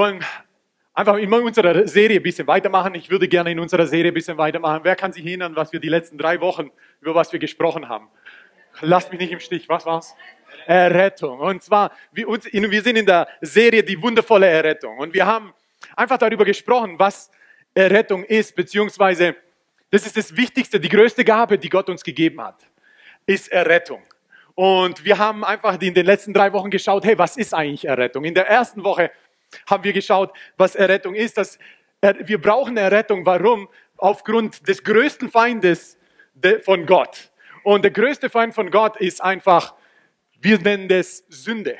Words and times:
wollen 0.00 0.24
einfach 0.94 1.16
in 1.18 1.30
unserer 1.30 1.86
Serie 1.86 2.20
ein 2.20 2.22
bisschen 2.22 2.46
weitermachen. 2.46 2.94
Ich 2.94 3.10
würde 3.10 3.28
gerne 3.28 3.52
in 3.52 3.60
unserer 3.60 3.86
Serie 3.86 4.12
ein 4.12 4.14
bisschen 4.14 4.38
weitermachen. 4.38 4.80
Wer 4.82 4.96
kann 4.96 5.12
sich 5.12 5.26
erinnern, 5.26 5.54
was 5.54 5.72
wir 5.74 5.80
die 5.80 5.90
letzten 5.90 6.16
drei 6.16 6.40
Wochen, 6.40 6.70
über 7.02 7.14
was 7.14 7.30
wir 7.32 7.38
gesprochen 7.38 7.86
haben? 7.86 8.08
Lasst 8.80 9.10
mich 9.10 9.20
nicht 9.20 9.30
im 9.30 9.40
Stich. 9.40 9.68
Was 9.68 9.84
war's? 9.84 10.14
Errettung. 10.66 11.38
Und 11.38 11.62
zwar, 11.62 11.92
wir, 12.12 12.26
wir 12.28 12.82
sind 12.82 12.96
in 12.96 13.04
der 13.04 13.28
Serie 13.42 13.82
Die 13.82 14.00
wundervolle 14.00 14.46
Errettung. 14.46 14.96
Und 14.96 15.12
wir 15.12 15.26
haben 15.26 15.52
einfach 15.96 16.16
darüber 16.16 16.46
gesprochen, 16.46 16.98
was 16.98 17.30
Errettung 17.74 18.24
ist, 18.24 18.56
beziehungsweise 18.56 19.36
das 19.90 20.06
ist 20.06 20.16
das 20.16 20.34
Wichtigste, 20.34 20.80
die 20.80 20.88
größte 20.88 21.24
Gabe, 21.24 21.58
die 21.58 21.68
Gott 21.68 21.90
uns 21.90 22.02
gegeben 22.02 22.40
hat, 22.40 22.66
ist 23.26 23.52
Errettung. 23.52 24.02
Und 24.54 25.04
wir 25.04 25.18
haben 25.18 25.44
einfach 25.44 25.78
in 25.78 25.92
den 25.92 26.06
letzten 26.06 26.32
drei 26.32 26.52
Wochen 26.54 26.70
geschaut, 26.70 27.04
hey, 27.04 27.18
was 27.18 27.36
ist 27.36 27.52
eigentlich 27.52 27.84
Errettung? 27.84 28.24
In 28.24 28.34
der 28.34 28.48
ersten 28.48 28.82
Woche 28.82 29.10
haben 29.68 29.84
wir 29.84 29.92
geschaut, 29.92 30.32
was 30.56 30.74
Errettung 30.74 31.14
ist. 31.14 31.36
Dass 31.38 31.58
wir 32.00 32.40
brauchen 32.40 32.76
Errettung. 32.76 33.24
Warum? 33.26 33.68
Aufgrund 33.96 34.66
des 34.66 34.82
größten 34.82 35.30
Feindes 35.30 35.98
von 36.64 36.86
Gott. 36.86 37.30
Und 37.62 37.82
der 37.82 37.90
größte 37.90 38.30
Feind 38.30 38.54
von 38.54 38.70
Gott 38.70 38.96
ist 38.96 39.22
einfach, 39.22 39.74
wir 40.40 40.58
nennen 40.58 40.88
das 40.88 41.24
Sünde. 41.28 41.78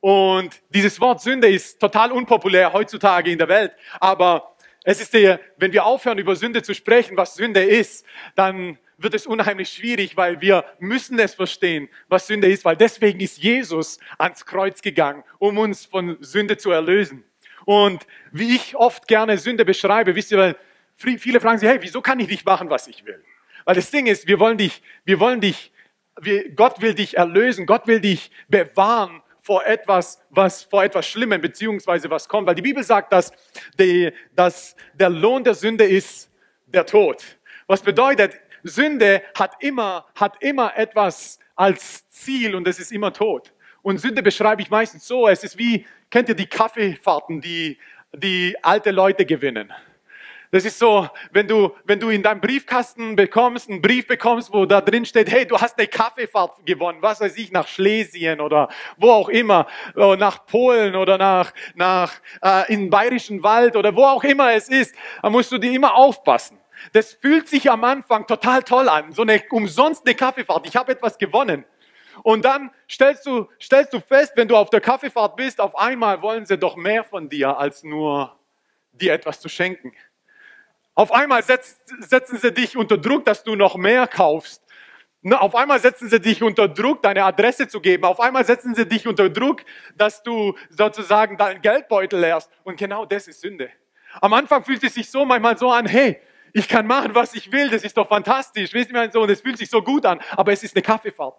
Und 0.00 0.62
dieses 0.70 1.00
Wort 1.00 1.20
Sünde 1.20 1.48
ist 1.48 1.78
total 1.78 2.10
unpopulär 2.10 2.72
heutzutage 2.72 3.30
in 3.30 3.38
der 3.38 3.48
Welt. 3.48 3.72
Aber 4.00 4.56
es 4.84 5.00
ist 5.00 5.14
der, 5.14 5.38
wenn 5.58 5.72
wir 5.72 5.84
aufhören, 5.84 6.18
über 6.18 6.34
Sünde 6.34 6.62
zu 6.62 6.74
sprechen, 6.74 7.16
was 7.16 7.34
Sünde 7.34 7.62
ist, 7.62 8.04
dann 8.34 8.78
wird 8.98 9.14
es 9.14 9.26
unheimlich 9.26 9.70
schwierig, 9.70 10.16
weil 10.16 10.40
wir 10.40 10.64
müssen 10.78 11.18
es 11.18 11.34
verstehen, 11.34 11.88
was 12.08 12.26
Sünde 12.26 12.48
ist, 12.48 12.64
weil 12.64 12.76
deswegen 12.76 13.20
ist 13.20 13.38
Jesus 13.38 13.98
ans 14.18 14.46
Kreuz 14.46 14.82
gegangen, 14.82 15.24
um 15.38 15.58
uns 15.58 15.84
von 15.84 16.16
Sünde 16.20 16.56
zu 16.56 16.70
erlösen. 16.70 17.24
Und 17.64 18.06
wie 18.32 18.54
ich 18.54 18.76
oft 18.76 19.06
gerne 19.06 19.38
Sünde 19.38 19.64
beschreibe, 19.64 20.14
wisst 20.14 20.32
ihr, 20.32 20.38
weil 20.38 20.56
viele 20.94 21.40
fragen 21.40 21.58
sich, 21.58 21.68
hey, 21.68 21.78
wieso 21.80 22.00
kann 22.00 22.20
ich 22.20 22.28
nicht 22.28 22.44
machen, 22.44 22.70
was 22.70 22.86
ich 22.86 23.04
will? 23.04 23.22
Weil 23.64 23.74
das 23.74 23.90
Ding 23.90 24.06
ist, 24.06 24.26
wir 24.26 24.38
wollen 24.38 24.58
dich, 24.58 24.82
wir 25.04 25.20
wollen 25.20 25.40
dich, 25.40 25.72
wir, 26.20 26.50
Gott 26.50 26.80
will 26.80 26.94
dich 26.94 27.16
erlösen, 27.16 27.66
Gott 27.66 27.86
will 27.86 28.00
dich 28.00 28.30
bewahren 28.48 29.22
vor 29.40 29.64
etwas, 29.66 30.22
was 30.30 30.62
vor 30.62 30.84
etwas 30.84 31.06
Schlimmem 31.06 31.40
beziehungsweise 31.40 32.10
was 32.10 32.28
kommt. 32.28 32.46
Weil 32.46 32.54
die 32.54 32.62
Bibel 32.62 32.82
sagt, 32.82 33.12
dass, 33.12 33.32
die, 33.78 34.12
dass 34.34 34.76
der 34.94 35.10
Lohn 35.10 35.42
der 35.42 35.54
Sünde 35.54 35.84
ist 35.84 36.30
der 36.66 36.86
Tod. 36.86 37.22
Was 37.66 37.82
bedeutet, 37.82 38.40
Sünde 38.62 39.22
hat 39.36 39.56
immer, 39.60 40.06
hat 40.14 40.42
immer 40.42 40.76
etwas 40.76 41.38
als 41.56 42.08
Ziel 42.08 42.54
und 42.54 42.66
es 42.66 42.78
ist 42.78 42.92
immer 42.92 43.12
Tod. 43.12 43.52
Und 43.82 43.98
Sünde 43.98 44.22
beschreibe 44.22 44.62
ich 44.62 44.70
meistens 44.70 45.06
so, 45.06 45.28
es 45.28 45.42
ist 45.42 45.58
wie, 45.58 45.86
kennt 46.10 46.28
ihr 46.28 46.36
die 46.36 46.46
Kaffeefahrten, 46.46 47.40
die, 47.40 47.78
die 48.12 48.56
alte 48.62 48.90
Leute 48.90 49.26
gewinnen? 49.26 49.72
Das 50.52 50.66
ist 50.66 50.78
so, 50.78 51.08
wenn 51.30 51.48
du, 51.48 51.72
wenn 51.84 51.98
du 51.98 52.10
in 52.10 52.22
deinem 52.22 52.42
Briefkasten 52.42 53.16
bekommst, 53.16 53.70
einen 53.70 53.80
Brief 53.80 54.06
bekommst, 54.06 54.52
wo 54.52 54.66
da 54.66 54.82
drin 54.82 55.06
steht, 55.06 55.30
hey, 55.30 55.46
du 55.46 55.58
hast 55.58 55.78
eine 55.78 55.88
Kaffeefahrt 55.88 56.66
gewonnen, 56.66 56.98
was 57.00 57.22
weiß 57.22 57.38
ich, 57.38 57.52
nach 57.52 57.66
Schlesien 57.66 58.38
oder 58.38 58.68
wo 58.98 59.10
auch 59.12 59.30
immer, 59.30 59.66
oder 59.94 60.18
nach 60.18 60.44
Polen 60.44 60.94
oder 60.94 61.16
nach, 61.16 61.54
nach, 61.74 62.12
äh, 62.42 62.70
in 62.70 62.90
Bayerischen 62.90 63.42
Wald 63.42 63.76
oder 63.76 63.96
wo 63.96 64.04
auch 64.04 64.22
immer 64.24 64.52
es 64.52 64.68
ist, 64.68 64.94
da 65.22 65.30
musst 65.30 65.50
du 65.52 65.56
dir 65.56 65.72
immer 65.72 65.94
aufpassen. 65.94 66.58
Das 66.92 67.12
fühlt 67.12 67.48
sich 67.48 67.70
am 67.70 67.84
Anfang 67.84 68.26
total 68.26 68.62
toll 68.62 68.88
an, 68.88 69.12
so 69.12 69.22
eine 69.22 69.42
umsonst 69.50 70.06
eine 70.06 70.14
Kaffeefahrt. 70.14 70.66
Ich 70.66 70.76
habe 70.76 70.92
etwas 70.92 71.18
gewonnen. 71.18 71.64
Und 72.22 72.44
dann 72.44 72.70
stellst 72.88 73.26
du, 73.26 73.48
stellst 73.60 73.92
du 73.92 74.00
fest, 74.00 74.32
wenn 74.36 74.48
du 74.48 74.56
auf 74.56 74.70
der 74.70 74.80
Kaffeefahrt 74.80 75.36
bist, 75.36 75.60
auf 75.60 75.76
einmal 75.76 76.20
wollen 76.22 76.44
sie 76.44 76.58
doch 76.58 76.76
mehr 76.76 77.04
von 77.04 77.28
dir, 77.28 77.56
als 77.56 77.82
nur 77.82 78.38
dir 78.92 79.14
etwas 79.14 79.40
zu 79.40 79.48
schenken. 79.48 79.92
Auf 80.94 81.10
einmal 81.10 81.42
setzen 81.42 82.36
sie 82.36 82.52
dich 82.52 82.76
unter 82.76 82.98
Druck, 82.98 83.24
dass 83.24 83.44
du 83.44 83.54
noch 83.56 83.76
mehr 83.76 84.06
kaufst. 84.06 84.62
Auf 85.30 85.54
einmal 85.54 85.78
setzen 85.78 86.10
sie 86.10 86.20
dich 86.20 86.42
unter 86.42 86.68
Druck, 86.68 87.02
deine 87.02 87.24
Adresse 87.24 87.68
zu 87.68 87.80
geben. 87.80 88.04
Auf 88.04 88.20
einmal 88.20 88.44
setzen 88.44 88.74
sie 88.74 88.86
dich 88.86 89.06
unter 89.06 89.30
Druck, 89.30 89.62
dass 89.96 90.22
du 90.22 90.54
sozusagen 90.68 91.38
deinen 91.38 91.62
Geldbeutel 91.62 92.20
leerst. 92.20 92.50
Und 92.64 92.76
genau 92.76 93.06
das 93.06 93.28
ist 93.28 93.40
Sünde. 93.40 93.70
Am 94.20 94.32
Anfang 94.34 94.64
fühlt 94.64 94.82
es 94.82 94.94
sich 94.94 95.10
so 95.10 95.24
manchmal 95.24 95.56
so 95.56 95.70
an, 95.70 95.86
hey, 95.86 96.20
ich 96.52 96.68
kann 96.68 96.86
machen, 96.86 97.14
was 97.14 97.34
ich 97.34 97.50
will, 97.50 97.68
das 97.70 97.82
ist 97.84 97.96
doch 97.96 98.08
fantastisch. 98.08 98.72
Wisst 98.72 98.90
ihr, 98.90 98.96
mein 98.96 99.10
Sohn, 99.10 99.28
es 99.30 99.40
fühlt 99.40 99.58
sich 99.58 99.70
so 99.70 99.82
gut 99.82 100.04
an, 100.04 100.20
aber 100.30 100.52
es 100.52 100.62
ist 100.62 100.74
eine 100.76 100.82
Kaffeefahrt. 100.82 101.38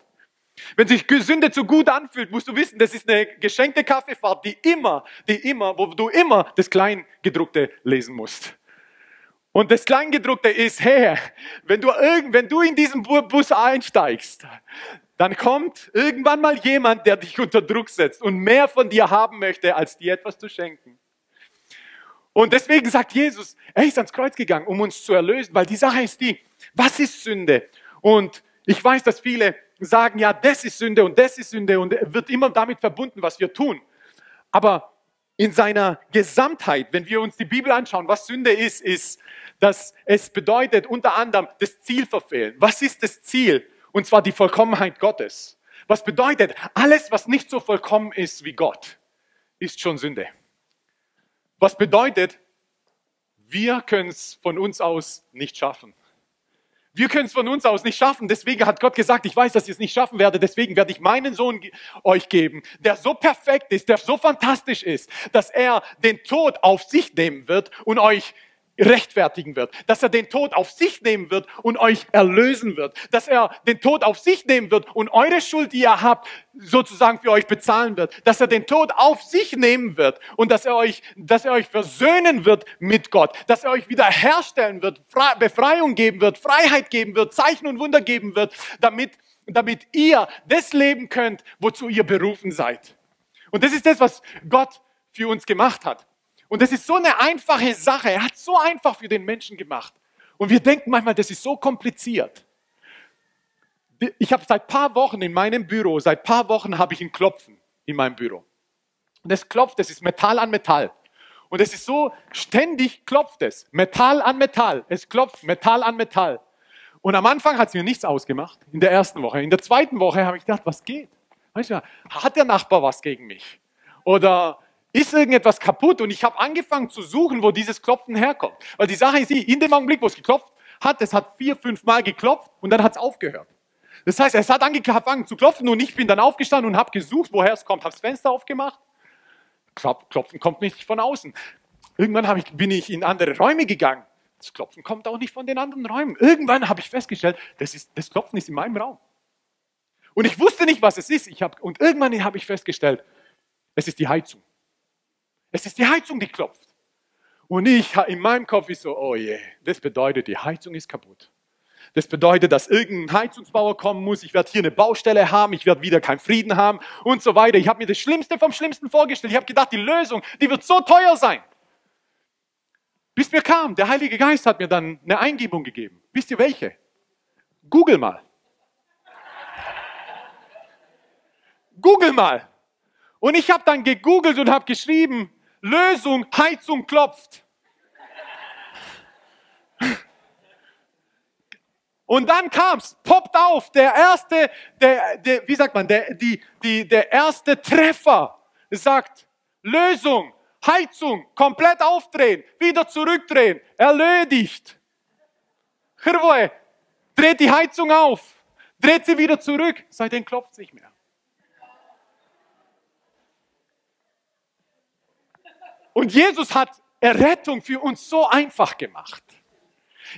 Wenn 0.75 0.87
sich 0.87 1.05
Sünde 1.21 1.51
zu 1.51 1.65
gut 1.65 1.89
anfühlt, 1.89 2.31
musst 2.31 2.47
du 2.47 2.55
wissen, 2.55 2.77
das 2.77 2.93
ist 2.93 3.09
eine 3.09 3.25
geschenkte 3.25 3.83
Kaffeefahrt, 3.83 4.45
die 4.45 4.57
immer, 4.61 5.03
die 5.27 5.35
immer, 5.49 5.77
wo 5.77 5.87
du 5.87 6.09
immer 6.09 6.51
das 6.55 6.69
Kleingedruckte 6.69 7.71
lesen 7.83 8.15
musst. 8.15 8.55
Und 9.51 9.71
das 9.71 9.85
Kleingedruckte 9.85 10.49
ist, 10.49 10.83
hey, 10.83 11.15
wenn 11.63 11.79
du, 11.79 11.89
irgend, 11.89 12.33
wenn 12.33 12.47
du 12.49 12.61
in 12.61 12.75
diesen 12.75 13.03
Bus 13.03 13.51
einsteigst, 13.51 14.45
dann 15.17 15.35
kommt 15.37 15.91
irgendwann 15.93 16.41
mal 16.41 16.57
jemand, 16.57 17.05
der 17.05 17.17
dich 17.17 17.39
unter 17.39 17.61
Druck 17.61 17.89
setzt 17.89 18.21
und 18.21 18.35
mehr 18.37 18.67
von 18.67 18.89
dir 18.89 19.09
haben 19.11 19.39
möchte, 19.39 19.75
als 19.75 19.97
dir 19.97 20.13
etwas 20.13 20.39
zu 20.39 20.49
schenken. 20.49 20.97
Und 22.33 22.51
deswegen 22.51 22.89
sagt 22.89 23.13
Jesus, 23.13 23.55
er 23.73 23.85
ist 23.85 23.97
ans 23.97 24.11
Kreuz 24.11 24.35
gegangen, 24.35 24.65
um 24.65 24.81
uns 24.81 25.03
zu 25.03 25.13
erlösen, 25.13 25.53
weil 25.53 25.67
die 25.67 25.75
Sache 25.75 26.01
ist 26.01 26.19
die, 26.19 26.39
was 26.73 26.99
ist 26.99 27.23
Sünde? 27.23 27.69
Und 28.01 28.43
ich 28.65 28.83
weiß, 28.83 29.03
dass 29.03 29.19
viele 29.19 29.55
sagen, 29.79 30.17
ja, 30.17 30.33
das 30.33 30.63
ist 30.65 30.77
Sünde 30.79 31.03
und 31.03 31.17
das 31.17 31.37
ist 31.37 31.51
Sünde 31.51 31.79
und 31.79 31.95
wird 32.13 32.29
immer 32.29 32.49
damit 32.49 32.79
verbunden, 32.79 33.21
was 33.21 33.39
wir 33.39 33.53
tun. 33.53 33.79
Aber 34.51 34.93
in 35.37 35.51
seiner 35.51 35.99
Gesamtheit, 36.11 36.87
wenn 36.91 37.05
wir 37.05 37.21
uns 37.21 37.37
die 37.37 37.45
Bibel 37.45 37.71
anschauen, 37.71 38.07
was 38.07 38.27
Sünde 38.27 38.51
ist, 38.51 38.81
ist, 38.81 39.19
dass 39.59 39.93
es 40.05 40.29
bedeutet 40.29 40.87
unter 40.87 41.15
anderem 41.15 41.47
das 41.59 41.79
Ziel 41.81 42.05
verfehlen. 42.05 42.55
Was 42.59 42.81
ist 42.81 43.03
das 43.03 43.21
Ziel? 43.21 43.67
Und 43.91 44.05
zwar 44.05 44.21
die 44.21 44.31
Vollkommenheit 44.31 44.99
Gottes. 44.99 45.59
Was 45.87 46.03
bedeutet, 46.03 46.55
alles, 46.73 47.11
was 47.11 47.27
nicht 47.27 47.49
so 47.49 47.59
vollkommen 47.59 48.11
ist 48.11 48.43
wie 48.43 48.53
Gott, 48.53 48.97
ist 49.59 49.79
schon 49.79 49.97
Sünde. 49.97 50.27
Was 51.59 51.77
bedeutet, 51.77 52.39
wir 53.37 53.81
können 53.81 54.09
es 54.09 54.39
von 54.41 54.57
uns 54.57 54.81
aus 54.81 55.25
nicht 55.31 55.57
schaffen. 55.57 55.93
Wir 56.95 57.09
können 57.09 57.25
es 57.25 57.33
von 57.33 57.47
uns 57.47 57.65
aus 57.65 57.83
nicht 57.83 57.97
schaffen. 57.97 58.27
Deswegen 58.27 58.67
hat 58.67 58.79
Gott 58.79 58.95
gesagt, 58.95 59.25
ich 59.25 59.35
weiß, 59.35 59.53
dass 59.53 59.67
ihr 59.67 59.71
es 59.71 59.79
nicht 59.79 59.93
schaffen 59.93 60.19
werdet. 60.19 60.43
Deswegen 60.43 60.75
werde 60.75 60.91
ich 60.91 60.99
meinen 60.99 61.33
Sohn 61.33 61.59
euch 62.03 62.29
geben, 62.29 62.61
der 62.79 62.97
so 62.97 63.15
perfekt 63.15 63.71
ist, 63.71 63.89
der 63.89 63.97
so 63.97 64.17
fantastisch 64.17 64.83
ist, 64.83 65.09
dass 65.31 65.49
er 65.49 65.81
den 66.03 66.23
Tod 66.23 66.57
auf 66.61 66.83
sich 66.83 67.13
nehmen 67.15 67.47
wird 67.47 67.71
und 67.85 67.97
euch 67.97 68.35
rechtfertigen 68.79 69.55
wird, 69.55 69.71
dass 69.87 70.01
er 70.01 70.09
den 70.09 70.29
Tod 70.29 70.53
auf 70.53 70.71
sich 70.71 71.01
nehmen 71.01 71.29
wird 71.29 71.47
und 71.61 71.77
euch 71.77 72.07
erlösen 72.11 72.75
wird, 72.75 72.95
dass 73.11 73.27
er 73.27 73.51
den 73.67 73.79
Tod 73.79 74.03
auf 74.03 74.17
sich 74.17 74.45
nehmen 74.45 74.71
wird 74.71 74.93
und 74.95 75.09
eure 75.09 75.41
Schuld, 75.41 75.73
die 75.73 75.81
ihr 75.81 76.01
habt, 76.01 76.27
sozusagen 76.55 77.19
für 77.19 77.31
euch 77.31 77.45
bezahlen 77.47 77.97
wird, 77.97 78.15
dass 78.27 78.41
er 78.41 78.47
den 78.47 78.65
Tod 78.65 78.91
auf 78.95 79.21
sich 79.21 79.53
nehmen 79.53 79.97
wird 79.97 80.19
und 80.37 80.51
dass 80.51 80.65
er 80.65 80.75
euch, 80.75 81.01
dass 81.15 81.45
er 81.45 81.53
euch 81.53 81.67
versöhnen 81.67 82.45
wird 82.45 82.65
mit 82.79 83.11
Gott, 83.11 83.35
dass 83.47 83.63
er 83.63 83.71
euch 83.71 83.89
wiederherstellen 83.89 84.81
wird, 84.81 85.01
Befreiung 85.39 85.95
geben 85.95 86.21
wird, 86.21 86.37
Freiheit 86.37 86.89
geben 86.89 87.15
wird, 87.15 87.33
Zeichen 87.33 87.67
und 87.67 87.79
Wunder 87.79 88.01
geben 88.01 88.35
wird, 88.35 88.53
damit, 88.79 89.11
damit 89.45 89.87
ihr 89.91 90.27
das 90.47 90.73
leben 90.73 91.09
könnt, 91.09 91.43
wozu 91.59 91.89
ihr 91.89 92.03
berufen 92.03 92.51
seid. 92.51 92.95
Und 93.51 93.63
das 93.63 93.73
ist 93.73 93.85
das, 93.85 93.99
was 93.99 94.21
Gott 94.49 94.81
für 95.11 95.27
uns 95.27 95.45
gemacht 95.45 95.85
hat. 95.85 96.07
Und 96.53 96.61
das 96.61 96.71
ist 96.71 96.85
so 96.85 96.97
eine 96.97 97.19
einfache 97.19 97.73
Sache. 97.73 98.11
Er 98.11 98.25
hat 98.25 98.37
so 98.37 98.55
einfach 98.59 98.95
für 98.95 99.07
den 99.07 99.25
Menschen 99.25 99.57
gemacht. 99.57 99.91
Und 100.37 100.51
wir 100.51 100.59
denken 100.59 100.91
manchmal, 100.91 101.15
das 101.15 101.31
ist 101.31 101.41
so 101.41 101.57
kompliziert. 101.57 102.45
Ich 104.19 104.31
habe 104.31 104.45
seit 104.47 104.67
paar 104.67 104.93
Wochen 104.93 105.19
in 105.23 105.33
meinem 105.33 105.65
Büro, 105.65 105.99
seit 105.99 106.23
paar 106.23 106.47
Wochen 106.49 106.77
habe 106.77 106.93
ich 106.93 107.01
ein 107.01 107.11
Klopfen 107.11 107.57
in 107.87 107.95
meinem 107.95 108.15
Büro. 108.15 108.45
Und 109.23 109.31
das 109.31 109.49
klopft, 109.49 109.79
das 109.79 109.89
ist 109.89 110.03
Metall 110.03 110.37
an 110.37 110.51
Metall. 110.51 110.91
Und 111.49 111.59
es 111.59 111.73
ist 111.73 111.85
so, 111.85 112.13
ständig 112.31 113.03
klopft 113.03 113.41
es. 113.41 113.65
Metall 113.71 114.21
an 114.21 114.37
Metall. 114.37 114.85
Es 114.89 115.09
klopft 115.09 115.41
Metall 115.41 115.81
an 115.81 115.95
Metall. 115.95 116.39
Und 117.01 117.15
am 117.15 117.25
Anfang 117.25 117.57
hat 117.57 117.69
es 117.69 117.73
mir 117.73 117.83
nichts 117.83 118.05
ausgemacht, 118.05 118.59
in 118.71 118.79
der 118.79 118.91
ersten 118.91 119.23
Woche. 119.23 119.41
In 119.41 119.49
der 119.49 119.57
zweiten 119.57 119.99
Woche 119.99 120.23
habe 120.23 120.37
ich 120.37 120.45
gedacht, 120.45 120.61
was 120.65 120.83
geht? 120.83 121.09
hat 121.55 122.35
der 122.35 122.45
Nachbar 122.45 122.83
was 122.83 123.01
gegen 123.01 123.25
mich? 123.25 123.59
Oder 124.03 124.59
ist 124.93 125.13
irgendetwas 125.13 125.59
kaputt 125.59 125.99
und 126.01 126.11
ich 126.11 126.23
habe 126.23 126.39
angefangen 126.39 126.89
zu 126.89 127.01
suchen, 127.01 127.41
wo 127.41 127.51
dieses 127.51 127.81
Klopfen 127.81 128.15
herkommt. 128.15 128.55
Weil 128.77 128.87
die 128.87 128.95
Sache 128.95 129.19
ist 129.19 129.31
in 129.31 129.59
dem 129.59 129.73
Augenblick, 129.73 130.01
wo 130.01 130.05
es 130.05 130.15
geklopft 130.15 130.53
hat, 130.79 131.01
es 131.01 131.13
hat 131.13 131.35
vier, 131.37 131.55
fünf 131.55 131.83
Mal 131.83 132.03
geklopft 132.03 132.51
und 132.61 132.69
dann 132.69 132.81
hat 132.83 132.93
es 132.93 132.97
aufgehört. 132.97 133.47
Das 134.05 134.19
heißt, 134.19 134.35
es 134.35 134.49
hat 134.49 134.61
angefangen 134.61 135.25
zu 135.25 135.35
klopfen 135.35 135.67
und 135.67 135.81
ich 135.81 135.95
bin 135.95 136.07
dann 136.07 136.19
aufgestanden 136.19 136.71
und 136.71 136.77
habe 136.77 136.91
gesucht, 136.91 137.31
woher 137.33 137.53
es 137.53 137.65
kommt, 137.65 137.83
habe 137.83 137.91
das 137.91 138.01
Fenster 138.01 138.29
aufgemacht. 138.29 138.79
Klopfen 139.75 140.39
kommt 140.39 140.61
nicht 140.61 140.83
von 140.83 140.99
außen. 140.99 141.33
Irgendwann 141.97 142.37
ich, 142.37 142.51
bin 142.53 142.69
ich 142.69 142.91
in 142.91 143.03
andere 143.03 143.35
Räume 143.35 143.65
gegangen. 143.65 144.03
Das 144.37 144.53
Klopfen 144.53 144.83
kommt 144.83 145.07
auch 145.07 145.17
nicht 145.17 145.33
von 145.33 145.47
den 145.47 145.57
anderen 145.57 145.85
Räumen. 145.85 146.15
Irgendwann 146.19 146.67
habe 146.67 146.81
ich 146.81 146.89
festgestellt, 146.89 147.37
das, 147.57 147.73
ist, 147.73 147.89
das 147.95 148.09
Klopfen 148.09 148.37
ist 148.37 148.49
in 148.49 148.55
meinem 148.55 148.77
Raum. 148.77 148.97
Und 150.13 150.25
ich 150.25 150.39
wusste 150.39 150.65
nicht, 150.65 150.81
was 150.81 150.97
es 150.97 151.09
ist. 151.09 151.27
Ich 151.27 151.41
hab, 151.41 151.61
und 151.61 151.79
irgendwann 151.81 152.23
habe 152.23 152.37
ich 152.37 152.45
festgestellt, 152.45 153.03
es 153.73 153.87
ist 153.87 153.97
die 153.99 154.07
Heizung. 154.07 154.43
Es 155.53 155.67
ist 155.67 155.77
die 155.77 155.85
Heizung, 155.85 156.19
die 156.19 156.27
klopft. 156.27 156.67
Und 157.47 157.67
ich, 157.67 157.95
in 158.07 158.19
meinem 158.19 158.47
Kopf 158.47 158.69
ist 158.69 158.81
so, 158.81 158.97
oh 158.97 159.13
je, 159.13 159.37
das 159.63 159.79
bedeutet, 159.79 160.27
die 160.27 160.35
Heizung 160.35 160.73
ist 160.73 160.89
kaputt. 160.89 161.31
Das 161.93 162.07
bedeutet, 162.07 162.51
dass 162.51 162.67
irgendein 162.67 163.15
Heizungsbauer 163.15 163.77
kommen 163.77 164.03
muss. 164.03 164.23
Ich 164.23 164.33
werde 164.33 164.49
hier 164.49 164.61
eine 164.61 164.71
Baustelle 164.71 165.29
haben. 165.29 165.53
Ich 165.53 165.67
werde 165.67 165.81
wieder 165.83 166.01
keinen 166.01 166.17
Frieden 166.17 166.55
haben 166.55 166.79
und 167.03 167.21
so 167.21 167.35
weiter. 167.35 167.59
Ich 167.59 167.67
habe 167.67 167.77
mir 167.77 167.85
das 167.85 167.99
Schlimmste 167.99 168.39
vom 168.39 168.51
Schlimmsten 168.51 168.89
vorgestellt. 168.89 169.31
Ich 169.31 169.35
habe 169.35 169.45
gedacht, 169.45 169.71
die 169.71 169.77
Lösung, 169.77 170.23
die 170.41 170.49
wird 170.49 170.63
so 170.63 170.79
teuer 170.81 171.15
sein. 171.15 171.43
Bis 173.13 173.31
mir 173.31 173.43
kam, 173.43 173.75
der 173.75 173.87
Heilige 173.87 174.17
Geist 174.17 174.47
hat 174.47 174.59
mir 174.59 174.67
dann 174.67 174.99
eine 175.03 175.19
Eingebung 175.19 175.63
gegeben. 175.63 176.01
Wisst 176.13 176.31
ihr 176.31 176.39
welche? 176.39 176.75
Google 177.69 177.99
mal. 177.99 178.23
Google 181.79 182.11
mal. 182.11 182.49
Und 183.19 183.35
ich 183.35 183.51
habe 183.51 183.63
dann 183.65 183.83
gegoogelt 183.83 184.39
und 184.39 184.49
habe 184.49 184.65
geschrieben, 184.65 185.32
Lösung, 185.63 186.25
Heizung 186.35 186.85
klopft. 186.85 187.41
Und 192.05 192.29
dann 192.29 192.49
kam's, 192.49 192.97
poppt 193.01 193.35
auf, 193.35 193.71
der 193.71 193.95
erste, 193.95 194.51
der, 194.81 195.17
der, 195.17 195.47
wie 195.47 195.55
sagt 195.55 195.73
man, 195.73 195.87
der, 195.87 196.13
die, 196.15 196.43
die, 196.61 196.85
der 196.85 197.11
erste 197.11 197.59
Treffer 197.59 198.37
sagt, 198.69 199.25
Lösung, 199.61 200.33
Heizung, 200.65 201.25
komplett 201.33 201.81
aufdrehen, 201.81 202.43
wieder 202.59 202.85
zurückdrehen, 202.85 203.61
erledigt. 203.77 204.77
Hirvoe, 206.03 206.51
dreht 207.15 207.39
die 207.39 207.49
Heizung 207.49 207.89
auf, 207.89 208.43
dreht 208.79 209.05
sie 209.05 209.17
wieder 209.17 209.39
zurück, 209.39 209.81
seitdem 209.89 210.25
klopft 210.25 210.51
es 210.51 210.57
nicht 210.57 210.73
mehr. 210.73 210.92
Und 215.93 216.13
Jesus 216.13 216.53
hat 216.53 216.69
Errettung 216.99 217.61
für 217.61 217.79
uns 217.79 218.09
so 218.09 218.27
einfach 218.27 218.77
gemacht. 218.77 219.23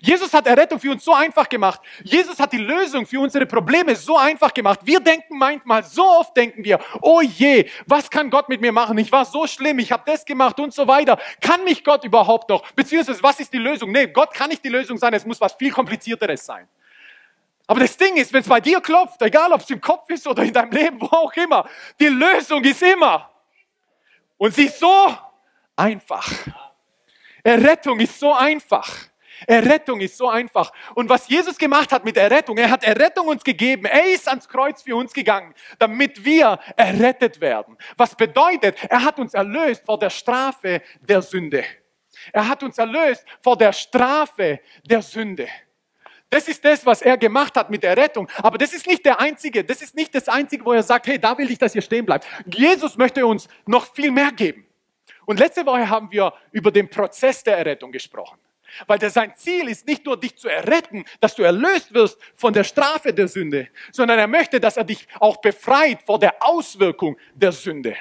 Jesus 0.01 0.33
hat 0.33 0.47
Errettung 0.47 0.79
für 0.79 0.91
uns 0.91 1.03
so 1.03 1.13
einfach 1.13 1.47
gemacht. 1.47 1.79
Jesus 2.03 2.39
hat 2.39 2.51
die 2.51 2.57
Lösung 2.57 3.05
für 3.05 3.19
unsere 3.19 3.45
Probleme 3.45 3.95
so 3.95 4.17
einfach 4.17 4.53
gemacht. 4.53 4.79
Wir 4.83 4.99
denken 4.99 5.37
manchmal, 5.37 5.83
so 5.83 6.03
oft 6.03 6.35
denken 6.35 6.63
wir, 6.63 6.79
oh 7.01 7.21
je, 7.21 7.69
was 7.85 8.09
kann 8.09 8.29
Gott 8.29 8.49
mit 8.49 8.61
mir 8.61 8.71
machen? 8.71 8.97
Ich 8.97 9.11
war 9.11 9.25
so 9.25 9.47
schlimm, 9.47 9.79
ich 9.79 9.91
habe 9.91 10.03
das 10.05 10.25
gemacht 10.25 10.59
und 10.59 10.73
so 10.73 10.87
weiter. 10.87 11.17
Kann 11.39 11.63
mich 11.63 11.83
Gott 11.83 12.03
überhaupt 12.03 12.49
noch? 12.49 12.69
Beziehungsweise, 12.71 13.21
was 13.23 13.39
ist 13.39 13.53
die 13.53 13.57
Lösung? 13.57 13.91
Nee, 13.91 14.07
Gott 14.07 14.33
kann 14.33 14.49
nicht 14.49 14.63
die 14.63 14.69
Lösung 14.69 14.97
sein, 14.97 15.13
es 15.13 15.25
muss 15.25 15.39
was 15.39 15.53
viel 15.53 15.71
komplizierteres 15.71 16.45
sein. 16.45 16.67
Aber 17.67 17.79
das 17.79 17.97
Ding 17.97 18.15
ist, 18.17 18.31
wenn 18.31 18.41
es 18.41 18.47
bei 18.47 18.59
dir 18.59 18.79
klopft, 18.79 19.21
egal 19.21 19.51
ob 19.51 19.61
es 19.61 19.69
im 19.69 19.81
Kopf 19.81 20.09
ist 20.09 20.27
oder 20.27 20.43
in 20.43 20.53
deinem 20.53 20.71
Leben, 20.71 21.01
wo 21.01 21.07
auch 21.07 21.33
immer, 21.33 21.67
die 21.99 22.07
Lösung 22.07 22.63
ist 22.63 22.83
immer. 22.83 23.29
Und 24.37 24.53
sie 24.53 24.65
ist 24.65 24.79
so 24.79 25.17
einfach. 25.75 26.31
Errettung 27.43 27.99
ist 27.99 28.19
so 28.19 28.33
einfach. 28.33 28.89
Errettung 29.45 29.99
ist 29.99 30.17
so 30.17 30.29
einfach. 30.29 30.71
Und 30.93 31.09
was 31.09 31.27
Jesus 31.27 31.57
gemacht 31.57 31.91
hat 31.91 32.05
mit 32.05 32.17
Errettung, 32.17 32.57
er 32.57 32.71
hat 32.71 32.83
Errettung 32.83 33.27
uns 33.27 33.43
gegeben. 33.43 33.85
Er 33.85 34.13
ist 34.13 34.27
ans 34.27 34.47
Kreuz 34.47 34.81
für 34.81 34.95
uns 34.95 35.13
gegangen, 35.13 35.53
damit 35.77 36.23
wir 36.23 36.59
errettet 36.75 37.41
werden. 37.41 37.77
Was 37.97 38.15
bedeutet, 38.15 38.77
er 38.89 39.03
hat 39.03 39.19
uns 39.19 39.33
erlöst 39.33 39.83
vor 39.85 39.99
der 39.99 40.09
Strafe 40.09 40.81
der 41.01 41.21
Sünde. 41.21 41.63
Er 42.31 42.47
hat 42.47 42.63
uns 42.63 42.77
erlöst 42.77 43.25
vor 43.41 43.57
der 43.57 43.73
Strafe 43.73 44.59
der 44.85 45.01
Sünde. 45.01 45.47
Das 46.29 46.47
ist 46.47 46.63
das, 46.65 46.85
was 46.85 47.01
er 47.01 47.17
gemacht 47.17 47.55
hat 47.55 47.69
mit 47.69 47.83
der 47.83 47.95
Rettung. 47.95 48.27
Aber 48.37 48.57
das 48.57 48.73
ist 48.73 48.87
nicht 48.87 49.05
der 49.05 49.19
einzige, 49.19 49.63
das 49.63 49.81
ist 49.81 49.95
nicht 49.95 50.15
das 50.15 50.27
einzige, 50.27 50.65
wo 50.65 50.73
er 50.73 50.83
sagt, 50.83 51.07
hey, 51.07 51.19
da 51.19 51.37
will 51.37 51.49
ich, 51.51 51.57
dass 51.57 51.75
ihr 51.75 51.81
stehen 51.81 52.05
bleibt. 52.05 52.25
Jesus 52.45 52.97
möchte 52.97 53.25
uns 53.25 53.47
noch 53.65 53.93
viel 53.93 54.11
mehr 54.11 54.31
geben. 54.31 54.64
Und 55.25 55.39
letzte 55.39 55.65
Woche 55.65 55.89
haben 55.89 56.11
wir 56.11 56.33
über 56.51 56.71
den 56.71 56.89
Prozess 56.89 57.43
der 57.43 57.57
Errettung 57.57 57.91
gesprochen. 57.91 58.39
Weil 58.87 58.99
der, 58.99 59.09
sein 59.09 59.33
Ziel 59.35 59.69
ist 59.69 59.87
nicht 59.87 60.05
nur, 60.05 60.19
dich 60.19 60.35
zu 60.37 60.49
erretten, 60.49 61.05
dass 61.19 61.35
du 61.35 61.43
erlöst 61.43 61.93
wirst 61.93 62.19
von 62.35 62.53
der 62.53 62.63
Strafe 62.63 63.13
der 63.13 63.27
Sünde, 63.27 63.69
sondern 63.91 64.19
er 64.19 64.27
möchte, 64.27 64.59
dass 64.59 64.77
er 64.77 64.83
dich 64.83 65.07
auch 65.19 65.37
befreit 65.37 66.01
vor 66.03 66.19
der 66.19 66.43
Auswirkung 66.43 67.17
der 67.33 67.51
Sünde. 67.51 67.95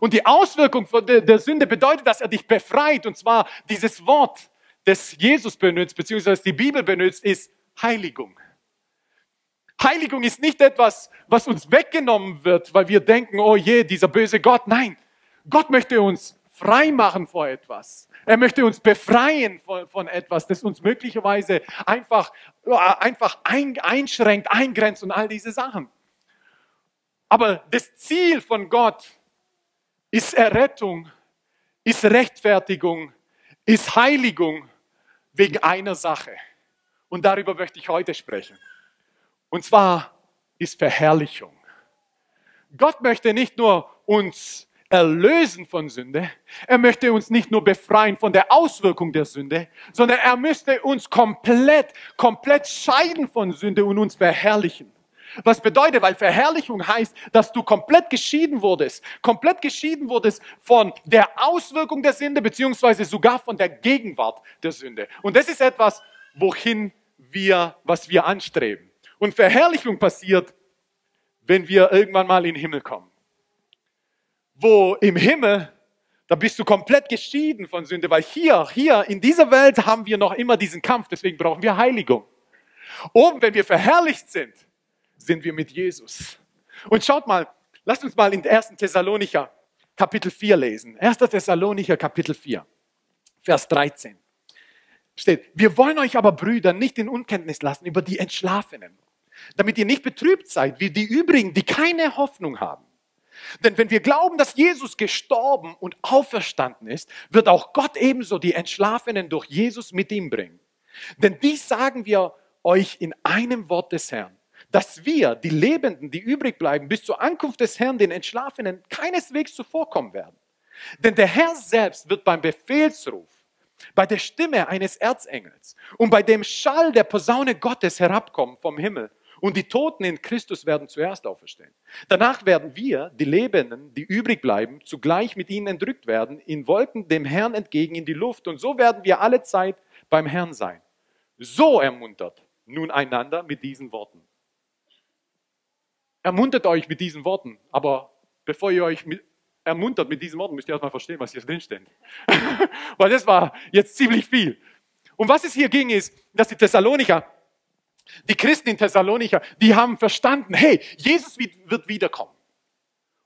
Und 0.00 0.12
die 0.12 0.24
Auswirkung 0.24 0.86
der, 1.06 1.20
der 1.20 1.38
Sünde 1.38 1.66
bedeutet, 1.66 2.06
dass 2.06 2.20
er 2.20 2.28
dich 2.28 2.46
befreit. 2.46 3.06
Und 3.06 3.16
zwar 3.16 3.48
dieses 3.68 4.04
Wort, 4.06 4.50
das 4.84 5.16
Jesus 5.18 5.56
benutzt, 5.56 5.96
beziehungsweise 5.96 6.42
die 6.42 6.52
Bibel 6.52 6.82
benutzt, 6.82 7.24
ist 7.24 7.50
Heiligung. 7.80 8.38
Heiligung 9.82 10.22
ist 10.22 10.40
nicht 10.40 10.60
etwas, 10.60 11.10
was 11.26 11.48
uns 11.48 11.70
weggenommen 11.70 12.44
wird, 12.44 12.72
weil 12.74 12.88
wir 12.88 13.00
denken, 13.00 13.38
oh 13.40 13.56
je, 13.56 13.82
dieser 13.82 14.08
böse 14.08 14.38
Gott. 14.38 14.66
Nein, 14.66 14.96
Gott 15.48 15.70
möchte 15.70 16.00
uns 16.00 16.39
frei 16.60 16.92
machen 16.92 17.26
vor 17.26 17.48
etwas. 17.48 18.08
Er 18.26 18.36
möchte 18.36 18.64
uns 18.64 18.78
befreien 18.80 19.58
von, 19.60 19.88
von 19.88 20.08
etwas, 20.08 20.46
das 20.46 20.62
uns 20.62 20.82
möglicherweise 20.82 21.62
einfach, 21.86 22.30
einfach 22.64 23.38
ein, 23.44 23.78
einschränkt, 23.80 24.50
eingrenzt 24.50 25.02
und 25.02 25.10
all 25.10 25.26
diese 25.26 25.52
Sachen. 25.52 25.88
Aber 27.30 27.64
das 27.70 27.94
Ziel 27.96 28.42
von 28.42 28.68
Gott 28.68 29.06
ist 30.10 30.34
Errettung, 30.34 31.10
ist 31.82 32.04
Rechtfertigung, 32.04 33.14
ist 33.64 33.96
Heiligung 33.96 34.68
wegen 35.32 35.58
einer 35.58 35.94
Sache. 35.94 36.36
Und 37.08 37.24
darüber 37.24 37.54
möchte 37.54 37.78
ich 37.78 37.88
heute 37.88 38.12
sprechen. 38.12 38.58
Und 39.48 39.64
zwar 39.64 40.12
ist 40.58 40.78
Verherrlichung. 40.78 41.56
Gott 42.76 43.00
möchte 43.00 43.32
nicht 43.32 43.56
nur 43.56 43.90
uns 44.04 44.69
erlösen 44.90 45.64
von 45.64 45.88
Sünde. 45.88 46.30
Er 46.66 46.76
möchte 46.76 47.12
uns 47.12 47.30
nicht 47.30 47.50
nur 47.50 47.62
befreien 47.62 48.16
von 48.16 48.32
der 48.32 48.52
Auswirkung 48.52 49.12
der 49.12 49.24
Sünde, 49.24 49.68
sondern 49.92 50.18
er 50.18 50.36
möchte 50.36 50.82
uns 50.82 51.08
komplett, 51.08 51.94
komplett 52.16 52.66
scheiden 52.66 53.28
von 53.28 53.52
Sünde 53.52 53.84
und 53.84 53.98
uns 53.98 54.16
verherrlichen. 54.16 54.92
Was 55.44 55.60
bedeutet, 55.60 56.02
weil 56.02 56.16
Verherrlichung 56.16 56.84
heißt, 56.86 57.16
dass 57.30 57.52
du 57.52 57.62
komplett 57.62 58.10
geschieden 58.10 58.60
wurdest, 58.62 59.04
komplett 59.22 59.62
geschieden 59.62 60.08
wurdest 60.08 60.42
von 60.60 60.92
der 61.04 61.28
Auswirkung 61.36 62.02
der 62.02 62.12
Sünde, 62.12 62.42
beziehungsweise 62.42 63.04
sogar 63.04 63.38
von 63.38 63.56
der 63.56 63.68
Gegenwart 63.68 64.42
der 64.60 64.72
Sünde. 64.72 65.06
Und 65.22 65.36
das 65.36 65.48
ist 65.48 65.60
etwas, 65.60 66.02
wohin 66.34 66.92
wir, 67.16 67.76
was 67.84 68.08
wir 68.08 68.26
anstreben. 68.26 68.90
Und 69.20 69.34
Verherrlichung 69.34 70.00
passiert, 70.00 70.52
wenn 71.42 71.68
wir 71.68 71.92
irgendwann 71.92 72.26
mal 72.26 72.44
in 72.44 72.54
den 72.54 72.60
Himmel 72.60 72.80
kommen 72.80 73.09
wo 74.60 74.94
im 74.96 75.16
Himmel, 75.16 75.72
da 76.26 76.34
bist 76.34 76.58
du 76.58 76.64
komplett 76.64 77.08
geschieden 77.08 77.66
von 77.66 77.84
Sünde, 77.84 78.08
weil 78.10 78.22
hier, 78.22 78.68
hier 78.70 79.04
in 79.08 79.20
dieser 79.20 79.50
Welt 79.50 79.84
haben 79.84 80.06
wir 80.06 80.18
noch 80.18 80.32
immer 80.32 80.56
diesen 80.56 80.82
Kampf, 80.82 81.08
deswegen 81.08 81.36
brauchen 81.36 81.62
wir 81.62 81.76
Heiligung. 81.76 82.24
Oben, 83.12 83.40
wenn 83.40 83.54
wir 83.54 83.64
verherrlicht 83.64 84.30
sind, 84.30 84.54
sind 85.16 85.42
wir 85.44 85.52
mit 85.52 85.70
Jesus. 85.70 86.38
Und 86.88 87.04
schaut 87.04 87.26
mal, 87.26 87.48
lasst 87.84 88.04
uns 88.04 88.14
mal 88.14 88.32
in 88.32 88.46
1. 88.46 88.76
Thessalonicher 88.76 89.50
Kapitel 89.96 90.30
4 90.30 90.56
lesen. 90.56 90.98
1. 90.98 91.18
Thessalonicher 91.18 91.96
Kapitel 91.96 92.34
4, 92.34 92.64
Vers 93.40 93.66
13. 93.68 94.16
Steht, 95.16 95.50
wir 95.54 95.76
wollen 95.76 95.98
euch 95.98 96.16
aber 96.16 96.32
Brüder 96.32 96.72
nicht 96.72 96.98
in 96.98 97.08
Unkenntnis 97.08 97.60
lassen 97.62 97.86
über 97.86 98.02
die 98.02 98.18
Entschlafenen, 98.18 98.98
damit 99.56 99.78
ihr 99.78 99.84
nicht 99.84 100.02
betrübt 100.02 100.48
seid 100.48 100.80
wie 100.80 100.90
die 100.90 101.04
übrigen, 101.04 101.52
die 101.54 101.62
keine 101.62 102.16
Hoffnung 102.16 102.60
haben. 102.60 102.84
Denn 103.64 103.76
wenn 103.78 103.90
wir 103.90 104.00
glauben, 104.00 104.38
dass 104.38 104.56
Jesus 104.56 104.96
gestorben 104.96 105.74
und 105.80 105.96
auferstanden 106.02 106.88
ist, 106.88 107.08
wird 107.30 107.48
auch 107.48 107.72
Gott 107.72 107.96
ebenso 107.96 108.38
die 108.38 108.54
Entschlafenen 108.54 109.28
durch 109.28 109.46
Jesus 109.46 109.92
mit 109.92 110.12
ihm 110.12 110.30
bringen. 110.30 110.60
Denn 111.18 111.38
dies 111.40 111.66
sagen 111.66 112.06
wir 112.06 112.34
euch 112.62 112.96
in 113.00 113.14
einem 113.22 113.68
Wort 113.68 113.92
des 113.92 114.12
Herrn, 114.12 114.36
dass 114.70 115.04
wir, 115.04 115.34
die 115.34 115.50
Lebenden, 115.50 116.10
die 116.10 116.20
übrig 116.20 116.58
bleiben, 116.58 116.88
bis 116.88 117.02
zur 117.02 117.20
Ankunft 117.20 117.60
des 117.60 117.78
Herrn, 117.78 117.98
den 117.98 118.10
Entschlafenen, 118.10 118.82
keineswegs 118.88 119.54
zuvorkommen 119.54 120.12
werden. 120.12 120.36
Denn 120.98 121.14
der 121.14 121.26
Herr 121.26 121.54
selbst 121.54 122.08
wird 122.08 122.24
beim 122.24 122.40
Befehlsruf, 122.40 123.28
bei 123.94 124.06
der 124.06 124.18
Stimme 124.18 124.68
eines 124.68 124.96
Erzengels 124.96 125.74
und 125.96 126.10
bei 126.10 126.22
dem 126.22 126.44
Schall 126.44 126.92
der 126.92 127.04
Posaune 127.04 127.54
Gottes 127.54 127.98
herabkommen 127.98 128.56
vom 128.60 128.78
Himmel 128.78 129.10
und 129.40 129.56
die 129.56 129.64
Toten 129.64 130.04
in 130.04 130.20
Christus 130.20 130.66
werden 130.66 130.88
zuerst 130.88 131.26
auferstehen. 131.26 131.72
Danach 132.08 132.44
werden 132.46 132.76
wir, 132.76 133.10
die 133.14 133.24
Lebenden, 133.24 133.92
die 133.94 134.02
übrig 134.02 134.40
bleiben, 134.42 134.80
zugleich 134.84 135.36
mit 135.36 135.50
ihnen 135.50 135.66
entrückt 135.66 136.06
werden, 136.06 136.40
in 136.40 136.66
Wolken 136.66 137.08
dem 137.08 137.24
Herrn 137.24 137.54
entgegen 137.54 137.94
in 137.94 138.04
die 138.04 138.12
Luft. 138.12 138.48
Und 138.48 138.58
so 138.58 138.78
werden 138.78 139.04
wir 139.04 139.20
alle 139.20 139.42
Zeit 139.42 139.76
beim 140.08 140.26
Herrn 140.26 140.52
sein. 140.52 140.82
So 141.38 141.80
ermuntert 141.80 142.42
nun 142.66 142.90
einander 142.90 143.42
mit 143.42 143.62
diesen 143.62 143.90
Worten. 143.92 144.22
Ermuntert 146.22 146.66
euch 146.66 146.88
mit 146.88 147.00
diesen 147.00 147.24
Worten, 147.24 147.58
aber 147.70 148.12
bevor 148.44 148.70
ihr 148.70 148.84
euch 148.84 149.06
mit, 149.06 149.24
ermuntert 149.64 150.08
mit 150.08 150.22
diesen 150.22 150.38
Worten, 150.38 150.54
müsst 150.54 150.68
ihr 150.68 150.72
erstmal 150.72 150.90
verstehen, 150.90 151.18
was 151.18 151.32
hier 151.32 151.40
drin 151.40 151.60
steht. 151.60 151.82
Weil 152.98 153.10
das 153.10 153.26
war 153.26 153.54
jetzt 153.72 153.96
ziemlich 153.96 154.26
viel. 154.26 154.60
Und 155.16 155.28
was 155.28 155.44
es 155.44 155.54
hier 155.54 155.68
ging, 155.68 155.90
ist, 155.90 156.12
dass 156.32 156.48
die 156.48 156.56
Thessalonicher 156.56 157.24
die 158.28 158.34
Christen 158.34 158.70
in 158.70 158.78
Thessalonicher, 158.78 159.42
die 159.60 159.74
haben 159.74 159.96
verstanden, 159.96 160.54
hey, 160.54 160.80
Jesus 160.96 161.38
wird 161.38 161.88
wiederkommen. 161.88 162.32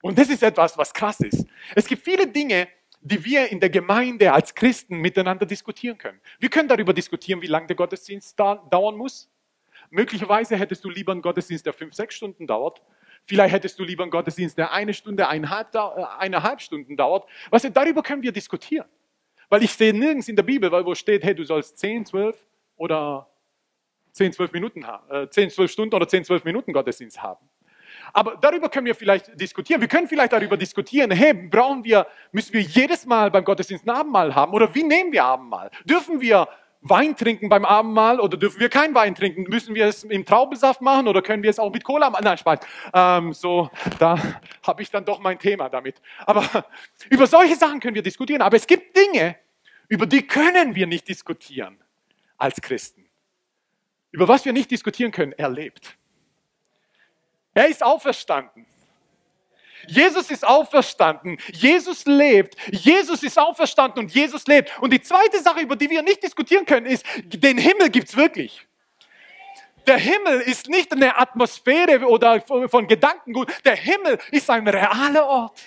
Und 0.03 0.19
das 0.19 0.29
ist 0.29 0.43
etwas, 0.43 0.77
was 0.77 0.93
krass 0.93 1.21
ist. 1.21 1.47
Es 1.75 1.87
gibt 1.87 2.05
viele 2.05 2.27
Dinge, 2.27 2.69
die 3.01 3.23
wir 3.25 3.51
in 3.51 3.61
der 3.61 3.71
Gemeinde 3.71 4.33
als 4.33 4.55
Christen 4.55 4.99
miteinander 4.99 5.47
diskutieren 5.47 5.99
können. 5.99 6.21
Wir 6.39 6.49
können 6.49 6.69
darüber 6.69 6.93
diskutieren, 6.93 7.43
wie 7.43 7.47
lange 7.47 7.67
der 7.67 7.77
Gottesdienst 7.77 8.39
da, 8.39 8.57
dauern 8.71 8.97
muss. 8.97 9.31
Möglicherweise 9.91 10.57
hättest 10.57 10.85
du 10.85 10.91
lieber 10.91 11.13
einen 11.13 11.23
Gottesdienst, 11.23 11.67
der 11.67 11.73
fünf, 11.73 11.95
sechs 11.95 12.15
Stunden 12.15 12.47
dauert. 12.47 12.83
Vielleicht 13.27 13.55
hättest 13.55 13.79
du 13.79 13.85
lieber 13.85 14.03
einen 14.03 14.11
Gottesdienst, 14.11 14.59
der 14.59 14.73
eine 14.73 14.95
Stunde, 14.95 15.29
eineinhalb, 15.29 15.75
äh, 15.75 15.79
eineinhalb 16.19 16.61
Stunden 16.61 16.97
dauert. 16.97 17.29
Was, 17.51 17.63
darüber 17.63 18.03
können 18.03 18.23
wir 18.23 18.33
diskutieren. 18.33 18.87
Weil 19.49 19.63
ich 19.63 19.73
sehe 19.73 19.93
nirgends 19.93 20.29
in 20.29 20.37
der 20.37 20.43
Bibel, 20.43 20.71
wo 20.73 20.95
steht, 20.95 21.25
hey, 21.25 21.35
du 21.35 21.45
sollst 21.45 21.79
10, 21.79 22.07
12 22.07 22.37
oder 22.77 23.29
10, 24.15 24.33
12 24.33 24.53
Minuten 24.53 24.87
haben, 24.87 25.11
äh, 25.11 25.29
10, 25.29 25.51
12 25.51 25.71
Stunden 25.71 25.95
oder 25.95 26.09
10, 26.09 26.25
12 26.25 26.45
Minuten 26.45 26.73
Gottesdienst 26.73 27.23
haben. 27.23 27.49
Aber 28.13 28.37
darüber 28.41 28.69
können 28.69 28.87
wir 28.87 28.95
vielleicht 28.95 29.39
diskutieren. 29.41 29.81
Wir 29.81 29.89
können 29.89 30.09
vielleicht 30.09 30.33
darüber 30.33 30.57
diskutieren, 30.57 31.11
hey, 31.11 31.35
brauchen 31.35 31.85
wir, 31.85 32.07
müssen 32.33 32.53
wir 32.53 32.61
jedes 32.61 33.07
Mal 33.07 33.31
beim 33.31 33.45
Gottesdienst 33.45 33.87
ein 33.87 33.91
Abendmahl 33.91 34.35
haben 34.35 34.53
oder 34.53 34.73
wie 34.75 34.85
nehmen 34.85 35.13
wir 35.13 35.25
Abendmahl? 35.25 35.71
Dürfen 35.85 36.21
wir 36.21 36.49
Wein 36.87 37.17
trinken 37.17 37.49
beim 37.49 37.65
Abendmahl 37.65 38.21
oder 38.21 38.37
dürfen 38.37 38.61
wir 38.61 38.69
kein 38.69 38.95
Wein 38.95 39.15
trinken? 39.15 39.45
Müssen 39.45 39.75
wir 39.75 39.87
es 39.87 40.05
im 40.05 40.25
Traubensaft 40.27 40.83
machen 40.83 41.09
oder 41.09 41.23
können 41.23 41.43
wir 41.43 41.49
es 41.49 41.59
auch 41.59 41.73
mit 41.73 41.83
Cola 41.83 42.11
machen? 42.11 42.25
Nein, 42.25 42.37
Spaß. 42.37 42.59
Ähm, 42.93 43.33
so, 43.33 43.71
da 43.99 44.19
habe 44.63 44.83
ich 44.83 44.91
dann 44.91 45.05
doch 45.05 45.19
mein 45.19 45.39
Thema 45.39 45.71
damit. 45.71 46.01
Aber 46.27 46.45
über 47.09 47.27
solche 47.27 47.57
Sachen 47.57 47.81
können 47.81 47.95
wir 47.95 48.03
diskutieren. 48.03 48.43
Aber 48.43 48.57
es 48.57 48.67
gibt 48.67 48.95
Dinge, 48.97 49.37
über 49.89 50.05
die 50.05 50.27
können 50.27 50.75
wir 50.75 50.87
nicht 50.87 51.09
diskutieren 51.09 51.79
als 52.37 52.61
Christen. 52.61 53.04
Über 54.15 54.29
was 54.29 54.45
wir 54.45 54.53
nicht 54.53 54.71
diskutieren 54.71 55.11
können, 55.11 55.33
er 55.33 55.49
lebt. 55.49 55.97
Er 57.53 57.67
ist 57.67 57.83
auferstanden. 57.83 58.65
Jesus 59.89 60.31
ist 60.31 60.47
auferstanden. 60.47 61.37
Jesus 61.53 62.07
lebt. 62.07 62.55
Jesus 62.71 63.25
ist 63.25 63.37
auferstanden 63.37 64.05
und 64.05 64.15
Jesus 64.15 64.47
lebt. 64.47 64.71
Und 64.81 64.93
die 64.93 65.03
zweite 65.03 65.43
Sache, 65.43 65.63
über 65.63 65.75
die 65.75 65.91
wir 65.91 66.03
nicht 66.03 66.23
diskutieren 66.23 66.65
können, 66.65 66.87
ist, 66.87 67.05
den 67.25 67.59
Himmel 67.59 67.91
gibt 67.91 68.09
es 68.09 68.17
wirklich. 68.17 68.65
Der 69.85 69.99
Himmel 69.99 70.43
ist 70.43 70.69
nicht 70.69 70.93
eine 70.93 71.19
Atmosphäre 71.19 72.07
oder 72.07 72.41
von 72.41 72.87
Gedankengut. 72.87 73.53
Der 73.65 73.75
Himmel 73.75 74.21
ist 74.31 74.49
ein 74.49 74.69
realer 74.69 75.27
Ort. 75.27 75.61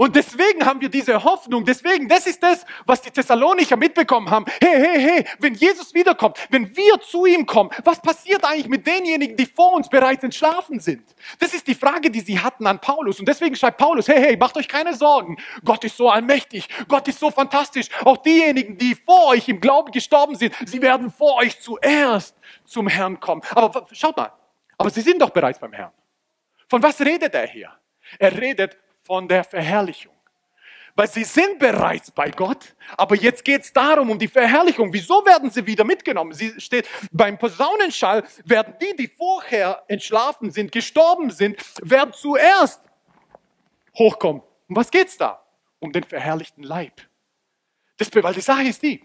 Und 0.00 0.16
deswegen 0.16 0.64
haben 0.64 0.80
wir 0.80 0.88
diese 0.88 1.22
Hoffnung. 1.22 1.62
Deswegen, 1.62 2.08
das 2.08 2.26
ist 2.26 2.42
das, 2.42 2.64
was 2.86 3.02
die 3.02 3.10
Thessalonicher 3.10 3.76
mitbekommen 3.76 4.30
haben. 4.30 4.46
Hey, 4.58 4.80
hey, 4.80 4.98
hey, 4.98 5.24
wenn 5.40 5.52
Jesus 5.52 5.92
wiederkommt, 5.92 6.38
wenn 6.48 6.74
wir 6.74 6.98
zu 7.02 7.26
ihm 7.26 7.44
kommen, 7.44 7.68
was 7.84 8.00
passiert 8.00 8.42
eigentlich 8.42 8.68
mit 8.68 8.86
denjenigen, 8.86 9.36
die 9.36 9.44
vor 9.44 9.74
uns 9.74 9.90
bereits 9.90 10.24
entschlafen 10.24 10.80
sind? 10.80 11.04
Das 11.38 11.52
ist 11.52 11.66
die 11.66 11.74
Frage, 11.74 12.10
die 12.10 12.20
sie 12.20 12.40
hatten 12.40 12.66
an 12.66 12.80
Paulus. 12.80 13.20
Und 13.20 13.28
deswegen 13.28 13.54
schreibt 13.54 13.76
Paulus, 13.76 14.08
hey, 14.08 14.22
hey, 14.22 14.36
macht 14.38 14.56
euch 14.56 14.68
keine 14.68 14.94
Sorgen. 14.94 15.36
Gott 15.66 15.84
ist 15.84 15.98
so 15.98 16.08
allmächtig. 16.08 16.66
Gott 16.88 17.06
ist 17.06 17.20
so 17.20 17.30
fantastisch. 17.30 17.88
Auch 18.02 18.16
diejenigen, 18.16 18.78
die 18.78 18.94
vor 18.94 19.26
euch 19.26 19.50
im 19.50 19.60
Glauben 19.60 19.92
gestorben 19.92 20.34
sind, 20.34 20.54
sie 20.64 20.80
werden 20.80 21.10
vor 21.10 21.34
euch 21.34 21.60
zuerst 21.60 22.34
zum 22.64 22.88
Herrn 22.88 23.20
kommen. 23.20 23.42
Aber 23.54 23.86
schaut 23.92 24.16
mal, 24.16 24.32
aber 24.78 24.88
sie 24.88 25.02
sind 25.02 25.20
doch 25.20 25.28
bereits 25.28 25.58
beim 25.58 25.74
Herrn. 25.74 25.92
Von 26.68 26.82
was 26.82 26.98
redet 27.02 27.34
er 27.34 27.46
hier? 27.46 27.70
Er 28.18 28.34
redet 28.40 28.78
von 29.02 29.28
der 29.28 29.44
Verherrlichung. 29.44 30.14
Weil 30.96 31.08
sie 31.08 31.24
sind 31.24 31.58
bereits 31.58 32.10
bei 32.10 32.30
Gott, 32.30 32.74
aber 32.96 33.14
jetzt 33.14 33.44
geht 33.44 33.62
es 33.62 33.72
darum, 33.72 34.10
um 34.10 34.18
die 34.18 34.28
Verherrlichung. 34.28 34.92
Wieso 34.92 35.24
werden 35.24 35.50
sie 35.50 35.66
wieder 35.66 35.84
mitgenommen? 35.84 36.32
Sie 36.32 36.60
steht 36.60 36.88
beim 37.12 37.38
Posaunenschall, 37.38 38.24
werden 38.44 38.74
die, 38.80 38.96
die 38.96 39.08
vorher 39.08 39.82
entschlafen 39.88 40.50
sind, 40.50 40.72
gestorben 40.72 41.30
sind, 41.30 41.58
werden 41.82 42.12
zuerst 42.12 42.82
hochkommen. 43.96 44.42
Um 44.68 44.76
was 44.76 44.90
geht 44.90 45.08
es 45.08 45.16
da? 45.16 45.42
Um 45.78 45.92
den 45.92 46.04
verherrlichten 46.04 46.64
Leib. 46.64 47.00
Das, 47.96 48.10
weil 48.14 48.34
die 48.34 48.40
Sache 48.40 48.64
ist 48.64 48.82
die, 48.82 49.02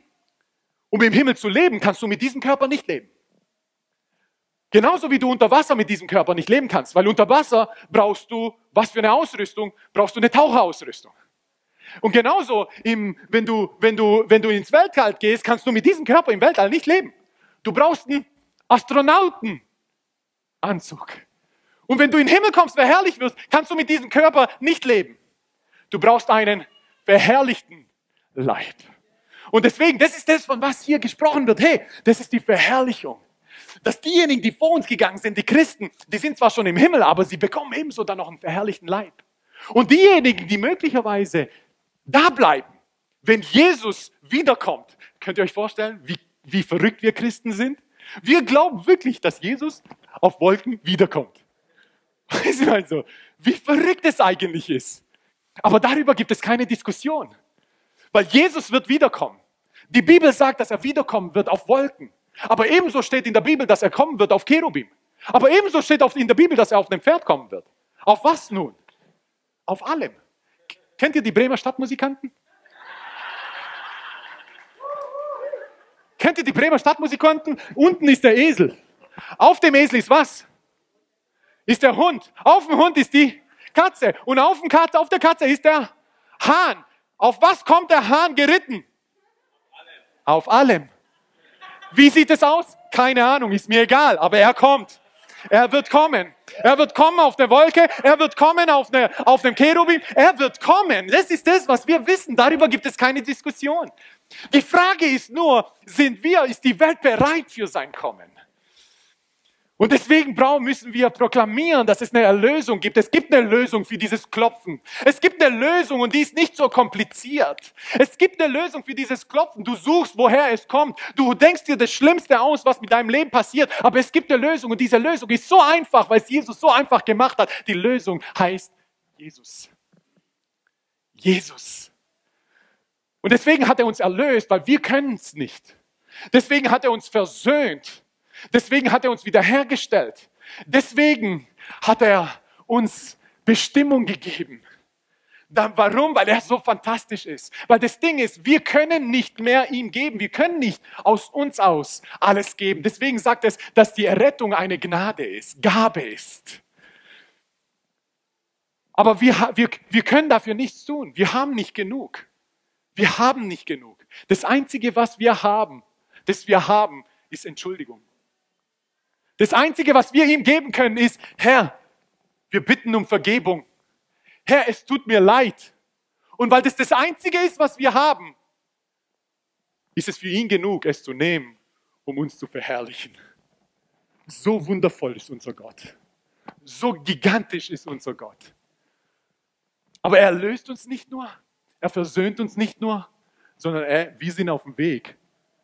um 0.89 1.01
im 1.01 1.13
Himmel 1.13 1.37
zu 1.37 1.49
leben, 1.49 1.79
kannst 1.79 2.01
du 2.01 2.07
mit 2.07 2.21
diesem 2.21 2.41
Körper 2.41 2.67
nicht 2.67 2.87
leben. 2.87 3.09
Genauso 4.71 5.09
wie 5.09 5.19
du 5.19 5.31
unter 5.31 5.49
Wasser 5.49 5.75
mit 5.75 5.89
diesem 5.89 6.07
Körper 6.07 6.33
nicht 6.33 6.49
leben 6.49 6.67
kannst, 6.67 6.95
weil 6.95 7.07
unter 7.07 7.29
Wasser 7.29 7.69
brauchst 7.89 8.29
du, 8.31 8.53
was 8.71 8.91
für 8.91 8.99
eine 8.99 9.13
Ausrüstung? 9.13 9.71
Brauchst 9.93 10.15
du 10.15 10.19
eine 10.19 10.29
Taucherausrüstung. 10.29 11.13
Und 12.01 12.11
genauso, 12.11 12.67
im, 12.83 13.17
wenn, 13.29 13.45
du, 13.45 13.75
wenn, 13.79 13.95
du, 13.95 14.25
wenn 14.27 14.41
du 14.41 14.49
ins 14.49 14.71
Weltall 14.71 15.13
gehst, 15.13 15.43
kannst 15.43 15.67
du 15.67 15.71
mit 15.71 15.85
diesem 15.85 16.03
Körper 16.03 16.31
im 16.31 16.41
Weltall 16.41 16.69
nicht 16.69 16.87
leben. 16.87 17.13
Du 17.63 17.71
brauchst 17.71 18.07
einen 18.07 18.25
Astronautenanzug. 18.67 19.61
Und 21.87 21.99
wenn 21.99 22.09
du 22.09 22.17
in 22.17 22.25
den 22.25 22.35
Himmel 22.35 22.51
kommst, 22.51 22.75
verherrlicht 22.75 23.19
wirst, 23.19 23.37
kannst 23.51 23.69
du 23.69 23.75
mit 23.75 23.87
diesem 23.89 24.09
Körper 24.09 24.49
nicht 24.59 24.83
leben. 24.83 25.17
Du 25.91 25.99
brauchst 25.99 26.29
einen 26.29 26.65
verherrlichten 27.05 27.85
Leib. 28.33 28.75
Und 29.51 29.63
deswegen, 29.63 29.99
das 29.99 30.17
ist 30.17 30.27
das, 30.27 30.45
von 30.45 30.59
was 30.59 30.81
hier 30.83 30.97
gesprochen 30.97 31.45
wird. 31.45 31.59
Hey, 31.59 31.81
das 32.03 32.19
ist 32.19 32.33
die 32.33 32.39
Verherrlichung 32.39 33.21
dass 33.83 34.01
diejenigen, 34.01 34.41
die 34.41 34.51
vor 34.51 34.71
uns 34.71 34.87
gegangen 34.87 35.17
sind, 35.17 35.37
die 35.37 35.43
Christen, 35.43 35.91
die 36.07 36.17
sind 36.17 36.37
zwar 36.37 36.49
schon 36.49 36.65
im 36.65 36.77
Himmel, 36.77 37.03
aber 37.03 37.25
sie 37.25 37.37
bekommen 37.37 37.73
ebenso 37.73 38.03
dann 38.03 38.17
noch 38.17 38.27
einen 38.27 38.37
verherrlichten 38.37 38.87
Leib. 38.87 39.13
Und 39.69 39.91
diejenigen, 39.91 40.47
die 40.47 40.57
möglicherweise 40.57 41.49
da 42.05 42.29
bleiben, 42.29 42.67
wenn 43.21 43.41
Jesus 43.41 44.11
wiederkommt, 44.21 44.97
könnt 45.19 45.37
ihr 45.37 45.43
euch 45.43 45.53
vorstellen, 45.53 45.99
wie, 46.03 46.19
wie 46.43 46.63
verrückt 46.63 47.01
wir 47.01 47.11
Christen 47.11 47.51
sind? 47.51 47.79
Wir 48.21 48.43
glauben 48.43 48.85
wirklich, 48.85 49.19
dass 49.19 49.41
Jesus 49.41 49.81
auf 50.21 50.39
Wolken 50.39 50.79
wiederkommt. 50.83 51.43
Weißt 52.29 52.61
du 52.61 52.71
also, 52.71 53.03
wie 53.39 53.53
verrückt 53.53 54.05
es 54.05 54.19
eigentlich 54.19 54.69
ist. 54.69 55.03
Aber 55.61 55.79
darüber 55.79 56.13
gibt 56.13 56.31
es 56.31 56.41
keine 56.41 56.65
Diskussion. 56.65 57.33
Weil 58.11 58.25
Jesus 58.25 58.71
wird 58.71 58.87
wiederkommen. 58.87 59.39
Die 59.89 60.01
Bibel 60.01 60.31
sagt, 60.33 60.59
dass 60.59 60.71
er 60.71 60.83
wiederkommen 60.83 61.33
wird 61.35 61.49
auf 61.49 61.67
Wolken. 61.67 62.11
Aber 62.43 62.69
ebenso 62.69 63.01
steht 63.01 63.25
in 63.27 63.33
der 63.33 63.41
Bibel, 63.41 63.65
dass 63.65 63.81
er 63.81 63.89
kommen 63.89 64.19
wird 64.19 64.31
auf 64.31 64.45
Cherubim. 64.45 64.89
Aber 65.27 65.49
ebenso 65.49 65.81
steht 65.81 66.01
in 66.15 66.27
der 66.27 66.35
Bibel, 66.35 66.55
dass 66.55 66.71
er 66.71 66.79
auf 66.79 66.89
dem 66.89 67.01
Pferd 67.01 67.25
kommen 67.25 67.49
wird. 67.49 67.65
Auf 68.03 68.23
was 68.23 68.51
nun? 68.51 68.75
Auf 69.65 69.85
allem. 69.85 70.13
Kennt 70.97 71.15
ihr 71.15 71.21
die 71.21 71.31
Bremer 71.31 71.57
Stadtmusikanten? 71.57 72.31
Kennt 76.17 76.37
ihr 76.37 76.43
die 76.43 76.53
Bremer 76.53 76.79
Stadtmusikanten? 76.79 77.59
Unten 77.75 78.07
ist 78.07 78.23
der 78.23 78.37
Esel. 78.37 78.77
Auf 79.37 79.59
dem 79.59 79.75
Esel 79.75 79.99
ist 79.99 80.09
was? 80.09 80.45
Ist 81.65 81.83
der 81.83 81.95
Hund. 81.95 82.31
Auf 82.43 82.67
dem 82.67 82.77
Hund 82.77 82.97
ist 82.97 83.13
die 83.13 83.41
Katze. 83.73 84.13
Und 84.25 84.39
auf, 84.39 84.59
dem 84.59 84.69
Katze, 84.69 84.99
auf 84.99 85.09
der 85.09 85.19
Katze 85.19 85.45
ist 85.45 85.65
der 85.65 85.89
Hahn. 86.39 86.85
Auf 87.17 87.41
was 87.41 87.63
kommt 87.65 87.91
der 87.91 88.07
Hahn 88.07 88.35
geritten? 88.35 88.85
Auf 90.23 90.49
allem. 90.49 90.89
Wie 91.95 92.09
sieht 92.09 92.29
es 92.29 92.43
aus? 92.43 92.77
Keine 92.91 93.25
Ahnung, 93.25 93.51
ist 93.51 93.69
mir 93.69 93.81
egal, 93.81 94.17
aber 94.17 94.37
er 94.37 94.53
kommt. 94.53 94.99
Er 95.49 95.71
wird 95.71 95.89
kommen. 95.89 96.33
Er 96.63 96.77
wird 96.77 96.95
kommen 96.95 97.19
auf 97.19 97.35
der 97.35 97.49
Wolke. 97.49 97.87
Er 98.03 98.17
wird 98.17 98.35
kommen 98.35 98.69
auf, 98.69 98.91
eine, 98.93 99.09
auf 99.27 99.41
dem 99.41 99.53
Cherubim. 99.55 100.01
Er 100.15 100.37
wird 100.39 100.59
kommen. 100.59 101.07
Das 101.07 101.29
ist 101.29 101.45
das, 101.45 101.67
was 101.67 101.85
wir 101.87 102.05
wissen. 102.07 102.35
Darüber 102.35 102.67
gibt 102.67 102.85
es 102.85 102.97
keine 102.97 103.21
Diskussion. 103.21 103.91
Die 104.53 104.61
Frage 104.61 105.05
ist 105.05 105.29
nur, 105.29 105.71
sind 105.85 106.23
wir, 106.23 106.43
ist 106.45 106.63
die 106.63 106.79
Welt 106.79 107.01
bereit 107.01 107.45
für 107.49 107.67
sein 107.67 107.91
Kommen? 107.91 108.31
Und 109.77 109.91
deswegen 109.91 110.35
müssen 110.61 110.93
wir 110.93 111.09
proklamieren, 111.09 111.85
dass 111.85 111.99
es 111.99 112.13
eine 112.13 112.23
Erlösung 112.23 112.79
gibt. 112.79 112.95
Es 112.95 113.11
gibt 113.11 113.33
eine 113.33 113.45
Lösung 113.45 113.83
für 113.83 113.97
dieses 113.97 114.29
Klopfen. 114.31 114.79
Es 115.03 115.19
gibt 115.19 115.43
eine 115.43 115.53
Lösung 115.53 115.99
und 115.99 116.13
die 116.13 116.21
ist 116.21 116.33
nicht 116.33 116.55
so 116.55 116.69
kompliziert. 116.69 117.73
Es 117.99 118.17
gibt 118.17 118.41
eine 118.41 118.53
Lösung 118.53 118.85
für 118.85 118.95
dieses 118.95 119.27
Klopfen. 119.27 119.65
Du 119.65 119.75
suchst, 119.75 120.17
woher 120.17 120.53
es 120.53 120.65
kommt. 120.65 120.97
Du 121.17 121.33
denkst 121.33 121.65
dir 121.65 121.75
das 121.75 121.91
Schlimmste 121.91 122.39
aus, 122.39 122.63
was 122.63 122.79
mit 122.79 122.93
deinem 122.93 123.09
Leben 123.09 123.29
passiert. 123.29 123.69
Aber 123.83 123.99
es 123.99 124.13
gibt 124.13 124.31
eine 124.31 124.41
Lösung 124.47 124.71
und 124.71 124.79
diese 124.79 124.97
Lösung 124.97 125.29
ist 125.29 125.49
so 125.49 125.59
einfach, 125.59 126.09
weil 126.09 126.21
es 126.21 126.29
Jesus 126.29 126.57
so 126.57 126.71
einfach 126.71 127.03
gemacht 127.03 127.37
hat. 127.37 127.49
Die 127.67 127.73
Lösung 127.73 128.23
heißt 128.39 128.71
Jesus. 129.17 129.69
Jesus. 131.15 131.91
Und 133.19 133.31
deswegen 133.31 133.67
hat 133.67 133.79
er 133.79 133.87
uns 133.87 133.99
erlöst, 133.99 134.49
weil 134.49 134.65
wir 134.67 134.79
können 134.79 135.15
es 135.15 135.33
nicht. 135.33 135.75
Deswegen 136.31 136.71
hat 136.71 136.85
er 136.85 136.91
uns 136.91 137.09
versöhnt. 137.09 138.04
Deswegen 138.53 138.91
hat 138.91 139.05
er 139.05 139.11
uns 139.11 139.25
wiederhergestellt. 139.25 140.29
Deswegen 140.65 141.47
hat 141.81 142.01
er 142.01 142.33
uns 142.67 143.17
Bestimmung 143.43 144.05
gegeben. 144.05 144.61
Dann 145.49 145.73
warum? 145.77 146.15
Weil 146.15 146.27
er 146.27 146.41
so 146.41 146.59
fantastisch 146.59 147.25
ist. 147.25 147.53
Weil 147.67 147.79
das 147.79 147.99
Ding 147.99 148.19
ist, 148.19 148.45
wir 148.45 148.59
können 148.59 149.09
nicht 149.09 149.39
mehr 149.39 149.71
ihm 149.71 149.91
geben. 149.91 150.19
Wir 150.19 150.29
können 150.29 150.59
nicht 150.59 150.81
aus 151.03 151.29
uns 151.29 151.59
aus 151.59 152.01
alles 152.19 152.57
geben. 152.57 152.83
Deswegen 152.83 153.19
sagt 153.19 153.45
es, 153.45 153.57
dass 153.73 153.93
die 153.93 154.05
Errettung 154.05 154.53
eine 154.53 154.77
Gnade 154.77 155.25
ist, 155.25 155.61
Gabe 155.61 156.01
ist. 156.01 156.61
Aber 158.93 159.21
wir, 159.21 159.51
wir, 159.55 159.69
wir 159.89 160.03
können 160.03 160.29
dafür 160.29 160.53
nichts 160.53 160.85
tun. 160.85 161.11
Wir 161.15 161.33
haben 161.33 161.53
nicht 161.53 161.73
genug. 161.73 162.27
Wir 162.95 163.17
haben 163.17 163.47
nicht 163.47 163.65
genug. 163.65 164.05
Das 164.27 164.45
Einzige, 164.45 164.95
was 164.95 165.19
wir 165.19 165.43
haben, 165.43 165.83
das 166.25 166.47
wir 166.47 166.67
haben, 166.67 167.03
ist 167.29 167.45
Entschuldigung. 167.45 168.01
Das 169.37 169.53
Einzige, 169.53 169.93
was 169.93 170.13
wir 170.13 170.25
ihm 170.25 170.43
geben 170.43 170.71
können, 170.71 170.97
ist, 170.97 171.19
Herr, 171.37 171.77
wir 172.49 172.63
bitten 172.63 172.95
um 172.95 173.05
Vergebung. 173.05 173.65
Herr, 174.45 174.69
es 174.69 174.85
tut 174.85 175.05
mir 175.07 175.19
leid. 175.19 175.73
Und 176.37 176.51
weil 176.51 176.61
das 176.61 176.75
das 176.75 176.91
Einzige 176.91 177.39
ist, 177.39 177.59
was 177.59 177.77
wir 177.77 177.93
haben, 177.93 178.35
ist 179.93 180.07
es 180.07 180.17
für 180.17 180.27
ihn 180.27 180.47
genug, 180.47 180.85
es 180.85 181.03
zu 181.03 181.13
nehmen, 181.13 181.57
um 182.03 182.17
uns 182.17 182.37
zu 182.37 182.47
verherrlichen. 182.47 183.17
So 184.27 184.65
wundervoll 184.65 185.15
ist 185.15 185.29
unser 185.29 185.53
Gott. 185.53 185.95
So 186.63 186.93
gigantisch 186.93 187.69
ist 187.69 187.87
unser 187.87 188.13
Gott. 188.13 188.53
Aber 190.01 190.19
er 190.19 190.31
löst 190.31 190.69
uns 190.69 190.85
nicht 190.85 191.09
nur, 191.09 191.29
er 191.79 191.89
versöhnt 191.89 192.39
uns 192.39 192.57
nicht 192.57 192.79
nur, 192.81 193.07
sondern 193.57 193.83
er, 193.83 194.19
wir 194.19 194.31
sind 194.31 194.49
auf 194.49 194.63
dem 194.63 194.77
Weg, 194.77 195.17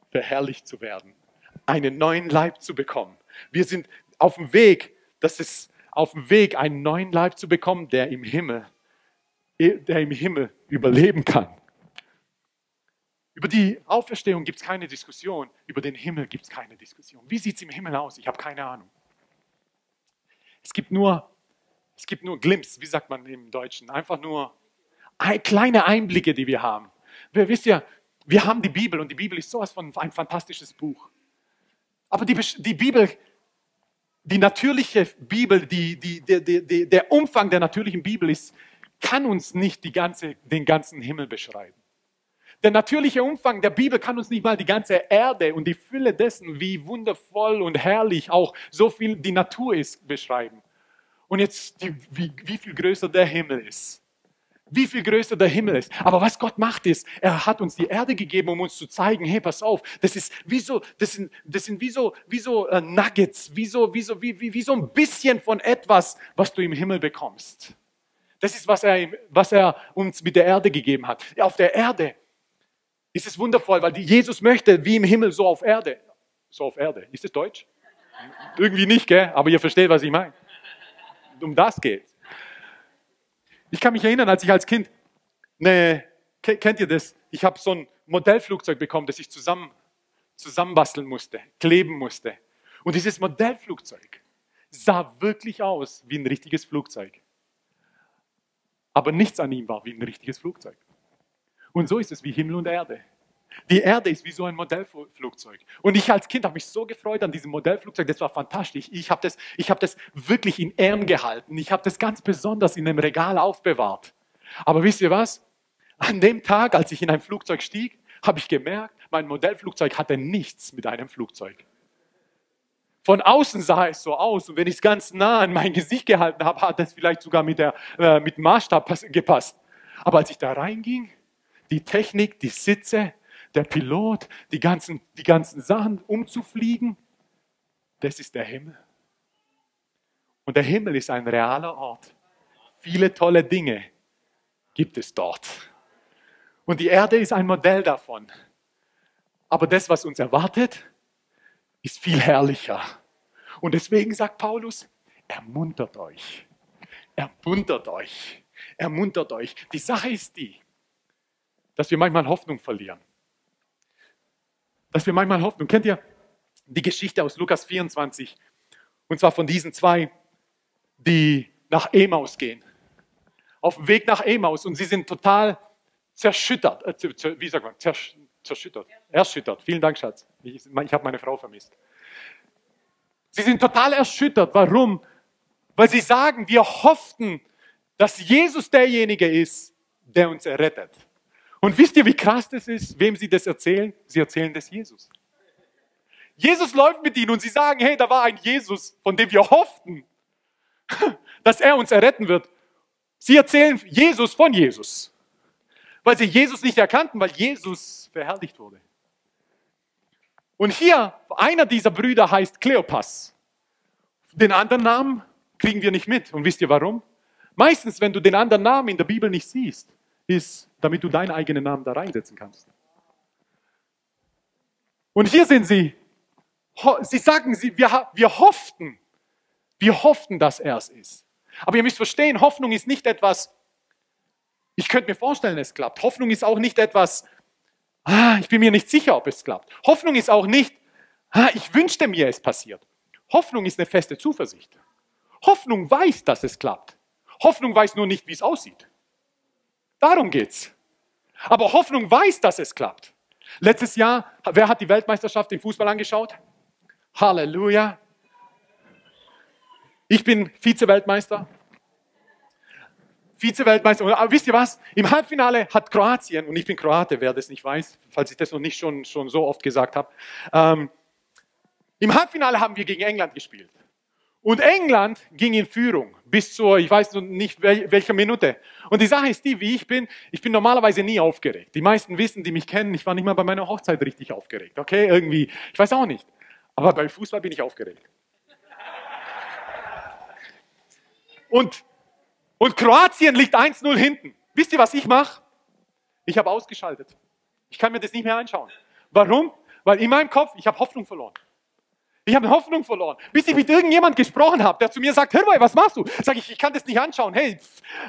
verherrlicht 0.09 0.67
zu 0.67 0.81
werden, 0.81 1.13
einen 1.65 1.97
neuen 1.97 2.29
Leib 2.29 2.61
zu 2.61 2.73
bekommen. 2.73 3.17
Wir 3.49 3.63
sind 3.63 3.87
auf 4.17 4.35
dem 4.35 4.53
Weg, 4.53 4.95
dass 5.19 5.39
es 5.39 5.69
auf 5.91 6.11
dem 6.13 6.29
Weg, 6.29 6.57
einen 6.57 6.81
neuen 6.81 7.11
Leib 7.11 7.37
zu 7.37 7.47
bekommen, 7.47 7.89
der 7.89 8.09
im 8.09 8.23
Himmel, 8.23 8.65
der 9.59 10.01
im 10.01 10.11
Himmel 10.11 10.53
überleben 10.67 11.25
kann. 11.25 11.49
Über 13.33 13.47
die 13.47 13.79
Auferstehung 13.85 14.43
gibt 14.43 14.59
es 14.59 14.63
keine 14.63 14.87
Diskussion, 14.87 15.49
über 15.65 15.81
den 15.81 15.95
Himmel 15.95 16.27
gibt 16.27 16.43
es 16.43 16.49
keine 16.49 16.77
Diskussion. 16.77 17.23
Wie 17.27 17.37
sieht 17.37 17.55
es 17.55 17.61
im 17.61 17.69
Himmel 17.69 17.95
aus? 17.95 18.17
Ich 18.17 18.27
habe 18.27 18.37
keine 18.37 18.65
Ahnung. 18.65 18.89
Es 20.63 20.73
gibt 20.73 20.91
nur, 20.91 21.29
es 21.97 22.05
gibt 22.05 22.23
nur 22.23 22.39
Glimps, 22.39 22.79
wie 22.79 22.85
sagt 22.85 23.09
man 23.09 23.25
im 23.25 23.49
Deutschen, 23.51 23.89
einfach 23.89 24.19
nur 24.21 24.55
kleine 25.43 25.85
Einblicke, 25.85 26.33
die 26.33 26.47
wir 26.47 26.61
haben. 26.61 26.91
Wir 27.31 27.47
wisst 27.47 27.65
ja, 27.65 27.83
wir 28.25 28.45
haben 28.45 28.61
die 28.61 28.69
Bibel 28.69 28.99
und 28.99 29.09
die 29.09 29.15
Bibel 29.15 29.37
ist 29.37 29.49
sowas 29.49 29.71
von 29.71 29.91
ein 29.95 30.11
fantastisches 30.11 30.73
Buch. 30.73 31.09
Aber 32.09 32.25
die, 32.25 32.35
die 32.35 32.73
Bibel 32.73 33.09
die 34.23 34.37
natürliche 34.37 35.05
Bibel, 35.19 35.65
die, 35.65 35.99
die, 35.99 36.21
die, 36.21 36.65
die, 36.65 36.89
der 36.89 37.11
Umfang 37.11 37.49
der 37.49 37.59
natürlichen 37.59 38.03
Bibel 38.03 38.29
ist, 38.29 38.53
kann 38.99 39.25
uns 39.25 39.53
nicht 39.53 39.83
die 39.83 39.91
ganze, 39.91 40.35
den 40.45 40.65
ganzen 40.65 41.01
Himmel 41.01 41.27
beschreiben. 41.27 41.75
Der 42.63 42.69
natürliche 42.69 43.23
Umfang 43.23 43.61
der 43.61 43.71
Bibel 43.71 43.97
kann 43.97 44.19
uns 44.19 44.29
nicht 44.29 44.43
mal 44.43 44.55
die 44.55 44.65
ganze 44.65 44.93
Erde 45.09 45.55
und 45.55 45.65
die 45.67 45.73
Fülle 45.73 46.13
dessen, 46.13 46.59
wie 46.59 46.85
wundervoll 46.85 47.61
und 47.61 47.77
herrlich 47.77 48.29
auch 48.29 48.53
so 48.69 48.91
viel 48.91 49.15
die 49.15 49.31
Natur 49.31 49.73
ist, 49.73 50.07
beschreiben. 50.07 50.61
Und 51.27 51.39
jetzt, 51.39 51.81
die, 51.81 51.95
wie, 52.11 52.31
wie 52.43 52.57
viel 52.57 52.75
größer 52.75 53.09
der 53.09 53.25
Himmel 53.25 53.65
ist 53.65 54.00
wie 54.71 54.87
viel 54.87 55.03
größer 55.03 55.35
der 55.35 55.49
Himmel 55.49 55.75
ist. 55.75 55.91
Aber 55.99 56.19
was 56.21 56.39
Gott 56.39 56.57
macht 56.57 56.87
ist, 56.87 57.05
er 57.19 57.45
hat 57.45 57.61
uns 57.61 57.75
die 57.75 57.85
Erde 57.85 58.15
gegeben, 58.15 58.49
um 58.49 58.61
uns 58.61 58.77
zu 58.77 58.87
zeigen, 58.87 59.25
hey, 59.25 59.41
pass 59.41 59.61
auf, 59.61 59.81
das 59.99 60.15
ist 60.15 60.33
wie 60.45 60.59
so, 60.59 60.81
das 60.97 61.13
sind, 61.13 61.31
das 61.43 61.65
sind 61.65 61.79
wie 61.79 61.89
so, 61.89 62.15
wie 62.27 62.39
so 62.39 62.67
uh, 62.69 62.79
Nuggets, 62.79 63.55
wie 63.55 63.65
so, 63.65 63.93
wie 63.93 64.01
so, 64.01 64.19
wie, 64.21 64.39
wie, 64.39 64.53
wie 64.53 64.61
so 64.61 64.73
ein 64.73 64.91
bisschen 64.93 65.39
von 65.39 65.59
etwas, 65.59 66.17
was 66.35 66.51
du 66.53 66.61
im 66.61 66.71
Himmel 66.71 66.99
bekommst. 66.99 67.75
Das 68.39 68.55
ist, 68.55 68.67
was 68.67 68.83
er, 68.83 69.09
was 69.29 69.51
er 69.51 69.75
uns 69.93 70.23
mit 70.23 70.35
der 70.35 70.45
Erde 70.45 70.71
gegeben 70.71 71.05
hat. 71.05 71.23
Auf 71.39 71.57
der 71.57 71.75
Erde 71.75 72.15
ist 73.13 73.27
es 73.27 73.37
wundervoll, 73.37 73.81
weil 73.81 73.91
die 73.91 74.01
Jesus 74.01 74.41
möchte, 74.41 74.83
wie 74.83 74.95
im 74.95 75.03
Himmel, 75.03 75.31
so 75.31 75.45
auf 75.45 75.61
Erde. 75.61 75.99
So 76.49 76.65
auf 76.65 76.77
Erde. 76.77 77.07
Ist 77.11 77.23
das 77.23 77.31
Deutsch? 77.31 77.67
Irgendwie 78.57 78.85
nicht, 78.85 79.05
gell? 79.05 79.31
Aber 79.35 79.49
ihr 79.49 79.59
versteht, 79.59 79.89
was 79.89 80.01
ich 80.01 80.11
meine. 80.11 80.33
Um 81.41 81.55
das 81.55 81.79
geht 81.79 82.10
ich 83.71 83.79
kann 83.79 83.93
mich 83.93 84.03
erinnern, 84.03 84.29
als 84.29 84.43
ich 84.43 84.51
als 84.51 84.65
Kind, 84.65 84.91
ne, 85.57 86.03
kennt 86.41 86.79
ihr 86.79 86.87
das? 86.87 87.15
Ich 87.31 87.43
habe 87.43 87.57
so 87.57 87.71
ein 87.71 87.87
Modellflugzeug 88.05 88.77
bekommen, 88.77 89.07
das 89.07 89.17
ich 89.17 89.31
zusammen, 89.31 89.71
zusammenbasteln 90.35 91.07
musste, 91.07 91.39
kleben 91.59 91.97
musste. 91.97 92.37
Und 92.83 92.95
dieses 92.95 93.19
Modellflugzeug 93.19 94.21
sah 94.69 95.15
wirklich 95.19 95.61
aus 95.61 96.03
wie 96.05 96.17
ein 96.19 96.27
richtiges 96.27 96.65
Flugzeug. 96.65 97.21
Aber 98.93 99.13
nichts 99.13 99.39
an 99.39 99.51
ihm 99.51 99.67
war 99.69 99.85
wie 99.85 99.93
ein 99.93 100.01
richtiges 100.01 100.37
Flugzeug. 100.37 100.77
Und 101.71 101.87
so 101.87 101.99
ist 101.99 102.11
es 102.11 102.23
wie 102.23 102.31
Himmel 102.33 102.55
und 102.55 102.67
Erde. 102.67 103.01
Die 103.69 103.81
Erde 103.81 104.09
ist 104.09 104.25
wie 104.25 104.31
so 104.31 104.45
ein 104.45 104.55
Modellflugzeug. 104.55 105.59
Und 105.81 105.95
ich 105.95 106.11
als 106.11 106.27
Kind 106.27 106.45
habe 106.45 106.53
mich 106.53 106.65
so 106.65 106.85
gefreut 106.85 107.23
an 107.23 107.31
diesem 107.31 107.51
Modellflugzeug. 107.51 108.07
Das 108.07 108.21
war 108.21 108.29
fantastisch. 108.29 108.89
Ich 108.91 109.11
habe 109.11 109.21
das, 109.21 109.37
hab 109.59 109.79
das 109.79 109.97
wirklich 110.13 110.59
in 110.59 110.73
Ehren 110.77 111.05
gehalten. 111.05 111.57
Ich 111.57 111.71
habe 111.71 111.83
das 111.83 111.99
ganz 111.99 112.21
besonders 112.21 112.77
in 112.77 112.87
einem 112.87 112.99
Regal 112.99 113.37
aufbewahrt. 113.37 114.13
Aber 114.65 114.83
wisst 114.83 115.01
ihr 115.01 115.09
was? 115.09 115.45
An 115.97 116.19
dem 116.19 116.43
Tag, 116.43 116.75
als 116.75 116.91
ich 116.91 117.01
in 117.01 117.09
ein 117.09 117.21
Flugzeug 117.21 117.61
stieg, 117.61 117.99
habe 118.23 118.39
ich 118.39 118.47
gemerkt, 118.47 118.95
mein 119.09 119.27
Modellflugzeug 119.27 119.97
hatte 119.97 120.17
nichts 120.17 120.73
mit 120.73 120.87
einem 120.87 121.07
Flugzeug. 121.07 121.65
Von 123.03 123.21
außen 123.21 123.61
sah 123.61 123.87
es 123.87 124.03
so 124.03 124.15
aus 124.15 124.47
und 124.49 124.57
wenn 124.57 124.67
ich 124.67 124.75
es 124.75 124.81
ganz 124.81 125.11
nah 125.13 125.39
an 125.39 125.53
mein 125.53 125.73
Gesicht 125.73 126.05
gehalten 126.05 126.45
habe, 126.45 126.61
hat 126.61 126.79
es 126.79 126.93
vielleicht 126.93 127.23
sogar 127.23 127.41
mit, 127.41 127.57
der, 127.57 127.73
äh, 127.97 128.19
mit 128.19 128.37
Maßstab 128.37 129.11
gepasst. 129.11 129.57
Aber 130.03 130.19
als 130.19 130.29
ich 130.29 130.37
da 130.37 130.53
reinging, 130.53 131.09
die 131.71 131.83
Technik, 131.83 132.39
die 132.39 132.49
Sitze, 132.49 133.13
der 133.55 133.63
Pilot, 133.63 134.27
die 134.51 134.59
ganzen, 134.59 135.01
die 135.13 135.23
ganzen 135.23 135.61
Sachen 135.61 135.99
umzufliegen, 136.07 136.97
das 137.99 138.19
ist 138.19 138.35
der 138.35 138.45
Himmel. 138.45 138.77
Und 140.45 140.57
der 140.57 140.63
Himmel 140.63 140.95
ist 140.95 141.09
ein 141.09 141.27
realer 141.27 141.75
Ort. 141.77 142.15
Viele 142.79 143.13
tolle 143.13 143.43
Dinge 143.43 143.83
gibt 144.73 144.97
es 144.97 145.13
dort. 145.13 145.47
Und 146.65 146.79
die 146.79 146.87
Erde 146.87 147.17
ist 147.17 147.31
ein 147.31 147.45
Modell 147.45 147.83
davon. 147.83 148.31
Aber 149.49 149.67
das, 149.67 149.89
was 149.89 150.05
uns 150.05 150.17
erwartet, 150.19 150.83
ist 151.81 151.99
viel 151.99 152.19
herrlicher. 152.19 152.81
Und 153.59 153.73
deswegen 153.73 154.13
sagt 154.13 154.37
Paulus, 154.37 154.89
ermuntert 155.27 155.97
euch. 155.97 156.47
Ermuntert 157.15 157.87
euch. 157.87 158.43
Ermuntert 158.77 159.31
euch. 159.33 159.55
Die 159.73 159.79
Sache 159.79 160.09
ist 160.09 160.35
die, 160.37 160.59
dass 161.75 161.91
wir 161.91 161.97
manchmal 161.97 162.25
Hoffnung 162.27 162.59
verlieren 162.59 162.99
dass 164.91 165.05
wir 165.05 165.13
manchmal 165.13 165.41
Hoffnung. 165.41 165.67
Kennt 165.67 165.85
ihr 165.85 165.99
die 166.65 166.81
Geschichte 166.81 167.23
aus 167.23 167.37
Lukas 167.37 167.65
24? 167.65 168.35
Und 169.07 169.19
zwar 169.19 169.31
von 169.31 169.47
diesen 169.47 169.73
zwei, 169.73 170.11
die 170.97 171.49
nach 171.69 171.91
Emaus 171.93 172.37
gehen. 172.37 172.63
Auf 173.61 173.75
dem 173.75 173.87
Weg 173.87 174.07
nach 174.07 174.21
Emaus 174.21 174.65
und 174.65 174.75
sie 174.75 174.85
sind 174.85 175.07
total 175.07 175.57
zerschüttert. 176.13 176.83
Äh, 177.03 177.39
wie 177.39 177.47
sagt 177.47 177.63
man? 177.63 177.75
Zersch 177.77 178.15
zerschüttert. 178.43 178.87
Erschüttert. 179.09 179.61
Vielen 179.61 179.81
Dank, 179.81 179.97
Schatz. 179.97 180.25
Ich, 180.41 180.65
ich 180.65 180.93
habe 180.93 181.03
meine 181.03 181.19
Frau 181.19 181.37
vermisst. 181.37 181.71
Sie 183.29 183.43
sind 183.43 183.59
total 183.59 183.93
erschüttert. 183.93 184.53
Warum? 184.53 185.01
Weil 185.75 185.89
sie 185.89 186.01
sagen, 186.01 186.47
wir 186.47 186.63
hofften, 186.63 187.39
dass 187.97 188.19
Jesus 188.19 188.69
derjenige 188.69 189.27
ist, 189.27 189.73
der 190.03 190.29
uns 190.29 190.45
errettet. 190.45 190.91
Und 191.61 191.77
wisst 191.77 191.95
ihr, 191.95 192.05
wie 192.05 192.13
krass 192.13 192.49
das 192.49 192.67
ist, 192.67 192.99
wem 192.99 193.15
sie 193.15 193.29
das 193.29 193.45
erzählen? 193.45 193.93
Sie 194.07 194.19
erzählen 194.19 194.53
das 194.53 194.69
Jesus. 194.69 195.09
Jesus 196.35 196.73
läuft 196.73 197.03
mit 197.03 197.15
ihnen 197.15 197.29
und 197.29 197.41
sie 197.41 197.49
sagen, 197.49 197.79
hey, 197.79 197.95
da 197.95 198.09
war 198.09 198.23
ein 198.23 198.37
Jesus, 198.41 198.97
von 199.03 199.15
dem 199.15 199.31
wir 199.31 199.41
hofften, 199.41 200.03
dass 201.43 201.61
er 201.61 201.77
uns 201.77 201.91
erretten 201.91 202.27
wird. 202.27 202.49
Sie 203.19 203.37
erzählen 203.37 203.79
Jesus 203.85 204.33
von 204.33 204.51
Jesus, 204.51 205.13
weil 206.03 206.17
sie 206.17 206.25
Jesus 206.25 206.63
nicht 206.63 206.79
erkannten, 206.79 207.19
weil 207.19 207.31
Jesus 207.31 208.09
verherrlicht 208.11 208.57
wurde. 208.57 208.81
Und 210.57 210.73
hier, 210.73 211.13
einer 211.29 211.67
dieser 211.67 211.91
Brüder 211.91 212.29
heißt 212.29 212.59
Kleopas. 212.59 213.35
Den 214.31 214.51
anderen 214.51 214.81
Namen 214.81 215.21
kriegen 215.59 215.81
wir 215.83 215.91
nicht 215.91 216.07
mit. 216.07 216.33
Und 216.33 216.43
wisst 216.43 216.61
ihr 216.61 216.69
warum? 216.69 217.03
Meistens, 217.55 218.01
wenn 218.01 218.13
du 218.13 218.19
den 218.19 218.33
anderen 218.33 218.63
Namen 218.63 218.89
in 218.89 218.97
der 218.97 219.03
Bibel 219.03 219.29
nicht 219.29 219.47
siehst, 219.47 219.89
ist, 220.25 220.70
damit 220.81 221.03
du 221.03 221.09
deinen 221.09 221.31
eigenen 221.31 221.63
Namen 221.63 221.83
da 221.83 221.93
reinsetzen 221.93 222.35
kannst. 222.35 222.67
Und 225.13 225.27
hier 225.27 225.45
sind 225.45 225.65
sie. 225.65 225.95
Sie 227.01 227.17
sagen, 227.17 227.53
sie, 227.53 227.77
wir, 227.77 228.07
wir 228.13 228.39
hofften, 228.39 228.97
wir 229.77 230.03
hofften, 230.03 230.39
dass 230.39 230.59
er 230.59 230.77
es 230.77 230.89
ist. 230.89 231.25
Aber 231.65 231.77
ihr 231.77 231.83
müsst 231.83 231.97
verstehen, 231.97 232.39
Hoffnung 232.39 232.71
ist 232.71 232.87
nicht 232.87 233.05
etwas, 233.05 233.53
ich 234.75 234.87
könnte 234.87 235.11
mir 235.11 235.15
vorstellen, 235.15 235.57
es 235.57 235.73
klappt. 235.73 236.01
Hoffnung 236.01 236.31
ist 236.31 236.43
auch 236.43 236.57
nicht 236.57 236.79
etwas, 236.79 237.25
ah, 238.03 238.37
ich 238.39 238.47
bin 238.47 238.61
mir 238.61 238.71
nicht 238.71 238.89
sicher, 238.89 239.15
ob 239.15 239.27
es 239.27 239.43
klappt. 239.43 239.69
Hoffnung 239.85 240.15
ist 240.15 240.29
auch 240.29 240.47
nicht, 240.47 240.73
ah, 241.31 241.49
ich 241.53 241.73
wünschte 241.73 242.07
mir, 242.07 242.27
es 242.27 242.39
passiert. 242.39 242.87
Hoffnung 243.31 243.65
ist 243.65 243.79
eine 243.79 243.85
feste 243.85 244.17
Zuversicht. 244.17 244.79
Hoffnung 245.45 245.89
weiß, 245.91 246.23
dass 246.23 246.43
es 246.43 246.57
klappt. 246.57 246.97
Hoffnung 247.43 247.75
weiß 247.75 247.95
nur 247.95 248.07
nicht, 248.07 248.27
wie 248.27 248.33
es 248.33 248.41
aussieht. 248.41 248.87
Darum 250.01 250.31
geht's. 250.31 250.71
Aber 251.45 251.71
Hoffnung 251.71 252.09
weiß, 252.09 252.41
dass 252.41 252.59
es 252.59 252.73
klappt. 252.73 253.13
Letztes 253.59 253.95
Jahr, 253.95 254.25
wer 254.51 254.67
hat 254.67 254.81
die 254.81 254.89
Weltmeisterschaft 254.89 255.51
im 255.51 255.59
Fußball 255.59 255.87
angeschaut? 255.87 256.33
Halleluja. 257.15 257.99
Ich 260.07 260.23
bin 260.23 260.51
Vize-Weltmeister. 260.59 261.47
Vize-Weltmeister. 263.37 264.17
Aber 264.17 264.31
wisst 264.31 264.47
ihr 264.47 264.53
was? 264.53 264.79
Im 264.95 265.09
Halbfinale 265.09 265.67
hat 265.71 265.91
Kroatien, 265.91 266.47
und 266.47 266.55
ich 266.55 266.65
bin 266.65 266.75
Kroate, 266.75 267.21
wer 267.21 267.33
das 267.33 267.49
nicht 267.49 267.63
weiß, 267.63 267.97
falls 268.09 268.31
ich 268.31 268.37
das 268.37 268.51
noch 268.51 268.59
nicht 268.59 268.77
schon, 268.77 269.05
schon 269.05 269.29
so 269.29 269.45
oft 269.45 269.61
gesagt 269.61 269.95
habe. 269.95 270.11
Ähm, 270.51 270.89
Im 271.99 272.13
Halbfinale 272.13 272.59
haben 272.59 272.75
wir 272.75 272.85
gegen 272.85 273.03
England 273.03 273.35
gespielt. 273.35 273.69
Und 274.43 274.59
England 274.59 275.21
ging 275.33 275.53
in 275.53 275.65
Führung 275.67 276.15
bis 276.25 276.55
zur, 276.55 276.79
ich 276.79 276.89
weiß 276.89 277.13
noch 277.13 277.21
nicht 277.21 277.61
welcher 277.61 278.13
Minute. 278.13 278.57
Und 278.89 279.01
die 279.01 279.07
Sache 279.07 279.27
ist 279.27 279.45
die, 279.45 279.59
wie 279.59 279.75
ich 279.75 279.85
bin, 279.85 280.07
ich 280.31 280.41
bin 280.41 280.51
normalerweise 280.51 281.03
nie 281.03 281.19
aufgeregt. 281.19 281.75
Die 281.75 281.81
meisten 281.81 282.17
wissen, 282.17 282.43
die 282.43 282.51
mich 282.51 282.65
kennen, 282.65 282.93
ich 282.93 283.05
war 283.05 283.13
nicht 283.13 283.25
mal 283.25 283.33
bei 283.33 283.43
meiner 283.43 283.67
Hochzeit 283.67 284.01
richtig 284.01 284.31
aufgeregt. 284.31 284.79
Okay, 284.79 285.07
irgendwie, 285.07 285.51
ich 285.71 285.79
weiß 285.79 285.93
auch 285.93 286.05
nicht. 286.05 286.25
Aber 286.75 286.93
beim 286.93 287.09
Fußball 287.09 287.41
bin 287.41 287.51
ich 287.51 287.61
aufgeregt. 287.61 288.01
Und, 291.49 291.83
und 292.57 292.77
Kroatien 292.77 293.35
liegt 293.35 293.55
1-0 293.55 293.95
hinten. 293.95 294.33
Wisst 294.53 294.71
ihr, 294.73 294.79
was 294.79 294.93
ich 294.93 295.05
mache? 295.05 295.41
Ich 296.25 296.37
habe 296.37 296.49
ausgeschaltet. 296.49 297.15
Ich 297.69 297.77
kann 297.77 297.91
mir 297.91 297.99
das 297.99 298.13
nicht 298.13 298.23
mehr 298.23 298.37
anschauen. 298.37 298.71
Warum? 299.11 299.51
Weil 299.83 300.01
in 300.01 300.09
meinem 300.09 300.29
Kopf, 300.29 300.53
ich 300.55 300.65
habe 300.65 300.79
Hoffnung 300.79 301.05
verloren. 301.05 301.33
Ich 302.23 302.35
habe 302.35 302.47
Hoffnung 302.49 302.83
verloren. 302.83 303.17
Bis 303.31 303.47
ich 303.47 303.55
mit 303.55 303.67
irgendjemand 303.67 304.15
gesprochen 304.15 304.63
habe, 304.63 304.77
der 304.79 304.91
zu 304.91 304.99
mir 304.99 305.11
sagt, 305.11 305.33
Hör 305.33 305.41
was 305.57 305.73
machst 305.73 305.97
du? 305.97 306.05
Sag 306.21 306.37
ich, 306.37 306.51
ich 306.51 306.57
kann 306.57 306.71
das 306.71 306.85
nicht 306.85 306.99
anschauen. 306.99 307.33
Hey, 307.33 307.57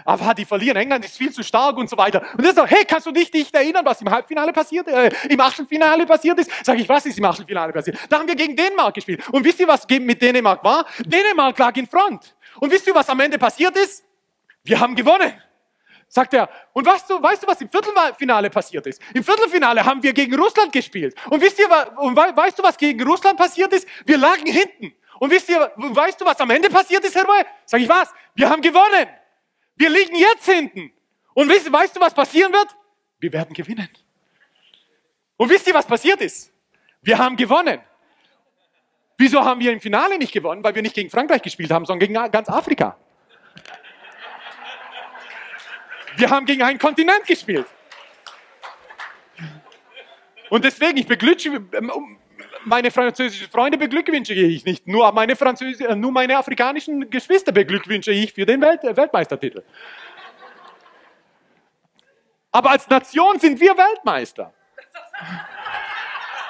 aber 0.04 0.34
die 0.34 0.44
verlieren, 0.44 0.76
England 0.76 1.06
ist 1.06 1.16
viel 1.16 1.32
zu 1.32 1.42
stark 1.42 1.78
und 1.78 1.88
so 1.88 1.96
weiter. 1.96 2.22
Und 2.36 2.44
er 2.44 2.52
sagt, 2.52 2.70
hey, 2.70 2.84
kannst 2.84 3.06
du 3.06 3.10
nicht 3.10 3.32
dich 3.32 3.52
erinnern, 3.54 3.86
was 3.86 4.02
im 4.02 4.10
Halbfinale 4.10 4.52
passiert, 4.52 4.86
äh, 4.88 5.10
im 5.30 5.40
Achtelfinale 5.40 6.04
passiert 6.04 6.38
ist? 6.38 6.50
Sag 6.62 6.78
ich, 6.78 6.86
was 6.90 7.06
ist 7.06 7.16
im 7.16 7.24
Achtelfinale 7.24 7.72
passiert? 7.72 7.98
Da 8.10 8.18
haben 8.18 8.28
wir 8.28 8.36
gegen 8.36 8.54
Dänemark 8.54 8.94
gespielt. 8.94 9.26
Und 9.32 9.44
wisst 9.44 9.60
ihr, 9.60 9.68
was 9.68 9.88
mit 9.88 10.20
Dänemark 10.20 10.62
war? 10.62 10.84
Dänemark 11.06 11.58
lag 11.58 11.74
in 11.76 11.86
Front. 11.86 12.36
Und 12.60 12.70
wisst 12.70 12.86
ihr, 12.86 12.94
was 12.94 13.08
am 13.08 13.18
Ende 13.18 13.38
passiert 13.38 13.74
ist? 13.78 14.04
Wir 14.62 14.78
haben 14.78 14.94
gewonnen. 14.94 15.32
Sagt 16.14 16.34
er, 16.34 16.46
und 16.74 16.84
weißt 16.84 17.08
du, 17.08 17.22
weißt 17.22 17.42
du, 17.42 17.46
was 17.46 17.58
im 17.62 17.70
Viertelfinale 17.70 18.50
passiert 18.50 18.86
ist? 18.86 19.00
Im 19.14 19.24
Viertelfinale 19.24 19.82
haben 19.82 20.02
wir 20.02 20.12
gegen 20.12 20.38
Russland 20.38 20.70
gespielt. 20.70 21.14
Und 21.30 21.40
wisst 21.40 21.58
ihr, 21.58 21.66
und 21.96 22.14
weißt 22.14 22.58
du, 22.58 22.62
was 22.62 22.76
gegen 22.76 23.02
Russland 23.02 23.38
passiert 23.38 23.72
ist? 23.72 23.88
Wir 24.04 24.18
lagen 24.18 24.44
hinten. 24.44 24.92
Und 25.18 25.30
wisst 25.30 25.48
ihr, 25.48 25.72
weißt 25.74 26.20
du, 26.20 26.26
was 26.26 26.38
am 26.38 26.50
Ende 26.50 26.68
passiert 26.68 27.02
ist, 27.02 27.14
Herr 27.14 27.24
Roy? 27.24 27.42
Sag 27.64 27.80
ich 27.80 27.88
was? 27.88 28.12
Wir 28.34 28.50
haben 28.50 28.60
gewonnen. 28.60 29.06
Wir 29.76 29.88
liegen 29.88 30.14
jetzt 30.14 30.44
hinten. 30.44 30.92
Und 31.32 31.48
wisst, 31.48 31.72
weißt 31.72 31.96
du, 31.96 32.00
was 32.00 32.12
passieren 32.12 32.52
wird? 32.52 32.68
Wir 33.18 33.32
werden 33.32 33.54
gewinnen. 33.54 33.88
Und 35.38 35.48
wisst 35.48 35.66
ihr, 35.66 35.72
was 35.72 35.86
passiert 35.86 36.20
ist? 36.20 36.52
Wir 37.00 37.16
haben 37.16 37.38
gewonnen. 37.38 37.80
Wieso 39.16 39.42
haben 39.42 39.60
wir 39.60 39.72
im 39.72 39.80
Finale 39.80 40.18
nicht 40.18 40.32
gewonnen? 40.32 40.62
Weil 40.62 40.74
wir 40.74 40.82
nicht 40.82 40.94
gegen 40.94 41.08
Frankreich 41.08 41.40
gespielt 41.40 41.70
haben, 41.70 41.86
sondern 41.86 42.06
gegen 42.06 42.30
ganz 42.30 42.50
Afrika. 42.50 42.98
Wir 46.22 46.30
haben 46.30 46.46
gegen 46.46 46.62
einen 46.62 46.78
Kontinent 46.78 47.26
gespielt. 47.26 47.66
Und 50.50 50.64
deswegen, 50.64 50.98
ich 50.98 51.06
beglückwünsche, 51.08 51.66
meine 52.64 52.92
französischen 52.92 53.50
Freunde 53.50 53.76
beglückwünsche 53.76 54.32
ich 54.32 54.64
nicht, 54.64 54.86
nur 54.86 55.10
meine, 55.10 55.34
Französ 55.34 55.80
nur 55.96 56.12
meine 56.12 56.38
afrikanischen 56.38 57.10
Geschwister 57.10 57.50
beglückwünsche 57.50 58.12
ich 58.12 58.32
für 58.32 58.46
den 58.46 58.60
Welt 58.60 58.84
Weltmeistertitel. 58.84 59.64
Aber 62.52 62.70
als 62.70 62.88
Nation 62.88 63.40
sind 63.40 63.58
wir 63.58 63.76
Weltmeister. 63.76 64.54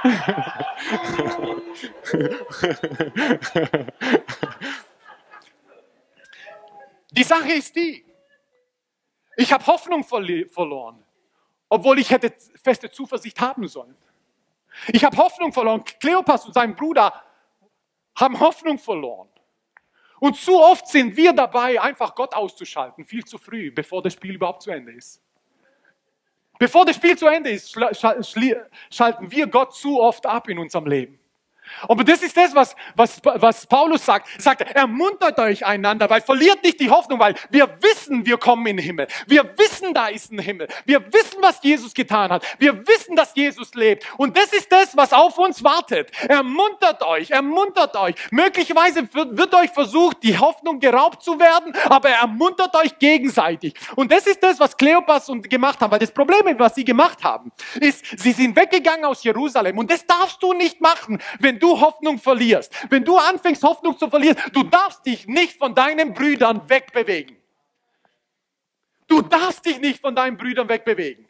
Die 7.13 7.25
Sache 7.25 7.53
ist 7.53 7.77
die, 7.77 8.05
ich 9.37 9.53
habe 9.53 9.67
Hoffnung 9.67 10.05
verloren, 10.05 11.03
obwohl 11.69 11.99
ich 11.99 12.11
hätte 12.11 12.35
feste 12.63 12.91
Zuversicht 12.91 13.41
haben 13.41 13.67
sollen. 13.67 13.97
Ich 14.89 15.05
habe 15.05 15.17
Hoffnung 15.17 15.53
verloren. 15.53 15.85
Kleopas 15.85 16.47
und 16.47 16.55
sein 16.55 16.75
Bruder 16.75 17.13
haben 18.15 18.39
Hoffnung 18.39 18.79
verloren. 18.79 19.29
Und 20.21 20.37
zu 20.37 20.57
oft 20.57 20.87
sind 20.87 21.17
wir 21.17 21.33
dabei, 21.33 21.81
einfach 21.81 22.15
Gott 22.15 22.35
auszuschalten, 22.35 23.05
viel 23.05 23.25
zu 23.25 23.39
früh, 23.39 23.71
bevor 23.71 24.03
das 24.03 24.13
Spiel 24.13 24.37
überhaupt 24.37 24.63
zu 24.63 24.71
Ende 24.71 24.93
ist. 24.93 25.21
Bevor 26.59 26.85
das 26.85 26.97
Spiel 26.97 27.19
zu 27.19 27.27
Ende 27.27 27.51
ist, 27.51 27.73
schalten 27.73 29.31
wir 29.31 29.47
Gott 29.49 29.75
zu 29.75 30.01
oft 30.01 30.25
ab 30.27 30.49
in 30.49 30.59
unserem 30.59 30.87
Leben. 30.87 31.19
Aber 31.89 32.05
das 32.05 32.23
ist 32.23 32.37
das, 32.37 32.55
was, 32.55 32.75
was, 32.95 33.21
was 33.23 33.67
Paulus 33.67 34.05
sagt. 34.05 34.29
Er 34.37 34.43
sagt, 34.43 34.63
ermuntert 34.63 35.39
euch 35.39 35.65
einander, 35.65 36.09
weil 36.11 36.21
verliert 36.21 36.63
nicht 36.63 36.81
die 36.81 36.91
Hoffnung, 36.91 37.19
weil 37.19 37.35
wir 37.51 37.69
wissen, 37.81 38.27
wir 38.27 38.39
kommen 38.39 38.67
in 38.67 38.77
den 38.77 38.85
Himmel. 38.85 39.07
Wir 39.27 39.45
wissen, 39.57 39.95
da 39.95 40.09
ist 40.09 40.33
ein 40.33 40.39
Himmel. 40.39 40.69
Wir 40.85 41.05
wissen, 41.13 41.39
was 41.41 41.63
Jesus 41.63 41.95
getan 41.95 42.31
hat. 42.31 42.45
Wir 42.59 42.87
wissen, 42.87 43.17
dass 43.17 43.35
Jesus 43.35 43.75
lebt. 43.75 44.07
Und 44.17 44.37
das 44.37 44.53
ist 44.53 44.71
das, 44.71 44.97
was 44.97 45.13
auf 45.13 45.39
uns 45.39 45.63
wartet. 45.65 46.11
Ermuntert 46.29 47.03
euch, 47.03 47.31
ermuntert 47.31 47.97
euch. 47.97 48.15
Möglicherweise 48.31 49.13
wird, 49.13 49.37
wird 49.37 49.55
euch 49.55 49.71
versucht, 49.71 50.23
die 50.23 50.39
Hoffnung 50.39 50.81
geraubt 50.81 51.23
zu 51.23 51.39
werden, 51.39 51.75
aber 51.89 52.11
ermuntert 52.11 52.75
euch 52.77 52.99
gegenseitig. 52.99 53.75
Und 53.97 54.13
das 54.13 54.27
ist 54.27 54.43
das, 54.43 54.61
was 54.61 54.77
Kleopas 54.77 55.29
und 55.29 55.49
gemacht 55.49 55.81
haben. 55.81 55.91
Weil 55.91 55.99
das 55.99 56.13
Problem, 56.13 56.59
was 56.59 56.75
sie 56.75 56.85
gemacht 56.85 57.23
haben, 57.23 57.53
ist, 57.81 58.05
sie 58.19 58.33
sind 58.33 58.57
weggegangen 58.57 59.05
aus 59.05 59.25
Jerusalem. 59.25 59.79
Und 59.79 59.91
das 59.91 60.07
darfst 60.07 60.43
du 60.43 60.53
nicht 60.53 60.81
machen, 60.81 61.21
wenn 61.39 61.59
du 61.63 61.81
Hoffnung 61.81 62.19
verlierst, 62.19 62.73
wenn 62.91 63.05
du 63.05 63.17
anfängst, 63.17 63.63
Hoffnung 63.63 63.97
zu 63.97 64.09
verlieren, 64.09 64.37
du 64.53 64.63
darfst 64.65 65.07
dich 65.07 65.27
nicht 65.27 65.59
von 65.59 65.75
deinen 65.75 66.13
Brüdern 66.13 66.69
wegbewegen. 66.69 67.37
Du 69.07 69.23
darfst 69.23 69.65
dich 69.65 69.79
nicht 69.81 70.01
von 70.01 70.15
deinen 70.15 70.37
Brüdern 70.37 70.69
wegbewegen. 70.69 71.27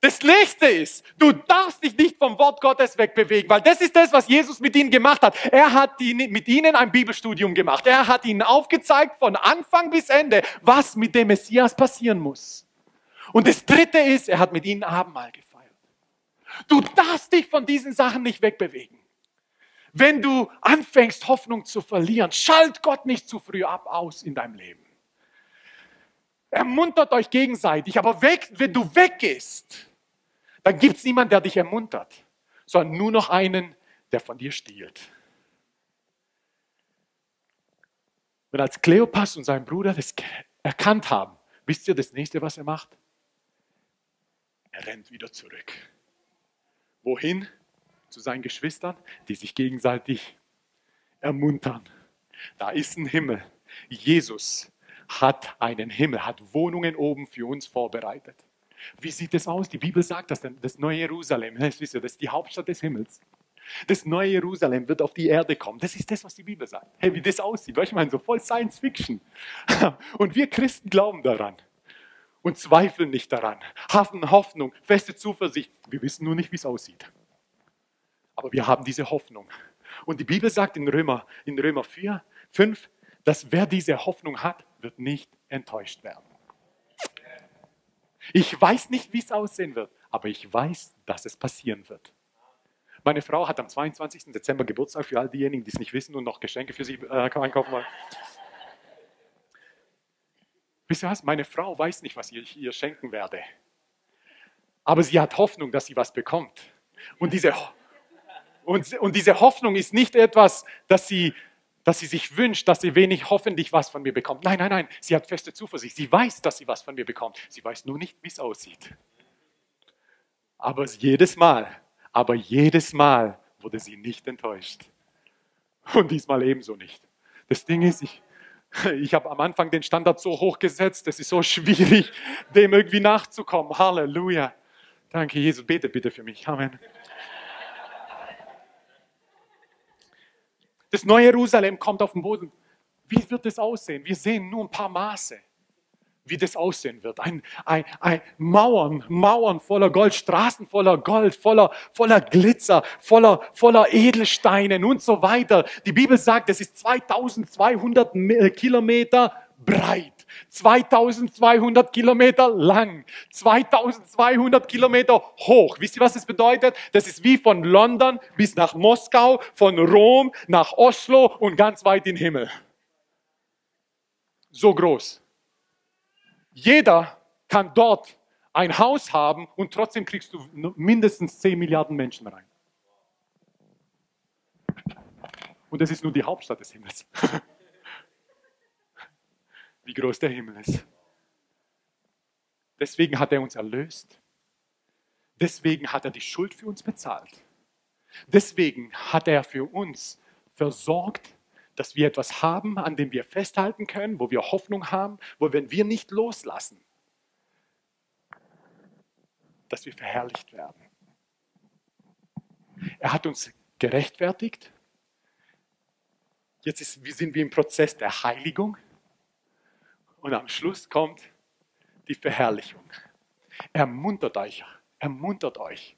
Das 0.00 0.20
nächste 0.20 0.66
ist, 0.66 1.04
du 1.16 1.30
darfst 1.30 1.80
dich 1.84 1.96
nicht 1.96 2.18
vom 2.18 2.36
Wort 2.36 2.60
Gottes 2.60 2.98
wegbewegen, 2.98 3.48
weil 3.48 3.60
das 3.60 3.80
ist 3.80 3.94
das, 3.94 4.12
was 4.12 4.26
Jesus 4.26 4.58
mit 4.58 4.74
ihnen 4.74 4.90
gemacht 4.90 5.22
hat. 5.22 5.36
Er 5.52 5.72
hat 5.72 6.00
mit 6.00 6.48
ihnen 6.48 6.74
ein 6.74 6.90
Bibelstudium 6.90 7.54
gemacht. 7.54 7.86
Er 7.86 8.08
hat 8.08 8.24
ihnen 8.24 8.42
aufgezeigt 8.42 9.16
von 9.20 9.36
Anfang 9.36 9.90
bis 9.90 10.08
Ende, 10.08 10.42
was 10.60 10.96
mit 10.96 11.14
dem 11.14 11.28
Messias 11.28 11.76
passieren 11.76 12.18
muss. 12.18 12.66
Und 13.32 13.46
das 13.46 13.64
dritte 13.64 13.98
ist, 13.98 14.28
er 14.28 14.40
hat 14.40 14.52
mit 14.52 14.64
ihnen 14.64 14.82
Abendmahl 14.82 15.30
gefeiert. 15.30 15.41
Du 16.68 16.80
darfst 16.80 17.32
dich 17.32 17.46
von 17.46 17.66
diesen 17.66 17.92
Sachen 17.92 18.22
nicht 18.22 18.42
wegbewegen. 18.42 18.98
Wenn 19.92 20.22
du 20.22 20.50
anfängst, 20.62 21.28
Hoffnung 21.28 21.64
zu 21.64 21.82
verlieren, 21.82 22.32
schalt 22.32 22.82
Gott 22.82 23.04
nicht 23.04 23.28
zu 23.28 23.38
früh 23.38 23.62
ab 23.62 23.86
aus 23.86 24.22
in 24.22 24.34
deinem 24.34 24.54
Leben. 24.54 24.84
Ermuntert 26.50 27.12
euch 27.12 27.30
gegenseitig, 27.30 27.98
aber 27.98 28.20
weg, 28.22 28.48
wenn 28.52 28.72
du 28.72 28.94
weggehst, 28.94 29.88
dann 30.62 30.78
gibt 30.78 30.96
es 30.96 31.04
niemanden, 31.04 31.30
der 31.30 31.40
dich 31.40 31.56
ermuntert, 31.56 32.24
sondern 32.66 32.96
nur 32.96 33.10
noch 33.10 33.28
einen, 33.30 33.74
der 34.12 34.20
von 34.20 34.38
dir 34.38 34.52
stiehlt. 34.52 35.00
Und 38.50 38.60
als 38.60 38.80
Kleopas 38.80 39.36
und 39.36 39.44
sein 39.44 39.64
Bruder 39.64 39.94
das 39.94 40.14
erkannt 40.62 41.10
haben, 41.10 41.36
wisst 41.66 41.88
ihr 41.88 41.94
das 41.94 42.12
nächste, 42.12 42.40
was 42.40 42.58
er 42.58 42.64
macht? 42.64 42.96
Er 44.70 44.86
rennt 44.86 45.10
wieder 45.10 45.32
zurück. 45.32 45.72
Wohin? 47.02 47.46
Zu 48.08 48.20
seinen 48.20 48.42
Geschwistern, 48.42 48.96
die 49.28 49.34
sich 49.34 49.54
gegenseitig 49.54 50.36
ermuntern. 51.20 51.82
Da 52.58 52.70
ist 52.70 52.98
ein 52.98 53.06
Himmel. 53.06 53.42
Jesus 53.88 54.70
hat 55.08 55.56
einen 55.58 55.90
Himmel, 55.90 56.26
hat 56.26 56.42
Wohnungen 56.52 56.94
oben 56.96 57.26
für 57.26 57.46
uns 57.46 57.66
vorbereitet. 57.66 58.36
Wie 59.00 59.10
sieht 59.10 59.32
es 59.34 59.46
aus? 59.46 59.68
Die 59.68 59.78
Bibel 59.78 60.02
sagt, 60.02 60.30
dass 60.30 60.40
das 60.40 60.78
neue 60.78 60.98
Jerusalem, 60.98 61.56
das 61.58 61.80
ist 61.80 62.20
die 62.20 62.28
Hauptstadt 62.28 62.68
des 62.68 62.80
Himmels. 62.80 63.20
Das 63.86 64.04
neue 64.04 64.30
Jerusalem 64.30 64.88
wird 64.88 65.00
auf 65.00 65.14
die 65.14 65.28
Erde 65.28 65.54
kommen. 65.56 65.78
Das 65.78 65.94
ist 65.94 66.10
das, 66.10 66.24
was 66.24 66.34
die 66.34 66.42
Bibel 66.42 66.66
sagt. 66.66 66.86
Hey, 66.98 67.14
wie 67.14 67.22
das 67.22 67.38
aussieht. 67.38 67.76
Du, 67.76 67.80
ich 67.80 67.92
meine, 67.92 68.10
so 68.10 68.18
voll 68.18 68.40
Science 68.40 68.78
Fiction. 68.78 69.20
Und 70.18 70.34
wir 70.34 70.48
Christen 70.48 70.90
glauben 70.90 71.22
daran 71.22 71.56
und 72.42 72.58
zweifeln 72.58 73.10
nicht 73.10 73.32
daran, 73.32 73.58
haben 73.90 74.30
Hoffnung, 74.30 74.72
feste 74.82 75.14
Zuversicht. 75.14 75.72
Wir 75.88 76.02
wissen 76.02 76.24
nur 76.24 76.34
nicht, 76.34 76.52
wie 76.52 76.56
es 76.56 76.66
aussieht. 76.66 77.10
Aber 78.34 78.52
wir 78.52 78.66
haben 78.66 78.84
diese 78.84 79.10
Hoffnung. 79.10 79.48
Und 80.04 80.20
die 80.20 80.24
Bibel 80.24 80.50
sagt 80.50 80.76
in 80.76 80.88
Römer, 80.88 81.26
in 81.44 81.58
Römer 81.58 81.84
4, 81.84 82.22
5, 82.50 82.90
dass 83.24 83.52
wer 83.52 83.66
diese 83.66 84.04
Hoffnung 84.04 84.42
hat, 84.42 84.64
wird 84.80 84.98
nicht 84.98 85.30
enttäuscht 85.48 86.02
werden. 86.02 86.24
Ich 88.32 88.60
weiß 88.60 88.90
nicht, 88.90 89.12
wie 89.12 89.18
es 89.18 89.32
aussehen 89.32 89.74
wird, 89.74 89.90
aber 90.10 90.28
ich 90.28 90.52
weiß, 90.52 90.94
dass 91.06 91.26
es 91.26 91.36
passieren 91.36 91.88
wird. 91.88 92.12
Meine 93.04 93.20
Frau 93.20 93.48
hat 93.48 93.58
am 93.58 93.68
22. 93.68 94.32
Dezember 94.32 94.64
Geburtstag 94.64 95.04
für 95.04 95.18
all 95.18 95.28
diejenigen, 95.28 95.64
die 95.64 95.70
es 95.70 95.78
nicht 95.78 95.92
wissen 95.92 96.14
und 96.14 96.22
noch 96.24 96.38
Geschenke 96.38 96.72
für 96.72 96.84
sie 96.84 96.94
äh, 96.94 97.08
einkaufen 97.08 97.72
wollen. 97.72 97.86
Wisst 100.92 101.04
ihr 101.04 101.08
was? 101.08 101.22
Meine 101.22 101.46
Frau 101.46 101.78
weiß 101.78 102.02
nicht, 102.02 102.16
was 102.16 102.30
ich 102.32 102.54
ihr 102.54 102.70
schenken 102.70 103.12
werde. 103.12 103.42
Aber 104.84 105.02
sie 105.02 105.18
hat 105.18 105.38
Hoffnung, 105.38 105.72
dass 105.72 105.86
sie 105.86 105.96
was 105.96 106.12
bekommt. 106.12 106.60
Und 107.18 107.32
diese, 107.32 107.54
und, 108.62 108.92
und 108.98 109.16
diese 109.16 109.40
Hoffnung 109.40 109.74
ist 109.74 109.94
nicht 109.94 110.14
etwas, 110.14 110.66
dass 110.88 111.08
sie, 111.08 111.32
dass 111.82 112.00
sie 112.00 112.04
sich 112.04 112.36
wünscht, 112.36 112.68
dass 112.68 112.82
sie 112.82 112.94
wenig 112.94 113.30
hoffentlich 113.30 113.72
was 113.72 113.88
von 113.88 114.02
mir 114.02 114.12
bekommt. 114.12 114.44
Nein, 114.44 114.58
nein, 114.58 114.68
nein. 114.68 114.88
Sie 115.00 115.16
hat 115.16 115.26
feste 115.26 115.54
Zuversicht. 115.54 115.96
Sie 115.96 116.12
weiß, 116.12 116.42
dass 116.42 116.58
sie 116.58 116.68
was 116.68 116.82
von 116.82 116.94
mir 116.94 117.06
bekommt. 117.06 117.38
Sie 117.48 117.64
weiß 117.64 117.86
nur 117.86 117.96
nicht, 117.96 118.18
wie 118.20 118.28
es 118.28 118.38
aussieht. 118.38 118.94
Aber 120.58 120.84
jedes 120.84 121.36
Mal, 121.36 121.74
aber 122.12 122.34
jedes 122.34 122.92
Mal 122.92 123.38
wurde 123.60 123.78
sie 123.78 123.96
nicht 123.96 124.28
enttäuscht. 124.28 124.82
Und 125.94 126.10
diesmal 126.10 126.42
ebenso 126.42 126.76
nicht. 126.76 127.02
Das 127.48 127.64
Ding 127.64 127.80
ist, 127.80 128.02
ich, 128.02 128.22
ich 129.00 129.14
habe 129.14 129.30
am 129.30 129.40
Anfang 129.40 129.70
den 129.70 129.82
Standard 129.82 130.20
so 130.20 130.30
hoch 130.32 130.58
gesetzt, 130.58 131.06
es 131.06 131.20
ist 131.20 131.28
so 131.28 131.42
schwierig, 131.42 132.10
dem 132.54 132.72
irgendwie 132.72 133.00
nachzukommen. 133.00 133.76
Halleluja. 133.78 134.54
Danke, 135.10 135.38
Jesus. 135.38 135.64
Bete 135.66 135.88
bitte 135.88 136.10
für 136.10 136.22
mich. 136.22 136.46
Amen. 136.48 136.78
Das 140.90 141.04
neue 141.04 141.24
Jerusalem 141.24 141.78
kommt 141.78 142.02
auf 142.02 142.12
den 142.12 142.22
Boden. 142.22 142.52
Wie 143.06 143.30
wird 143.30 143.46
es 143.46 143.58
aussehen? 143.58 144.04
Wir 144.04 144.14
sehen 144.14 144.48
nur 144.48 144.64
ein 144.64 144.70
paar 144.70 144.88
Maße, 144.88 145.38
wie 146.24 146.36
das 146.36 146.56
aussehen 146.56 147.02
wird. 147.02 147.20
Ein, 147.20 147.42
ein, 147.64 147.84
ein 148.00 148.20
Mauern, 148.38 149.04
Mauern 149.08 149.60
voller 149.60 149.90
Gold, 149.90 150.14
Straßen 150.14 150.68
voller 150.68 150.98
Gold, 150.98 151.34
voller, 151.34 151.70
voller 151.92 152.20
Glitzer, 152.20 152.82
voller, 153.00 153.40
voller 153.52 153.92
Edelsteine 153.92 154.84
und 154.86 155.02
so 155.02 155.22
weiter. 155.22 155.64
Die 155.84 155.92
Bibel 155.92 156.16
sagt, 156.18 156.48
es 156.50 156.60
ist 156.60 156.78
2200 156.78 158.12
Kilometer 158.56 159.32
breit. 159.64 160.12
2200 160.48 161.92
Kilometer 161.92 162.48
lang, 162.48 163.04
2200 163.30 164.66
Kilometer 164.66 165.22
hoch. 165.40 165.76
Wisst 165.78 165.96
ihr, 165.96 166.00
was 166.00 166.14
das 166.14 166.24
bedeutet? 166.24 166.74
Das 166.92 167.06
ist 167.06 167.22
wie 167.22 167.36
von 167.36 167.64
London 167.64 168.18
bis 168.36 168.56
nach 168.56 168.74
Moskau, 168.74 169.40
von 169.54 169.78
Rom 169.78 170.32
nach 170.48 170.72
Oslo 170.72 171.26
und 171.38 171.56
ganz 171.56 171.84
weit 171.84 172.06
in 172.06 172.14
den 172.14 172.18
Himmel. 172.18 172.50
So 174.50 174.74
groß. 174.74 175.21
Jeder 176.52 177.20
kann 177.48 177.72
dort 177.74 178.18
ein 178.52 178.78
Haus 178.78 179.12
haben 179.12 179.48
und 179.56 179.72
trotzdem 179.72 180.04
kriegst 180.04 180.32
du 180.32 180.46
mindestens 180.76 181.38
10 181.40 181.58
Milliarden 181.58 181.96
Menschen 181.96 182.26
rein. 182.26 182.44
Und 185.70 185.80
das 185.80 185.90
ist 185.90 186.04
nur 186.04 186.12
die 186.12 186.22
Hauptstadt 186.22 186.60
des 186.60 186.70
Himmels. 186.70 187.06
wie 189.84 189.94
groß 189.94 190.18
der 190.18 190.30
Himmel 190.30 190.56
ist. 190.58 190.84
Deswegen 192.78 193.18
hat 193.18 193.32
er 193.32 193.40
uns 193.40 193.56
erlöst. 193.56 194.20
Deswegen 195.40 195.88
hat 195.92 196.04
er 196.04 196.10
die 196.10 196.20
Schuld 196.20 196.54
für 196.54 196.66
uns 196.66 196.82
bezahlt. 196.82 197.42
Deswegen 198.26 198.92
hat 198.92 199.28
er 199.28 199.44
für 199.44 199.64
uns 199.64 200.20
versorgt, 200.54 201.34
dass 201.82 201.96
wir 201.96 202.06
etwas 202.06 202.42
haben, 202.42 202.78
an 202.78 202.94
dem 202.94 203.10
wir 203.10 203.24
festhalten 203.24 203.88
können, 203.88 204.20
wo 204.20 204.30
wir 204.30 204.40
Hoffnung 204.40 204.92
haben, 204.92 205.18
wo 205.40 205.52
wenn 205.52 205.72
wir 205.72 205.84
nicht 205.84 206.12
loslassen, 206.12 206.80
dass 209.68 209.84
wir 209.84 209.92
verherrlicht 209.92 210.52
werden. 210.52 210.80
Er 213.00 213.12
hat 213.12 213.26
uns 213.26 213.52
gerechtfertigt. 213.80 214.72
Jetzt 216.60 216.80
ist, 216.80 217.04
sind 217.04 217.34
wir 217.34 217.42
im 217.42 217.50
Prozess 217.50 217.96
der 217.96 218.22
Heiligung. 218.22 218.76
Und 220.20 220.34
am 220.34 220.46
Schluss 220.46 220.88
kommt 220.88 221.20
die 222.06 222.14
Verherrlichung. 222.14 222.88
Ermuntert 223.72 224.36
euch, 224.36 224.64
ermuntert 225.00 225.58
euch. 225.58 225.96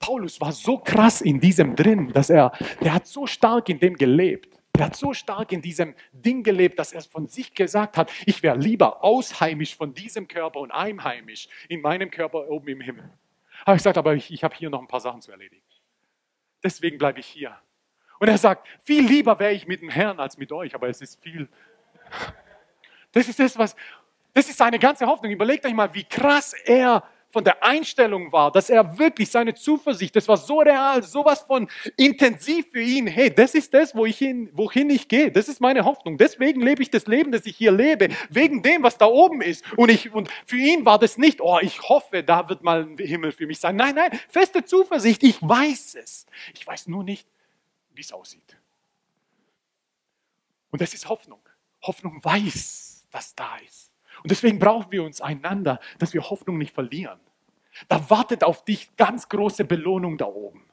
Paulus 0.00 0.40
war 0.40 0.50
so 0.50 0.78
krass 0.78 1.20
in 1.20 1.38
diesem 1.38 1.76
drin, 1.76 2.12
dass 2.12 2.30
er, 2.30 2.50
der 2.80 2.94
hat 2.94 3.06
so 3.06 3.28
stark 3.28 3.68
in 3.68 3.78
dem 3.78 3.94
gelebt. 3.94 4.59
Er 4.80 4.86
hat 4.86 4.96
so 4.96 5.12
stark 5.12 5.52
in 5.52 5.60
diesem 5.60 5.94
Ding 6.12 6.42
gelebt, 6.42 6.78
dass 6.78 6.92
er 6.92 7.02
von 7.02 7.28
sich 7.28 7.54
gesagt 7.54 7.96
hat, 7.96 8.10
ich 8.24 8.42
wäre 8.42 8.56
lieber 8.56 9.04
ausheimisch 9.04 9.76
von 9.76 9.92
diesem 9.92 10.26
Körper 10.26 10.60
und 10.60 10.70
einheimisch 10.70 11.48
in 11.68 11.82
meinem 11.82 12.10
Körper 12.10 12.48
oben 12.48 12.68
im 12.68 12.80
Himmel. 12.80 13.10
Aber 13.64 13.74
ich 13.74 13.80
gesagt, 13.80 13.98
aber 13.98 14.14
ich, 14.14 14.32
ich 14.32 14.42
habe 14.42 14.54
hier 14.54 14.70
noch 14.70 14.80
ein 14.80 14.88
paar 14.88 15.00
Sachen 15.00 15.20
zu 15.20 15.30
erledigen. 15.30 15.62
Deswegen 16.64 16.96
bleibe 16.96 17.20
ich 17.20 17.26
hier. 17.26 17.58
Und 18.18 18.28
er 18.28 18.38
sagt, 18.38 18.66
viel 18.82 19.06
lieber 19.06 19.38
wäre 19.38 19.52
ich 19.52 19.66
mit 19.66 19.82
dem 19.82 19.90
Herrn 19.90 20.18
als 20.18 20.38
mit 20.38 20.50
euch, 20.50 20.74
aber 20.74 20.88
es 20.88 21.00
ist 21.00 21.22
viel 21.22 21.48
das 23.12 23.28
ist 23.28 23.38
das, 23.38 23.58
was, 23.58 23.76
das 24.32 24.48
ist 24.48 24.56
seine 24.56 24.78
ganze 24.78 25.06
Hoffnung. 25.06 25.30
Überlegt 25.30 25.66
euch 25.66 25.74
mal, 25.74 25.92
wie 25.94 26.04
krass 26.04 26.54
er 26.64 27.04
von 27.30 27.44
der 27.44 27.62
Einstellung 27.62 28.32
war, 28.32 28.50
dass 28.50 28.70
er 28.70 28.98
wirklich 28.98 29.30
seine 29.30 29.54
Zuversicht, 29.54 30.14
das 30.16 30.28
war 30.28 30.36
so 30.36 30.60
real, 30.60 31.02
sowas 31.02 31.40
von 31.40 31.68
intensiv 31.96 32.66
für 32.70 32.80
ihn. 32.80 33.06
Hey, 33.06 33.32
das 33.32 33.54
ist 33.54 33.72
das, 33.74 33.94
wo 33.94 34.06
ich 34.06 34.18
hin, 34.18 34.50
wohin 34.52 34.90
ich 34.90 35.08
gehe. 35.08 35.30
Das 35.30 35.48
ist 35.48 35.60
meine 35.60 35.84
Hoffnung. 35.84 36.18
Deswegen 36.18 36.60
lebe 36.60 36.82
ich 36.82 36.90
das 36.90 37.06
Leben, 37.06 37.32
das 37.32 37.46
ich 37.46 37.56
hier 37.56 37.72
lebe, 37.72 38.08
wegen 38.28 38.62
dem, 38.62 38.82
was 38.82 38.98
da 38.98 39.06
oben 39.06 39.42
ist. 39.42 39.64
Und 39.76 39.90
ich, 39.90 40.12
und 40.12 40.28
für 40.46 40.56
ihn 40.56 40.84
war 40.84 40.98
das 40.98 41.18
nicht, 41.18 41.40
oh, 41.40 41.58
ich 41.60 41.82
hoffe, 41.82 42.22
da 42.22 42.48
wird 42.48 42.62
mal 42.62 42.82
ein 42.82 42.98
Himmel 42.98 43.32
für 43.32 43.46
mich 43.46 43.60
sein. 43.60 43.76
Nein, 43.76 43.94
nein, 43.94 44.18
feste 44.28 44.64
Zuversicht. 44.64 45.22
Ich 45.22 45.40
weiß 45.40 45.96
es. 45.96 46.26
Ich 46.54 46.66
weiß 46.66 46.88
nur 46.88 47.04
nicht, 47.04 47.26
wie 47.94 48.00
es 48.02 48.12
aussieht. 48.12 48.56
Und 50.70 50.80
das 50.80 50.94
ist 50.94 51.08
Hoffnung. 51.08 51.40
Hoffnung 51.82 52.22
weiß 52.22 52.90
was 53.10 53.34
da 53.34 53.56
ist. 53.58 53.89
Und 54.22 54.30
deswegen 54.30 54.58
brauchen 54.58 54.90
wir 54.90 55.02
uns 55.02 55.20
einander, 55.20 55.80
dass 55.98 56.14
wir 56.14 56.28
Hoffnung 56.28 56.58
nicht 56.58 56.74
verlieren. 56.74 57.20
Da 57.88 58.10
wartet 58.10 58.44
auf 58.44 58.64
dich 58.64 58.94
ganz 58.96 59.28
große 59.28 59.64
Belohnung 59.64 60.18
da 60.18 60.26
oben. 60.26 60.64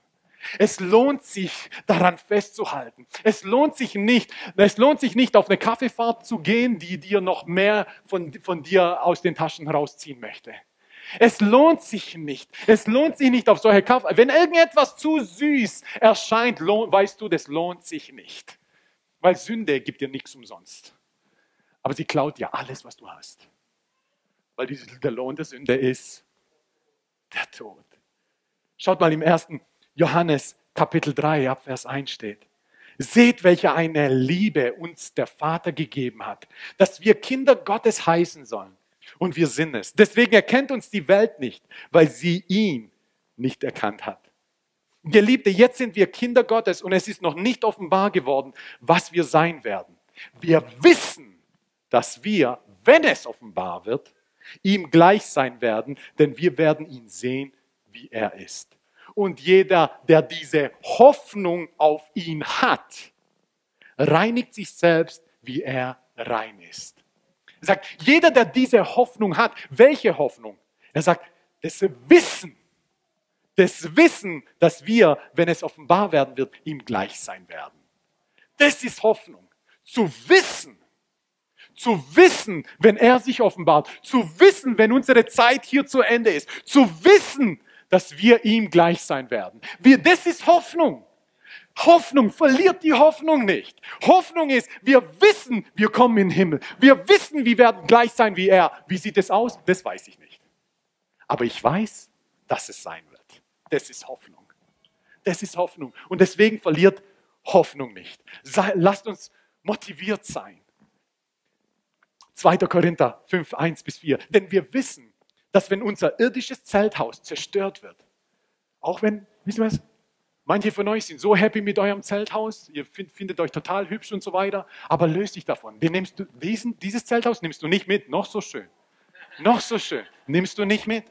Es 0.60 0.80
lohnt 0.80 1.24
sich, 1.24 1.70
daran 1.88 2.18
festzuhalten. 2.18 3.08
Es 3.24 3.44
lohnt 3.44 3.76
sich 3.76 3.96
nicht, 3.96 4.32
es 4.56 4.78
lohnt 4.78 5.00
sich 5.00 5.16
nicht, 5.16 5.36
auf 5.36 5.50
eine 5.50 5.58
Kaffeefahrt 5.58 6.26
zu 6.26 6.40
gehen, 6.40 6.80
die 6.80 7.00
dir 7.00 7.22
noch 7.22 7.46
mehr 7.46 7.88
von, 8.06 8.34
von 8.42 8.64
dir 8.64 9.04
aus 9.04 9.22
den 9.22 9.36
Taschen 9.36 9.68
rausziehen 9.68 10.20
möchte. 10.20 10.54
Es 11.20 11.40
lohnt 11.40 11.82
sich 11.82 12.18
nicht. 12.18 12.50
Es 12.68 12.86
lohnt 12.86 13.18
sich 13.18 13.32
nicht 13.32 13.48
auf 13.50 13.60
solche 13.60 13.82
Kaffee. 13.82 14.18
Wenn 14.18 14.30
irgendetwas 14.30 14.98
zu 14.98 15.20
süß 15.22 15.84
erscheint, 16.00 16.60
weißt 16.60 17.22
du, 17.22 17.30
das 17.30 17.48
lohnt 17.48 17.86
sich 17.86 18.12
nicht. 18.12 18.60
Weil 19.22 19.36
Sünde 19.36 19.80
gibt 19.82 20.02
dir 20.02 20.10
nichts 20.10 20.36
umsonst. 20.36 20.97
Aber 21.84 21.94
sie 21.94 22.06
klaut 22.06 22.38
dir 22.38 22.54
alles, 22.54 22.84
was 22.84 22.96
du 22.96 23.10
hast. 23.10 23.48
Weil 24.56 24.68
der 24.68 25.12
Lohn 25.12 25.36
der 25.36 25.46
Sünde 25.46 25.76
ist 25.76 26.24
der 27.34 27.50
Tod. 27.52 27.86
Schaut 28.78 29.00
mal 29.00 29.14
im 29.14 29.22
ersten 29.22 29.62
Johannes 29.96 30.56
Kapitel 30.74 31.14
3 31.14 31.50
ab 31.50 31.64
Vers 31.64 31.86
1 31.86 32.12
steht. 32.12 32.46
Seht, 33.00 33.44
welche 33.44 33.74
eine 33.74 34.10
Liebe 34.10 34.74
uns 34.74 35.14
der 35.14 35.28
Vater 35.28 35.72
gegeben 35.72 36.26
hat, 36.26 36.48
dass 36.78 37.02
wir 37.02 37.16
Kinder 37.16 37.56
Gottes 37.56 38.06
heißen 38.06 38.46
sollen. 38.46 38.76
Und 39.20 39.36
wir 39.36 39.48
sind 39.48 39.76
es. 39.76 39.94
Deswegen 39.94 40.34
erkennt 40.34 40.72
uns 40.72 40.90
die 40.90 41.08
Welt 41.08 41.40
nicht, 41.40 41.64
weil 41.92 42.10
sie 42.10 42.44
ihn 42.48 42.92
nicht 43.36 43.64
erkannt 43.64 44.06
hat. 44.06 44.32
Geliebte, 45.04 45.50
jetzt 45.50 45.78
sind 45.78 45.96
wir 45.96 46.08
Kinder 46.08 46.44
Gottes 46.44 46.82
und 46.82 46.92
es 46.92 47.08
ist 47.08 47.22
noch 47.22 47.36
nicht 47.36 47.64
offenbar 47.64 48.12
geworden, 48.12 48.54
was 48.80 49.12
wir 49.12 49.24
sein 49.24 49.64
werden. 49.64 49.96
Wir 50.40 50.64
wissen, 50.82 51.37
dass 51.90 52.24
wir, 52.24 52.60
wenn 52.84 53.04
es 53.04 53.26
offenbar 53.26 53.86
wird, 53.86 54.14
ihm 54.64 54.90
gleich 54.90 55.26
sein 55.26 55.62
werden, 55.62 55.98
denn 56.18 56.38
wir 56.38 56.58
werden 56.58 56.86
ihn 56.90 57.08
sehen, 57.08 57.54
wie 57.92 58.10
er 58.10 58.34
ist. 58.36 58.78
Und 59.14 59.40
jeder, 59.40 60.00
der 60.08 60.22
diese 60.22 60.72
Hoffnung 60.84 61.70
auf 61.78 62.10
ihn 62.14 62.44
hat, 62.44 63.12
reinigt 63.98 64.54
sich 64.54 64.72
selbst, 64.72 65.24
wie 65.42 65.64
er 65.64 65.98
rein 66.16 66.60
ist. 66.62 67.04
Er 67.62 67.68
sagt, 67.68 67.88
jeder, 68.04 68.30
der 68.30 68.46
diese 68.46 68.84
Hoffnung 68.96 69.36
hat, 69.36 69.54
welche 69.70 70.18
Hoffnung? 70.18 70.58
Er 70.94 71.02
sagt, 71.02 71.26
das 71.62 71.84
Wissen, 72.08 72.56
das 73.56 73.96
Wissen, 73.96 74.44
dass 74.60 74.86
wir, 74.86 75.18
wenn 75.34 75.48
es 75.48 75.64
offenbar 75.64 76.12
werden 76.12 76.38
wird, 76.38 76.54
ihm 76.64 76.86
gleich 76.86 77.20
sein 77.20 77.48
werden. 77.50 77.80
Das 78.58 78.84
ist 78.84 79.02
Hoffnung. 79.02 79.48
Zu 79.84 80.12
wissen, 80.28 80.78
zu 81.78 82.04
wissen, 82.14 82.66
wenn 82.80 82.98
er 82.98 83.20
sich 83.20 83.42
offenbart, 83.42 83.88
zu 84.02 84.30
wissen, 84.40 84.78
wenn 84.78 84.92
unsere 84.92 85.26
Zeit 85.26 85.64
hier 85.64 85.86
zu 85.86 86.02
Ende 86.02 86.32
ist, 86.32 86.50
zu 86.66 86.90
wissen, 87.04 87.62
dass 87.90 88.18
wir 88.18 88.44
ihm 88.44 88.70
gleich 88.70 89.02
sein 89.02 89.32
werden. 89.32 89.62
Wir, 89.80 89.98
das 89.98 90.26
ist 90.26 90.46
Hoffnung. 90.46 91.06
Hoffnung, 91.78 92.32
verliert 92.32 92.84
die 92.84 92.94
Hoffnung 92.94 93.46
nicht. 93.46 93.80
Hoffnung 94.04 94.50
ist, 94.50 94.68
wir 94.82 95.04
wissen, 95.22 95.66
wir 95.76 95.90
kommen 95.90 96.18
in 96.18 96.30
den 96.30 96.36
Himmel. 96.36 96.60
Wir 96.80 97.08
wissen, 97.08 97.46
wir 97.46 97.58
werden 97.58 97.86
gleich 97.86 98.12
sein 98.12 98.36
wie 98.36 98.50
er. 98.50 98.72
Wie 98.88 98.98
sieht 98.98 99.18
es 99.18 99.30
aus? 99.30 99.60
Das 99.66 99.86
weiß 99.86 100.08
ich 100.08 100.18
nicht. 100.18 100.42
Aber 101.28 101.46
ich 101.46 101.64
weiß, 101.64 102.10
dass 102.48 102.70
es 102.70 102.82
sein 102.82 103.04
wird. 103.12 103.44
Das 103.70 103.90
ist 103.90 104.08
Hoffnung. 104.08 104.44
Das 105.24 105.44
ist 105.44 105.56
Hoffnung. 105.56 105.94
Und 106.10 106.20
deswegen 106.20 106.60
verliert 106.60 107.04
Hoffnung 107.46 107.94
nicht. 107.94 108.24
Lasst 108.74 109.06
uns 109.06 109.32
motiviert 109.62 110.26
sein. 110.26 110.60
2. 112.38 112.58
Korinther 112.58 113.22
5, 113.26 113.56
1 113.56 113.84
bis 113.84 113.98
4. 113.98 114.20
Denn 114.30 114.52
wir 114.52 114.72
wissen, 114.74 115.12
dass 115.52 115.72
wenn 115.72 115.82
unser 115.82 116.20
irdisches 116.20 116.64
Zelthaus 116.64 117.24
zerstört 117.24 117.82
wird, 117.82 117.98
auch 118.80 119.02
wenn, 119.02 119.26
wissen 119.44 119.64
wir 119.64 119.66
was? 119.66 119.82
Manche 120.46 120.72
von 120.72 120.88
euch 120.88 121.06
sind 121.06 121.20
so 121.20 121.36
happy 121.36 121.62
mit 121.62 121.78
eurem 121.80 122.04
Zelthaus, 122.04 122.70
ihr 122.70 122.86
findet 122.86 123.40
euch 123.40 123.52
total 123.52 123.90
hübsch 123.90 124.14
und 124.14 124.24
so 124.24 124.32
weiter, 124.34 124.66
aber 124.88 125.08
löst 125.08 125.36
dich 125.36 125.46
davon. 125.46 125.80
Den 125.80 125.92
nimmst 125.92 126.20
du, 126.20 126.26
diesen, 126.26 126.80
dieses 126.80 127.06
Zelthaus 127.06 127.42
nimmst 127.42 127.64
du 127.64 127.68
nicht 127.68 127.88
mit, 127.88 128.08
noch 128.08 128.26
so 128.26 128.40
schön. 128.40 128.68
Noch 129.40 129.60
so 129.60 129.80
schön. 129.80 130.06
Nimmst 130.28 130.58
du 130.58 130.66
nicht 130.66 130.88
mit. 130.88 131.06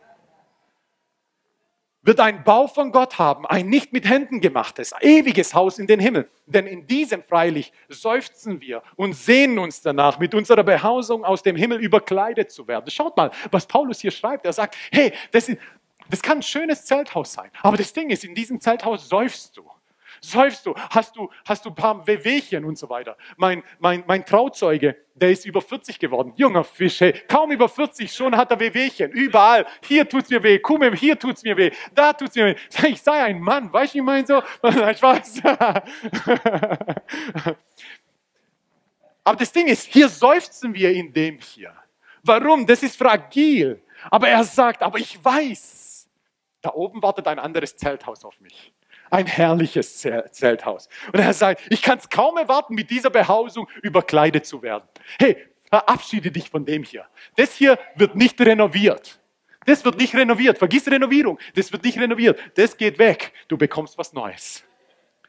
Wird 2.06 2.20
ein 2.20 2.44
Bau 2.44 2.68
von 2.68 2.92
Gott 2.92 3.18
haben, 3.18 3.46
ein 3.46 3.68
nicht 3.68 3.92
mit 3.92 4.08
Händen 4.08 4.40
gemachtes, 4.40 4.92
ewiges 5.00 5.54
Haus 5.54 5.78
in 5.78 5.88
den 5.88 5.98
Himmel. 5.98 6.28
Denn 6.46 6.66
in 6.66 6.86
diesem 6.86 7.22
freilich 7.22 7.72
seufzen 7.88 8.60
wir 8.60 8.82
und 8.94 9.14
sehnen 9.14 9.58
uns 9.58 9.82
danach, 9.82 10.18
mit 10.20 10.32
unserer 10.32 10.62
Behausung 10.62 11.24
aus 11.24 11.42
dem 11.42 11.56
Himmel 11.56 11.80
überkleidet 11.80 12.52
zu 12.52 12.68
werden. 12.68 12.88
Schaut 12.90 13.16
mal, 13.16 13.32
was 13.50 13.66
Paulus 13.66 14.00
hier 14.00 14.12
schreibt. 14.12 14.46
Er 14.46 14.52
sagt, 14.52 14.76
hey, 14.92 15.12
das, 15.32 15.48
ist, 15.48 15.58
das 16.08 16.22
kann 16.22 16.38
ein 16.38 16.42
schönes 16.42 16.84
Zelthaus 16.84 17.32
sein, 17.32 17.50
aber 17.62 17.76
das 17.76 17.92
Ding 17.92 18.10
ist, 18.10 18.24
in 18.24 18.34
diesem 18.34 18.60
Zelthaus 18.60 19.08
seufst 19.08 19.56
du. 19.56 19.64
Säufst 20.26 20.66
du? 20.66 20.74
Hast 20.90 21.14
du, 21.14 21.30
hast 21.44 21.64
du 21.64 21.70
ein 21.70 21.74
paar 21.76 22.04
Wehwehchen 22.04 22.64
und 22.64 22.76
so 22.76 22.88
weiter? 22.88 23.16
Mein, 23.36 23.62
mein, 23.78 24.02
mein 24.08 24.26
Trauzeuge, 24.26 24.96
der 25.14 25.30
ist 25.30 25.46
über 25.46 25.60
40 25.60 26.00
geworden. 26.00 26.32
Junger 26.34 26.64
Fisch, 26.64 27.00
hey, 27.00 27.12
kaum 27.28 27.52
über 27.52 27.68
40, 27.68 28.12
schon 28.12 28.36
hat 28.36 28.50
er 28.50 28.58
Wehwehchen. 28.58 29.12
Überall. 29.12 29.66
Hier 29.84 30.08
tut's 30.08 30.28
mir 30.28 30.42
weh. 30.42 30.58
Kumme, 30.58 30.92
hier 30.94 31.16
tut's 31.16 31.44
mir 31.44 31.56
weh. 31.56 31.70
Da 31.94 32.12
tut's 32.12 32.34
mir 32.34 32.46
weh. 32.46 32.56
Ich 32.88 33.00
sei 33.02 33.22
ein 33.22 33.40
Mann. 33.40 33.72
Weißt 33.72 33.94
du, 33.94 33.98
ich 33.98 34.04
meine 34.04 34.26
so? 34.26 34.42
Nein, 34.62 34.96
Spaß. 34.96 35.42
Aber 39.22 39.36
das 39.36 39.52
Ding 39.52 39.68
ist, 39.68 39.86
hier 39.86 40.08
seufzen 40.08 40.74
wir 40.74 40.90
in 40.92 41.12
dem 41.12 41.38
hier. 41.38 41.72
Warum? 42.24 42.66
Das 42.66 42.82
ist 42.82 42.96
fragil. 42.96 43.80
Aber 44.10 44.28
er 44.28 44.42
sagt, 44.42 44.82
aber 44.82 44.98
ich 44.98 45.24
weiß, 45.24 46.08
da 46.62 46.72
oben 46.74 47.00
wartet 47.02 47.28
ein 47.28 47.38
anderes 47.38 47.76
Zelthaus 47.76 48.24
auf 48.24 48.40
mich 48.40 48.72
ein 49.10 49.26
herrliches 49.26 49.98
Zelthaus. 49.98 50.88
Und 51.12 51.20
er 51.20 51.32
sagt, 51.32 51.62
ich 51.70 51.82
kann 51.82 51.98
es 51.98 52.08
kaum 52.08 52.36
erwarten, 52.36 52.74
mit 52.74 52.90
dieser 52.90 53.10
Behausung 53.10 53.68
überkleidet 53.82 54.46
zu 54.46 54.62
werden. 54.62 54.84
Hey, 55.18 55.36
verabschiede 55.68 56.30
dich 56.30 56.50
von 56.50 56.64
dem 56.64 56.82
hier. 56.82 57.06
Das 57.36 57.54
hier 57.54 57.78
wird 57.96 58.16
nicht 58.16 58.40
renoviert. 58.40 59.18
Das 59.66 59.84
wird 59.84 59.98
nicht 59.98 60.14
renoviert. 60.14 60.58
Vergiss 60.58 60.88
Renovierung. 60.88 61.38
Das 61.54 61.72
wird 61.72 61.82
nicht 61.84 61.98
renoviert. 61.98 62.38
Das 62.54 62.76
geht 62.76 62.98
weg. 62.98 63.32
Du 63.48 63.58
bekommst 63.58 63.98
was 63.98 64.12
Neues. 64.12 64.64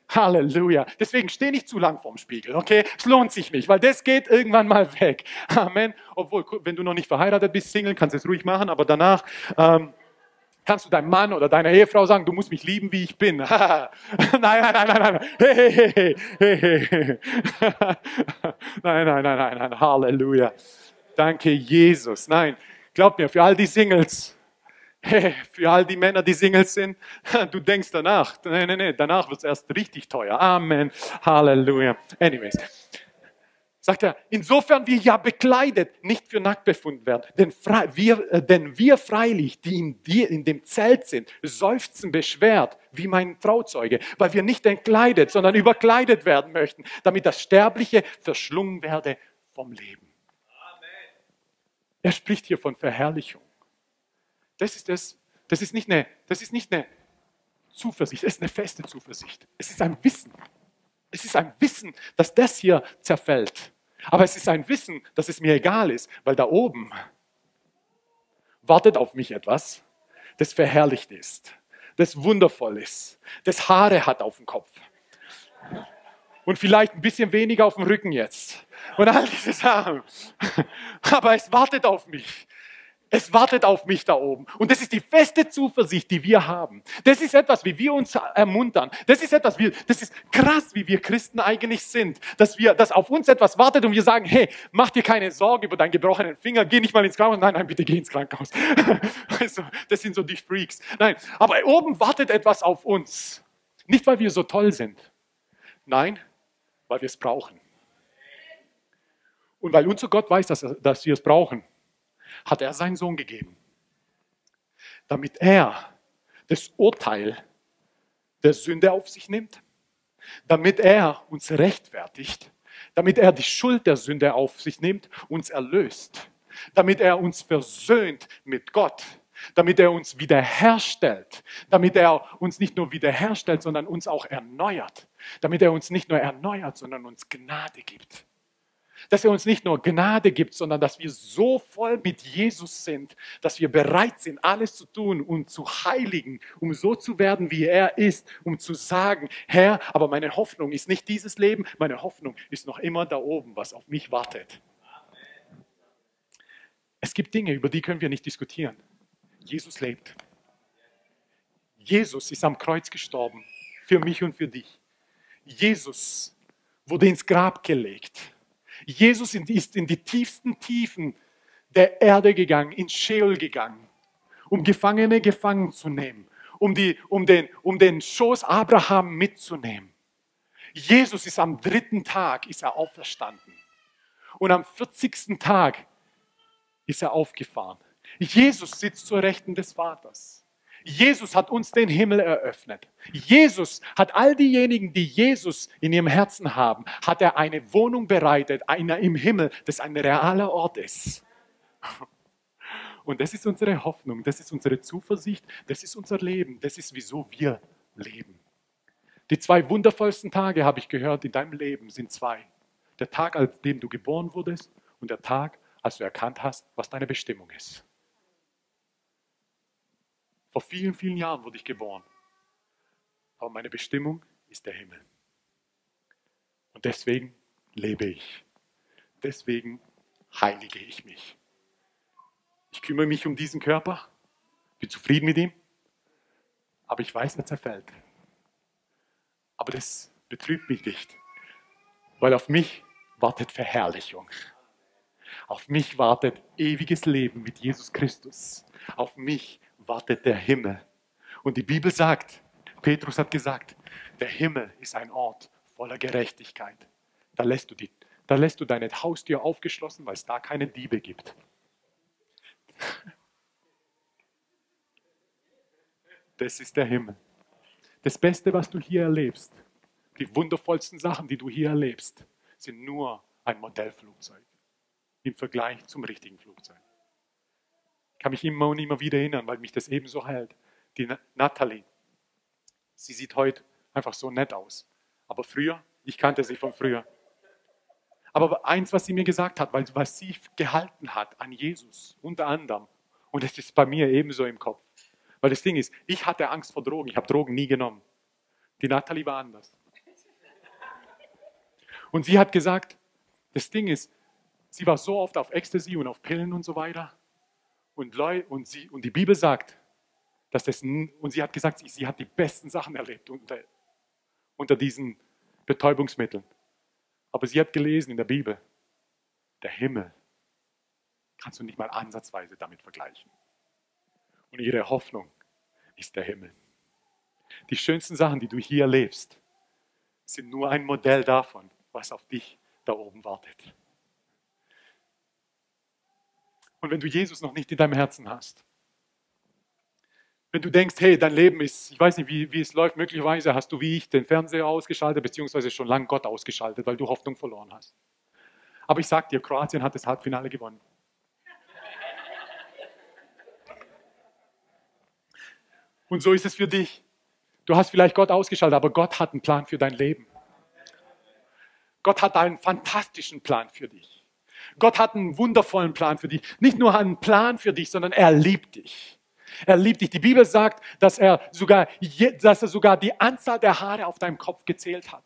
Halleluja. 0.09 0.85
Deswegen 0.99 1.27
steh 1.27 1.51
nicht 1.51 1.67
zu 1.67 1.79
lang 1.79 1.99
vorm 1.99 2.17
Spiegel, 2.17 2.55
okay? 2.55 2.85
Es 2.97 3.05
lohnt 3.05 3.31
sich 3.31 3.51
nicht, 3.51 3.67
weil 3.67 3.79
das 3.79 4.03
geht 4.03 4.27
irgendwann 4.27 4.67
mal 4.67 4.87
weg. 5.01 5.25
Amen. 5.49 5.93
Obwohl, 6.15 6.45
wenn 6.63 6.75
du 6.75 6.83
noch 6.83 6.93
nicht 6.93 7.07
verheiratet 7.07 7.51
bist, 7.51 7.71
Single, 7.71 7.93
kannst 7.93 8.13
du 8.13 8.17
es 8.17 8.25
ruhig 8.25 8.45
machen, 8.45 8.69
aber 8.69 8.85
danach, 8.85 9.25
ähm, 9.57 9.93
kannst 10.67 10.85
du 10.85 10.89
deinem 10.89 11.09
Mann 11.09 11.33
oder 11.33 11.47
deiner 11.47 11.71
Ehefrau 11.71 12.05
sagen, 12.05 12.25
du 12.25 12.33
musst 12.33 12.51
mich 12.51 12.63
lieben, 12.63 12.91
wie 12.91 13.05
ich 13.05 13.17
bin. 13.17 13.37
nein, 13.37 13.87
nein, 14.39 14.41
nein, 14.41 14.87
nein, 14.87 15.01
nein. 15.01 15.19
Hey, 15.39 16.15
hey, 16.37 16.57
hey, 16.59 17.19
nein, 18.83 19.05
nein, 19.05 19.23
nein, 19.23 19.37
nein, 19.37 19.57
nein. 19.57 19.79
Halleluja. 19.79 20.51
Danke, 21.15 21.51
Jesus. 21.51 22.27
Nein, 22.27 22.57
glaub 22.93 23.17
mir, 23.17 23.29
für 23.29 23.41
all 23.41 23.55
die 23.55 23.65
Singles, 23.65 24.35
für 25.51 25.69
all 25.69 25.85
die 25.85 25.97
Männer, 25.97 26.21
die 26.21 26.33
Singles 26.33 26.73
sind, 26.73 26.97
du 27.51 27.59
denkst 27.61 27.89
danach. 27.91 28.35
Nein, 28.43 28.67
nein, 28.67 28.77
nein, 28.77 28.95
danach 28.97 29.29
wird 29.29 29.39
es 29.39 29.43
erst 29.45 29.73
richtig 29.75 30.09
teuer. 30.09 30.39
Amen. 30.39 30.91
Halleluja. 31.23 31.95
Anyways 32.19 32.57
sagt 33.87 34.03
er, 34.03 34.17
insofern 34.29 34.85
wir 34.85 34.97
ja 34.97 35.15
bekleidet 35.15 36.03
nicht 36.03 36.27
für 36.27 36.41
nackt 36.41 36.65
befunden 36.65 37.05
werden. 37.05 37.23
Denn, 37.37 37.51
frei, 37.53 37.87
wir, 37.95 38.29
äh, 38.33 38.45
denn 38.45 38.77
wir 38.77 38.97
freilich, 38.97 39.61
die 39.61 39.79
in, 39.79 40.03
die 40.03 40.23
in 40.23 40.43
dem 40.43 40.61
Zelt 40.65 41.07
sind, 41.07 41.31
seufzen 41.41 42.11
beschwert, 42.11 42.77
wie 42.91 43.07
mein 43.07 43.39
Trauzeuge, 43.39 43.99
weil 44.17 44.33
wir 44.33 44.43
nicht 44.43 44.65
entkleidet, 44.65 45.31
sondern 45.31 45.55
überkleidet 45.55 46.25
werden 46.25 46.51
möchten, 46.51 46.83
damit 47.03 47.25
das 47.25 47.41
Sterbliche 47.41 48.03
verschlungen 48.19 48.83
werde 48.83 49.17
vom 49.53 49.71
Leben. 49.71 50.11
Amen. 50.47 50.89
Er 52.01 52.11
spricht 52.11 52.45
hier 52.45 52.57
von 52.57 52.75
Verherrlichung. 52.75 53.41
Das 54.57 54.75
ist, 54.75 54.89
das, 54.89 55.17
das 55.47 55.61
ist, 55.61 55.73
nicht, 55.73 55.89
eine, 55.89 56.07
das 56.25 56.41
ist 56.41 56.51
nicht 56.51 56.73
eine 56.73 56.85
Zuversicht, 57.69 58.25
es 58.25 58.33
ist 58.33 58.41
eine 58.41 58.49
feste 58.49 58.83
Zuversicht. 58.83 59.47
Es 59.57 59.71
ist 59.71 59.81
ein 59.81 59.97
Wissen. 60.01 60.33
Es 61.09 61.23
ist 61.23 61.37
ein 61.37 61.53
Wissen, 61.59 61.95
dass 62.17 62.33
das 62.33 62.57
hier 62.57 62.83
zerfällt. 62.99 63.71
Aber 64.05 64.23
es 64.23 64.35
ist 64.37 64.47
ein 64.47 64.67
Wissen, 64.69 65.01
dass 65.15 65.29
es 65.29 65.39
mir 65.39 65.55
egal 65.55 65.91
ist, 65.91 66.09
weil 66.23 66.35
da 66.35 66.45
oben 66.45 66.91
wartet 68.61 68.97
auf 68.97 69.13
mich 69.13 69.31
etwas, 69.31 69.83
das 70.37 70.53
verherrlicht 70.53 71.11
ist, 71.11 71.53
das 71.95 72.21
wundervoll 72.21 72.77
ist, 72.77 73.19
das 73.43 73.69
Haare 73.69 74.05
hat 74.05 74.21
auf 74.21 74.37
dem 74.37 74.45
Kopf. 74.45 74.69
Und 76.45 76.57
vielleicht 76.57 76.93
ein 76.93 77.01
bisschen 77.01 77.33
weniger 77.33 77.65
auf 77.65 77.75
dem 77.75 77.83
Rücken 77.83 78.13
jetzt. 78.13 78.65
Und 78.95 79.09
all 79.09 79.27
diese 79.27 79.51
Sachen. 79.51 80.01
Aber 81.01 81.35
es 81.35 81.51
wartet 81.51 81.85
auf 81.85 82.07
mich. 82.07 82.46
Es 83.09 83.31
wartet 83.31 83.63
auf 83.63 83.85
mich 83.85 84.03
da 84.03 84.15
oben. 84.15 84.45
Und 84.57 84.69
das 84.69 84.81
ist 84.81 84.91
die 84.91 84.99
feste 84.99 85.47
Zuversicht, 85.47 86.11
die 86.11 86.23
wir 86.23 86.45
haben. 86.45 86.83
Das 87.05 87.21
ist 87.21 87.33
etwas, 87.33 87.63
wie 87.63 87.77
wir 87.77 87.93
uns 87.93 88.15
ermuntern. 88.35 88.91
Das 89.05 89.23
ist 89.23 89.31
etwas, 89.31 89.57
wie, 89.57 89.71
das 89.87 90.01
ist 90.01 90.13
krass, 90.31 90.71
wie 90.73 90.85
wir 90.87 90.99
Christen 90.99 91.39
eigentlich 91.39 91.83
sind. 91.83 92.19
Dass 92.37 92.57
wir, 92.57 92.73
dass 92.73 92.91
auf 92.91 93.09
uns 93.09 93.29
etwas 93.29 93.57
wartet 93.57 93.85
und 93.85 93.93
wir 93.93 94.03
sagen, 94.03 94.25
hey, 94.25 94.49
mach 94.71 94.89
dir 94.89 95.03
keine 95.03 95.31
Sorge 95.31 95.67
über 95.67 95.77
deinen 95.77 95.91
gebrochenen 95.91 96.35
Finger, 96.35 96.65
geh 96.65 96.81
nicht 96.81 96.93
mal 96.93 97.05
ins 97.05 97.15
Krankenhaus. 97.15 97.39
Nein, 97.39 97.53
nein, 97.53 97.67
bitte 97.67 97.85
geh 97.85 97.97
ins 97.97 98.09
Krankenhaus. 98.09 98.49
Also, 99.39 99.63
das 99.89 100.01
sind 100.01 100.15
so 100.15 100.23
die 100.23 100.35
Freaks. 100.35 100.79
Nein, 100.97 101.15
aber 101.37 101.57
oben 101.65 101.99
wartet 101.99 102.29
etwas 102.29 102.63
auf 102.63 102.85
uns. 102.85 103.43
Nicht, 103.85 104.05
weil 104.07 104.19
wir 104.19 104.31
so 104.31 104.43
toll 104.43 104.71
sind. 104.71 105.11
Nein, 105.85 106.19
weil 106.87 107.01
wir 107.01 107.05
es 107.05 107.17
brauchen. 107.17 107.59
Und 109.59 109.73
weil 109.73 109.87
unser 109.87 110.07
Gott 110.07 110.29
weiß, 110.29 110.47
dass, 110.47 110.65
dass 110.81 111.05
wir 111.05 111.13
es 111.13 111.21
brauchen 111.21 111.63
hat 112.47 112.61
er 112.61 112.73
seinen 112.73 112.95
Sohn 112.95 113.15
gegeben, 113.15 113.55
damit 115.07 115.37
er 115.39 115.93
das 116.47 116.71
Urteil 116.77 117.37
der 118.41 118.53
Sünde 118.53 118.91
auf 118.91 119.09
sich 119.09 119.29
nimmt, 119.29 119.61
damit 120.47 120.79
er 120.79 121.21
uns 121.29 121.51
rechtfertigt, 121.51 122.51
damit 122.95 123.17
er 123.17 123.31
die 123.31 123.43
Schuld 123.43 123.85
der 123.85 123.97
Sünde 123.97 124.33
auf 124.33 124.61
sich 124.61 124.81
nimmt, 124.81 125.09
uns 125.27 125.49
erlöst, 125.49 126.29
damit 126.73 127.01
er 127.01 127.19
uns 127.19 127.41
versöhnt 127.41 128.27
mit 128.45 128.71
Gott, 128.71 129.03
damit 129.53 129.79
er 129.79 129.91
uns 129.91 130.17
wiederherstellt, 130.17 131.43
damit 131.69 131.95
er 131.95 132.41
uns 132.41 132.59
nicht 132.59 132.77
nur 132.77 132.91
wiederherstellt, 132.91 133.61
sondern 133.61 133.85
uns 133.85 134.07
auch 134.07 134.25
erneuert, 134.25 135.07
damit 135.41 135.61
er 135.61 135.71
uns 135.71 135.89
nicht 135.89 136.09
nur 136.09 136.19
erneuert, 136.19 136.77
sondern 136.77 137.05
uns 137.05 137.27
Gnade 137.29 137.81
gibt 137.81 138.25
dass 139.09 139.23
er 139.23 139.31
uns 139.31 139.45
nicht 139.45 139.65
nur 139.65 139.81
Gnade 139.81 140.31
gibt, 140.31 140.53
sondern 140.53 140.81
dass 140.81 140.99
wir 140.99 141.09
so 141.09 141.59
voll 141.59 141.99
mit 142.03 142.21
Jesus 142.21 142.83
sind, 142.83 143.15
dass 143.41 143.59
wir 143.59 143.71
bereit 143.71 144.19
sind, 144.19 144.43
alles 144.43 144.75
zu 144.75 144.85
tun 144.85 145.21
und 145.21 145.49
zu 145.49 145.65
heiligen, 145.65 146.39
um 146.59 146.73
so 146.73 146.95
zu 146.95 147.17
werden, 147.19 147.51
wie 147.51 147.65
er 147.65 147.97
ist, 147.97 148.27
um 148.43 148.59
zu 148.59 148.73
sagen, 148.73 149.29
Herr, 149.47 149.79
aber 149.93 150.07
meine 150.07 150.35
Hoffnung 150.35 150.71
ist 150.71 150.87
nicht 150.87 151.07
dieses 151.07 151.37
Leben, 151.37 151.65
meine 151.77 152.01
Hoffnung 152.01 152.35
ist 152.49 152.67
noch 152.67 152.79
immer 152.79 153.05
da 153.05 153.17
oben, 153.17 153.55
was 153.55 153.73
auf 153.73 153.87
mich 153.87 154.11
wartet. 154.11 154.61
Es 156.99 157.13
gibt 157.13 157.33
Dinge, 157.33 157.53
über 157.53 157.69
die 157.69 157.81
können 157.81 158.01
wir 158.01 158.09
nicht 158.09 158.25
diskutieren. 158.25 158.75
Jesus 159.39 159.79
lebt. 159.79 160.15
Jesus 161.77 162.31
ist 162.31 162.43
am 162.43 162.57
Kreuz 162.57 162.89
gestorben, 162.89 163.45
für 163.85 163.99
mich 163.99 164.21
und 164.23 164.35
für 164.35 164.47
dich. 164.47 164.79
Jesus 165.45 166.35
wurde 166.85 167.07
ins 167.07 167.25
Grab 167.25 167.63
gelegt. 167.63 168.33
Jesus 168.89 169.35
ist 169.35 169.75
in 169.75 169.85
die 169.85 169.97
tiefsten 169.97 170.57
Tiefen 170.59 171.13
der 171.75 172.01
Erde 172.01 172.33
gegangen, 172.33 172.71
in 172.71 172.87
Sheol 172.87 173.35
gegangen, 173.35 173.85
um 174.49 174.63
Gefangene 174.63 175.19
gefangen 175.19 175.73
zu 175.73 175.89
nehmen, 175.89 176.29
um, 176.57 176.73
die, 176.73 176.97
um, 177.09 177.25
den, 177.25 177.49
um 177.63 177.77
den 177.77 177.99
Schoß 177.99 178.45
Abraham 178.45 179.15
mitzunehmen. 179.15 179.93
Jesus 180.73 181.25
ist 181.25 181.37
am 181.37 181.59
dritten 181.59 182.05
Tag 182.05 182.47
ist 182.47 182.63
er 182.63 182.77
auferstanden. 182.77 183.53
Und 184.39 184.51
am 184.51 184.63
40. 184.63 185.37
Tag 185.37 185.85
ist 186.85 187.01
er 187.01 187.11
aufgefahren. 187.11 187.79
Jesus 188.19 188.71
sitzt 188.71 189.05
zur 189.05 189.21
Rechten 189.21 189.53
des 189.53 189.73
Vaters. 189.73 190.45
Jesus 190.87 191.35
hat 191.35 191.51
uns 191.51 191.71
den 191.71 191.89
Himmel 191.89 192.21
eröffnet. 192.21 192.87
Jesus 193.11 193.81
hat 193.97 194.15
all 194.15 194.35
diejenigen, 194.35 194.93
die 194.93 195.03
Jesus 195.03 195.67
in 195.81 195.91
ihrem 195.91 196.07
Herzen 196.07 196.55
haben, 196.55 196.85
hat 197.05 197.21
er 197.21 197.37
eine 197.37 197.73
Wohnung 197.73 198.07
bereitet, 198.07 198.67
einer 198.69 198.97
im 198.99 199.15
Himmel, 199.15 199.51
das 199.65 199.81
ein 199.81 199.97
realer 199.97 200.49
Ort 200.49 200.77
ist. 200.77 201.23
Und 203.03 203.19
das 203.19 203.33
ist 203.33 203.45
unsere 203.45 203.83
Hoffnung, 203.83 204.23
das 204.23 204.39
ist 204.39 204.51
unsere 204.53 204.79
Zuversicht, 204.79 205.45
das 205.65 205.83
ist 205.83 205.95
unser 205.97 206.19
Leben, 206.19 206.59
das 206.61 206.77
ist, 206.77 206.93
wieso 206.93 207.27
wir 207.31 207.59
leben. 207.95 208.39
Die 209.29 209.39
zwei 209.39 209.69
wundervollsten 209.69 210.31
Tage, 210.31 210.63
habe 210.63 210.79
ich 210.79 210.87
gehört, 210.87 211.25
in 211.25 211.33
deinem 211.33 211.51
Leben 211.51 211.89
sind 211.89 212.11
zwei. 212.13 212.45
Der 212.99 213.09
Tag, 213.09 213.35
an 213.35 213.49
dem 213.65 213.81
du 213.81 213.89
geboren 213.89 214.33
wurdest 214.33 214.71
und 215.01 215.11
der 215.11 215.21
Tag, 215.21 215.59
als 215.81 215.97
du 215.97 216.05
erkannt 216.05 216.43
hast, 216.43 216.65
was 216.75 216.89
deine 216.89 217.07
Bestimmung 217.07 217.49
ist. 217.51 217.83
Vor 220.57 220.63
vielen, 220.63 220.95
vielen 220.95 221.17
Jahren 221.17 221.43
wurde 221.43 221.55
ich 221.55 221.63
geboren. 221.63 222.01
Aber 223.37 223.51
meine 223.51 223.69
Bestimmung 223.69 224.25
ist 224.47 224.65
der 224.65 224.73
Himmel. 224.73 224.99
Und 226.73 226.83
deswegen 226.83 227.35
lebe 227.75 228.05
ich. 228.05 228.43
Deswegen 229.21 229.79
heilige 230.33 230.79
ich 230.79 231.05
mich. 231.05 231.37
Ich 232.71 232.81
kümmere 232.81 233.05
mich 233.05 233.27
um 233.27 233.35
diesen 233.35 233.59
Körper, 233.59 234.09
bin 234.79 234.89
zufrieden 234.89 235.27
mit 235.27 235.37
ihm. 235.37 235.53
Aber 236.87 237.01
ich 237.01 237.13
weiß, 237.13 237.35
er 237.35 237.45
zerfällt. 237.45 237.93
Aber 239.57 239.71
das 239.71 240.11
betrübt 240.27 240.67
mich 240.71 240.83
nicht, 240.83 241.15
weil 242.19 242.33
auf 242.33 242.49
mich 242.49 242.83
wartet 243.17 243.51
Verherrlichung. 243.51 244.27
Auf 245.45 245.69
mich 245.69 245.99
wartet 245.99 246.41
ewiges 246.57 247.05
Leben 247.05 247.43
mit 247.43 247.59
Jesus 247.59 247.93
Christus. 247.93 248.65
Auf 248.95 249.17
mich 249.17 249.59
wartet 249.87 250.25
der 250.25 250.35
Himmel. 250.35 250.81
Und 251.43 251.57
die 251.57 251.63
Bibel 251.63 251.91
sagt, 251.91 252.43
Petrus 252.81 253.17
hat 253.17 253.31
gesagt, 253.31 253.75
der 254.19 254.27
Himmel 254.27 254.73
ist 254.79 254.95
ein 254.95 255.11
Ort 255.11 255.49
voller 255.75 255.97
Gerechtigkeit. 255.97 256.87
Da 257.35 257.43
lässt 257.43 257.69
du, 257.71 257.75
die, 257.75 257.89
da 258.25 258.35
lässt 258.35 258.59
du 258.59 258.65
deine 258.65 258.89
Haustür 258.89 259.41
aufgeschlossen, 259.41 260.05
weil 260.05 260.13
es 260.13 260.25
da 260.25 260.39
keine 260.39 260.67
Diebe 260.67 260.99
gibt. 260.99 261.35
Das 266.37 266.59
ist 266.59 266.77
der 266.77 266.85
Himmel. 266.85 267.15
Das 268.03 268.17
Beste, 268.17 268.53
was 268.53 268.69
du 268.69 268.79
hier 268.79 269.03
erlebst, 269.03 269.51
die 270.19 270.35
wundervollsten 270.35 270.99
Sachen, 270.99 271.27
die 271.27 271.37
du 271.37 271.49
hier 271.49 271.69
erlebst, 271.69 272.25
sind 272.57 272.83
nur 272.83 273.23
ein 273.43 273.59
Modellflugzeug 273.59 274.43
im 275.23 275.35
Vergleich 275.35 275.85
zum 275.87 276.03
richtigen 276.03 276.37
Flugzeug. 276.37 276.77
Kann 278.19 278.31
mich 278.31 278.43
immer 278.43 278.69
und 278.69 278.79
immer 278.79 278.99
wieder 278.99 279.17
erinnern, 279.17 279.45
weil 279.47 279.57
mich 279.57 279.71
das 279.71 279.87
ebenso 279.87 280.27
hält. 280.27 280.55
Die 280.97 281.07
Natalie, 281.35 281.83
sie 282.95 283.13
sieht 283.13 283.35
heute 283.35 283.63
einfach 283.93 284.13
so 284.13 284.31
nett 284.31 284.53
aus. 284.53 284.87
Aber 285.27 285.43
früher, 285.43 285.83
ich 286.03 286.17
kannte 286.17 286.43
sie 286.43 286.55
von 286.55 286.73
früher. 286.73 287.05
Aber 288.33 288.65
eins, 288.65 288.93
was 288.93 289.05
sie 289.05 289.13
mir 289.13 289.23
gesagt 289.23 289.59
hat, 289.59 289.73
weil 289.73 289.85
was 289.93 290.17
sie 290.17 290.35
gehalten 290.55 291.15
hat 291.15 291.39
an 291.39 291.51
Jesus, 291.51 292.17
unter 292.21 292.47
anderem, 292.47 292.87
und 293.31 293.43
das 293.43 293.57
ist 293.57 293.73
bei 293.75 293.85
mir 293.85 294.09
ebenso 294.09 294.45
im 294.45 294.57
Kopf. 294.57 294.85
Weil 295.41 295.49
das 295.49 295.61
Ding 295.61 295.75
ist, 295.75 295.93
ich 296.05 296.25
hatte 296.25 296.49
Angst 296.49 296.73
vor 296.73 296.83
Drogen, 296.83 297.09
ich 297.09 297.17
habe 297.17 297.27
Drogen 297.27 297.53
nie 297.53 297.67
genommen. 297.67 298.01
Die 298.81 298.87
Natalie 298.87 299.25
war 299.25 299.37
anders. 299.37 299.73
Und 302.11 302.25
sie 302.25 302.39
hat 302.39 302.51
gesagt, 302.51 302.97
das 303.53 303.69
Ding 303.69 303.87
ist, 303.87 304.11
sie 304.69 304.85
war 304.85 304.97
so 304.97 305.17
oft 305.17 305.37
auf 305.37 305.51
Ecstasy 305.51 305.97
und 305.97 306.07
auf 306.07 306.21
Pillen 306.21 306.53
und 306.53 306.63
so 306.63 306.75
weiter. 306.75 307.16
Und, 307.97 308.13
Leute, 308.13 308.47
und, 308.49 308.67
sie, 308.67 308.87
und 308.89 309.03
die 309.03 309.09
Bibel 309.09 309.33
sagt, 309.33 309.75
dass 310.51 310.63
das, 310.63 310.83
und 310.83 311.31
sie 311.31 311.41
hat 311.41 311.51
gesagt, 311.51 311.79
sie, 311.79 311.89
sie 311.89 312.05
hat 312.05 312.19
die 312.19 312.25
besten 312.25 312.69
Sachen 312.69 312.95
erlebt 312.95 313.27
unter, 313.31 313.57
unter 314.55 314.75
diesen 314.75 315.17
Betäubungsmitteln. 315.65 316.43
Aber 317.31 317.47
sie 317.47 317.59
hat 317.59 317.73
gelesen 317.73 318.11
in 318.11 318.17
der 318.17 318.23
Bibel, 318.23 318.61
der 319.63 319.71
Himmel 319.71 320.13
kannst 321.39 321.59
du 321.59 321.63
nicht 321.63 321.79
mal 321.79 321.89
ansatzweise 321.89 322.55
damit 322.55 322.83
vergleichen. 322.83 323.31
Und 324.51 324.59
ihre 324.59 324.87
Hoffnung 324.87 325.31
ist 325.95 326.15
der 326.15 326.23
Himmel. 326.23 326.53
Die 327.71 327.77
schönsten 327.77 328.15
Sachen, 328.15 328.39
die 328.39 328.47
du 328.47 328.59
hier 328.59 328.83
erlebst, 328.83 329.39
sind 330.23 330.51
nur 330.51 330.69
ein 330.69 330.85
Modell 330.85 331.23
davon, 331.23 331.71
was 331.91 332.11
auf 332.11 332.23
dich 332.27 332.59
da 332.85 332.93
oben 332.93 333.23
wartet. 333.23 333.73
Und 336.81 336.91
wenn 336.91 336.99
du 336.99 337.07
Jesus 337.07 337.41
noch 337.41 337.53
nicht 337.53 337.71
in 337.71 337.77
deinem 337.77 337.93
Herzen 337.93 338.29
hast, 338.29 338.63
wenn 340.51 340.61
du 340.61 340.69
denkst, 340.71 340.95
hey, 340.99 341.17
dein 341.17 341.33
Leben 341.33 341.61
ist, 341.61 341.91
ich 341.91 341.99
weiß 341.99 342.17
nicht, 342.17 342.29
wie, 342.29 342.51
wie 342.51 342.61
es 342.61 342.73
läuft, 342.73 342.95
möglicherweise 342.95 343.53
hast 343.53 343.71
du 343.71 343.81
wie 343.81 343.97
ich 343.97 344.09
den 344.09 344.25
Fernseher 344.25 344.65
ausgeschaltet, 344.65 345.21
beziehungsweise 345.21 345.69
schon 345.69 345.87
lange 345.87 346.05
Gott 346.05 346.25
ausgeschaltet, 346.25 346.85
weil 346.85 346.97
du 346.97 347.07
Hoffnung 347.07 347.35
verloren 347.35 347.73
hast. 347.73 347.95
Aber 348.87 348.99
ich 348.99 349.07
sag 349.07 349.29
dir, 349.29 349.41
Kroatien 349.41 349.83
hat 349.83 349.93
das 349.93 350.07
Halbfinale 350.07 350.49
gewonnen. 350.49 350.79
Und 356.09 356.21
so 356.21 356.31
ist 356.31 356.45
es 356.45 356.55
für 356.55 356.67
dich. 356.67 357.03
Du 357.65 357.75
hast 357.75 357.89
vielleicht 357.89 358.15
Gott 358.15 358.31
ausgeschaltet, 358.31 358.75
aber 358.75 358.89
Gott 358.89 359.19
hat 359.19 359.33
einen 359.33 359.41
Plan 359.41 359.65
für 359.65 359.77
dein 359.77 359.93
Leben. 359.93 360.25
Gott 362.01 362.21
hat 362.21 362.37
einen 362.37 362.57
fantastischen 362.57 363.41
Plan 363.41 363.69
für 363.69 363.89
dich. 363.89 364.16
Gott 364.79 364.99
hat 364.99 365.15
einen 365.15 365.37
wundervollen 365.37 365.93
Plan 365.93 366.17
für 366.17 366.27
dich. 366.27 366.41
Nicht 366.59 366.77
nur 366.77 366.97
einen 366.97 367.19
Plan 367.19 367.57
für 367.57 367.73
dich, 367.73 367.89
sondern 367.89 368.11
er 368.11 368.31
liebt 368.31 368.75
dich. 368.75 369.19
Er 369.65 369.77
liebt 369.77 370.01
dich. 370.01 370.09
Die 370.09 370.19
Bibel 370.19 370.45
sagt, 370.45 370.83
dass 370.99 371.17
er 371.17 371.41
sogar, 371.51 371.87
dass 372.41 372.61
er 372.61 372.67
sogar 372.67 372.97
die 372.97 373.19
Anzahl 373.19 373.59
der 373.59 373.79
Haare 373.79 374.05
auf 374.05 374.19
deinem 374.19 374.37
Kopf 374.37 374.65
gezählt 374.65 375.11
hat. 375.11 375.23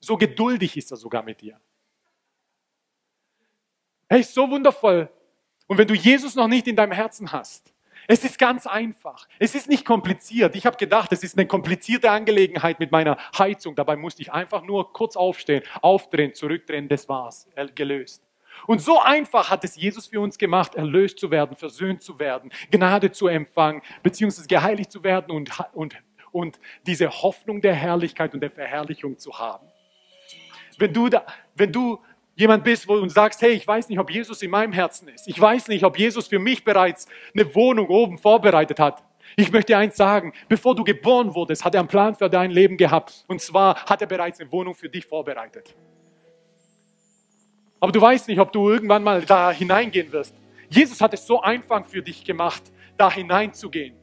So 0.00 0.16
geduldig 0.16 0.76
ist 0.76 0.90
er 0.90 0.96
sogar 0.96 1.22
mit 1.22 1.40
dir. 1.40 1.60
Er 4.08 4.18
ist 4.18 4.32
so 4.32 4.48
wundervoll. 4.48 5.10
Und 5.66 5.76
wenn 5.76 5.88
du 5.88 5.94
Jesus 5.94 6.34
noch 6.34 6.48
nicht 6.48 6.66
in 6.66 6.76
deinem 6.76 6.92
Herzen 6.92 7.30
hast, 7.30 7.74
es 8.10 8.24
ist 8.24 8.38
ganz 8.38 8.66
einfach. 8.66 9.28
Es 9.38 9.54
ist 9.54 9.68
nicht 9.68 9.84
kompliziert. 9.84 10.56
Ich 10.56 10.64
habe 10.64 10.78
gedacht, 10.78 11.12
es 11.12 11.22
ist 11.22 11.36
eine 11.36 11.46
komplizierte 11.46 12.10
Angelegenheit 12.10 12.80
mit 12.80 12.90
meiner 12.90 13.18
Heizung. 13.36 13.74
Dabei 13.74 13.96
musste 13.96 14.22
ich 14.22 14.32
einfach 14.32 14.62
nur 14.62 14.94
kurz 14.94 15.14
aufstehen, 15.14 15.62
aufdrehen, 15.82 16.32
zurückdrehen. 16.32 16.88
Das 16.88 17.06
war's. 17.08 17.46
Gelöst. 17.74 18.27
Und 18.66 18.80
so 18.80 19.00
einfach 19.00 19.50
hat 19.50 19.64
es 19.64 19.76
Jesus 19.76 20.08
für 20.08 20.20
uns 20.20 20.38
gemacht, 20.38 20.74
erlöst 20.74 21.18
zu 21.18 21.30
werden, 21.30 21.56
versöhnt 21.56 22.02
zu 22.02 22.18
werden, 22.18 22.50
Gnade 22.70 23.12
zu 23.12 23.26
empfangen, 23.28 23.82
beziehungsweise 24.02 24.48
geheiligt 24.48 24.92
zu 24.92 25.02
werden 25.02 25.30
und, 25.30 25.50
und, 25.72 25.96
und 26.32 26.58
diese 26.86 27.08
Hoffnung 27.10 27.60
der 27.60 27.74
Herrlichkeit 27.74 28.34
und 28.34 28.40
der 28.40 28.50
Verherrlichung 28.50 29.18
zu 29.18 29.38
haben. 29.38 29.66
Wenn 30.78 30.92
du, 30.92 31.08
da, 31.08 31.24
wenn 31.54 31.72
du 31.72 31.98
jemand 32.38 32.62
bist 32.62 32.88
wo 32.88 33.00
du 33.00 33.08
sagst, 33.08 33.42
hey, 33.42 33.50
ich 33.50 33.66
weiß 33.66 33.88
nicht, 33.88 33.98
ob 33.98 34.10
Jesus 34.10 34.40
in 34.42 34.50
meinem 34.50 34.72
Herzen 34.72 35.08
ist. 35.08 35.26
Ich 35.26 35.38
weiß 35.38 35.68
nicht, 35.68 35.84
ob 35.84 35.98
Jesus 35.98 36.28
für 36.28 36.38
mich 36.38 36.64
bereits 36.64 37.06
eine 37.34 37.52
Wohnung 37.54 37.88
oben 37.88 38.16
vorbereitet 38.16 38.78
hat. 38.78 39.02
Ich 39.36 39.52
möchte 39.52 39.76
eins 39.76 39.96
sagen, 39.96 40.32
bevor 40.48 40.74
du 40.74 40.84
geboren 40.84 41.34
wurdest, 41.34 41.64
hat 41.64 41.74
er 41.74 41.80
einen 41.80 41.88
Plan 41.88 42.14
für 42.14 42.30
dein 42.30 42.50
Leben 42.50 42.76
gehabt. 42.76 43.24
Und 43.26 43.40
zwar 43.40 43.84
hat 43.84 44.00
er 44.00 44.06
bereits 44.06 44.40
eine 44.40 44.50
Wohnung 44.52 44.74
für 44.74 44.88
dich 44.88 45.04
vorbereitet. 45.04 45.74
Aber 47.80 47.92
du 47.92 48.00
weißt 48.00 48.28
nicht, 48.28 48.40
ob 48.40 48.52
du 48.52 48.68
irgendwann 48.68 49.02
mal 49.02 49.22
da 49.22 49.50
hineingehen 49.50 50.10
wirst. 50.12 50.34
Jesus 50.68 51.00
hat 51.00 51.14
es 51.14 51.26
so 51.26 51.40
einfach 51.40 51.84
für 51.86 52.02
dich 52.02 52.24
gemacht, 52.24 52.62
da 52.96 53.10
hineinzugehen. 53.12 53.94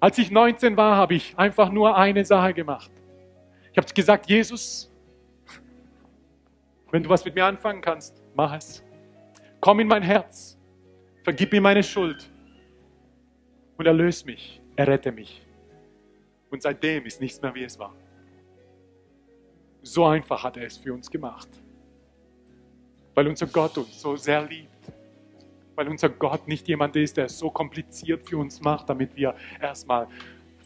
Als 0.00 0.18
ich 0.18 0.30
19 0.30 0.76
war, 0.76 0.96
habe 0.96 1.14
ich 1.14 1.38
einfach 1.38 1.70
nur 1.70 1.96
eine 1.96 2.24
Sache 2.24 2.54
gemacht. 2.54 2.90
Ich 3.72 3.78
habe 3.78 3.92
gesagt, 3.92 4.28
Jesus, 4.28 4.90
wenn 6.90 7.02
du 7.02 7.08
was 7.08 7.24
mit 7.24 7.34
mir 7.34 7.44
anfangen 7.44 7.80
kannst, 7.80 8.22
mach 8.34 8.54
es. 8.56 8.82
Komm 9.60 9.80
in 9.80 9.88
mein 9.88 10.02
Herz. 10.02 10.58
Vergib 11.24 11.52
mir 11.52 11.60
meine 11.60 11.82
Schuld. 11.82 12.30
Und 13.76 13.86
erlöse 13.86 14.24
mich. 14.26 14.60
Errette 14.76 15.12
mich. 15.12 15.44
Und 16.50 16.62
seitdem 16.62 17.04
ist 17.04 17.20
nichts 17.20 17.40
mehr, 17.42 17.54
wie 17.54 17.64
es 17.64 17.78
war. 17.78 17.94
So 19.86 20.04
einfach 20.04 20.42
hat 20.42 20.56
er 20.56 20.66
es 20.66 20.76
für 20.76 20.92
uns 20.92 21.08
gemacht. 21.08 21.48
Weil 23.14 23.28
unser 23.28 23.46
Gott 23.46 23.78
uns 23.78 24.00
so 24.00 24.16
sehr 24.16 24.42
liebt. 24.42 24.68
Weil 25.76 25.86
unser 25.88 26.08
Gott 26.08 26.48
nicht 26.48 26.66
jemand 26.66 26.96
ist, 26.96 27.16
der 27.16 27.26
es 27.26 27.38
so 27.38 27.50
kompliziert 27.50 28.28
für 28.28 28.36
uns 28.36 28.60
macht, 28.60 28.88
damit 28.88 29.14
wir 29.14 29.36
erstmal 29.60 30.08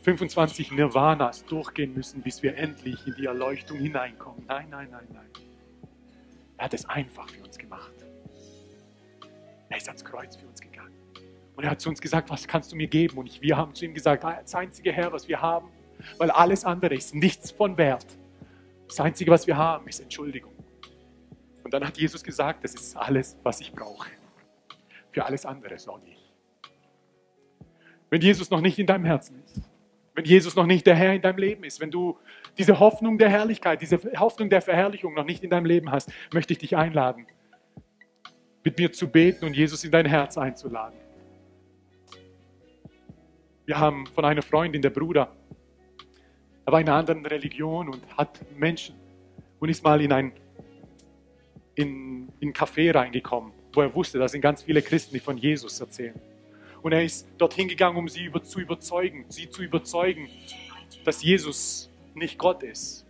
25 0.04 0.72
Nirvanas 0.72 1.44
durchgehen 1.44 1.92
müssen, 1.92 2.22
bis 2.22 2.42
wir 2.42 2.56
endlich 2.56 3.06
in 3.06 3.14
die 3.14 3.26
Erleuchtung 3.26 3.76
hineinkommen. 3.76 4.42
Nein, 4.48 4.68
nein, 4.70 4.88
nein, 4.90 5.06
nein. 5.12 5.28
Er 6.56 6.64
hat 6.64 6.74
es 6.74 6.88
einfach 6.88 7.28
für 7.28 7.44
uns 7.44 7.58
gemacht. 7.58 7.92
Er 9.68 9.76
ist 9.76 9.86
ans 9.86 10.02
Kreuz 10.02 10.34
für 10.34 10.46
uns 10.46 10.62
gegangen. 10.62 10.94
Und 11.56 11.64
er 11.64 11.72
hat 11.72 11.80
zu 11.82 11.90
uns 11.90 12.00
gesagt, 12.00 12.30
was 12.30 12.48
kannst 12.48 12.72
du 12.72 12.76
mir 12.76 12.88
geben? 12.88 13.18
Und 13.18 13.42
wir 13.42 13.56
haben 13.58 13.74
zu 13.74 13.84
ihm 13.84 13.92
gesagt, 13.92 14.24
ah, 14.24 14.38
das 14.40 14.54
einzige 14.54 14.92
Herr, 14.92 15.12
was 15.12 15.28
wir 15.28 15.42
haben, 15.42 15.68
weil 16.16 16.30
alles 16.30 16.64
andere 16.64 16.94
ist 16.94 17.14
nichts 17.14 17.50
von 17.50 17.76
Wert. 17.76 18.16
Das 18.90 18.98
einzige, 18.98 19.30
was 19.30 19.46
wir 19.46 19.56
haben, 19.56 19.86
ist 19.86 20.00
Entschuldigung. 20.00 20.52
Und 21.62 21.72
dann 21.72 21.86
hat 21.86 21.96
Jesus 21.96 22.24
gesagt, 22.24 22.64
das 22.64 22.74
ist 22.74 22.96
alles, 22.96 23.36
was 23.44 23.60
ich 23.60 23.70
brauche. 23.70 24.10
Für 25.12 25.24
alles 25.24 25.46
andere 25.46 25.78
sorge 25.78 26.08
ich. 26.08 26.32
Wenn 28.10 28.20
Jesus 28.20 28.50
noch 28.50 28.60
nicht 28.60 28.80
in 28.80 28.88
deinem 28.88 29.04
Herzen 29.04 29.40
ist, 29.44 29.62
wenn 30.16 30.24
Jesus 30.24 30.56
noch 30.56 30.66
nicht 30.66 30.88
der 30.88 30.96
Herr 30.96 31.14
in 31.14 31.22
deinem 31.22 31.38
Leben 31.38 31.62
ist, 31.62 31.80
wenn 31.80 31.92
du 31.92 32.18
diese 32.58 32.80
Hoffnung 32.80 33.16
der 33.16 33.28
Herrlichkeit, 33.28 33.80
diese 33.80 34.00
Hoffnung 34.18 34.50
der 34.50 34.60
Verherrlichung 34.60 35.14
noch 35.14 35.24
nicht 35.24 35.44
in 35.44 35.50
deinem 35.50 35.66
Leben 35.66 35.92
hast, 35.92 36.10
möchte 36.32 36.52
ich 36.52 36.58
dich 36.58 36.76
einladen, 36.76 37.28
mit 38.64 38.76
mir 38.76 38.90
zu 38.90 39.08
beten 39.08 39.44
und 39.44 39.54
Jesus 39.54 39.84
in 39.84 39.92
dein 39.92 40.06
Herz 40.06 40.36
einzuladen. 40.36 40.98
Wir 43.66 43.78
haben 43.78 44.08
von 44.08 44.24
einer 44.24 44.42
Freundin, 44.42 44.82
der 44.82 44.90
Bruder, 44.90 45.36
er 46.70 46.72
war 46.74 46.80
in 46.80 46.88
einer 46.88 46.98
anderen 46.98 47.26
Religion 47.26 47.88
und 47.88 48.00
hat 48.16 48.40
Menschen 48.56 48.94
und 49.58 49.68
ist 49.68 49.82
mal 49.82 50.00
in 50.00 50.12
ein, 50.12 50.32
in, 51.74 52.28
in 52.38 52.52
Café 52.52 52.94
reingekommen, 52.94 53.52
wo 53.72 53.80
er 53.80 53.92
wusste, 53.92 54.18
da 54.18 54.28
sind 54.28 54.40
ganz 54.40 54.62
viele 54.62 54.80
Christen, 54.80 55.12
die 55.14 55.20
von 55.20 55.36
Jesus 55.36 55.80
erzählen. 55.80 56.14
Und 56.80 56.92
er 56.92 57.04
ist 57.04 57.26
dorthin 57.38 57.66
gegangen, 57.66 57.96
um 57.96 58.08
sie 58.08 58.24
über, 58.24 58.42
zu 58.42 58.60
überzeugen, 58.60 59.24
sie 59.28 59.50
zu 59.50 59.62
überzeugen, 59.62 60.28
dass 61.04 61.22
Jesus 61.22 61.90
nicht 62.14 62.38
Gott 62.38 62.62
ist. 62.62 63.04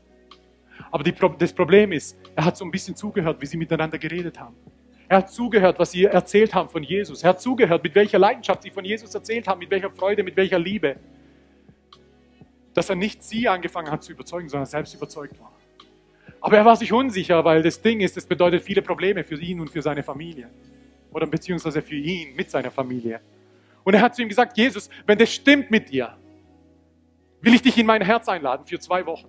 Aber 0.90 1.04
die, 1.04 1.14
das 1.38 1.52
Problem 1.52 1.92
ist, 1.92 2.16
er 2.34 2.46
hat 2.46 2.56
so 2.56 2.64
ein 2.64 2.70
bisschen 2.70 2.96
zugehört, 2.96 3.40
wie 3.42 3.46
sie 3.46 3.58
miteinander 3.58 3.98
geredet 3.98 4.40
haben. 4.40 4.56
Er 5.06 5.18
hat 5.18 5.30
zugehört, 5.30 5.78
was 5.78 5.90
sie 5.90 6.04
erzählt 6.04 6.54
haben 6.54 6.70
von 6.70 6.82
Jesus. 6.82 7.22
Er 7.22 7.30
hat 7.30 7.42
zugehört, 7.42 7.82
mit 7.82 7.94
welcher 7.94 8.18
Leidenschaft 8.18 8.62
sie 8.62 8.70
von 8.70 8.84
Jesus 8.84 9.14
erzählt 9.14 9.46
haben, 9.46 9.58
mit 9.58 9.70
welcher 9.70 9.90
Freude, 9.90 10.22
mit 10.22 10.36
welcher 10.36 10.58
Liebe. 10.58 10.96
Dass 12.74 12.88
er 12.88 12.96
nicht 12.96 13.22
sie 13.22 13.48
angefangen 13.48 13.90
hat 13.90 14.02
zu 14.02 14.12
überzeugen, 14.12 14.48
sondern 14.48 14.66
selbst 14.66 14.94
überzeugt 14.94 15.38
war. 15.40 15.52
Aber 16.40 16.56
er 16.56 16.64
war 16.64 16.76
sich 16.76 16.92
unsicher, 16.92 17.44
weil 17.44 17.62
das 17.62 17.82
Ding 17.82 18.00
ist, 18.00 18.16
es 18.16 18.26
bedeutet 18.26 18.62
viele 18.62 18.82
Probleme 18.82 19.24
für 19.24 19.40
ihn 19.40 19.60
und 19.60 19.70
für 19.70 19.82
seine 19.82 20.02
Familie. 20.02 20.48
Oder 21.12 21.26
beziehungsweise 21.26 21.82
für 21.82 21.96
ihn 21.96 22.34
mit 22.34 22.50
seiner 22.50 22.70
Familie. 22.70 23.20
Und 23.84 23.94
er 23.94 24.02
hat 24.02 24.14
zu 24.14 24.22
ihm 24.22 24.28
gesagt, 24.28 24.56
Jesus, 24.56 24.88
wenn 25.06 25.18
das 25.18 25.32
stimmt 25.32 25.70
mit 25.70 25.90
dir, 25.90 26.16
will 27.40 27.54
ich 27.54 27.62
dich 27.62 27.76
in 27.78 27.86
mein 27.86 28.02
Herz 28.02 28.28
einladen 28.28 28.66
für 28.66 28.78
zwei 28.78 29.04
Wochen. 29.06 29.28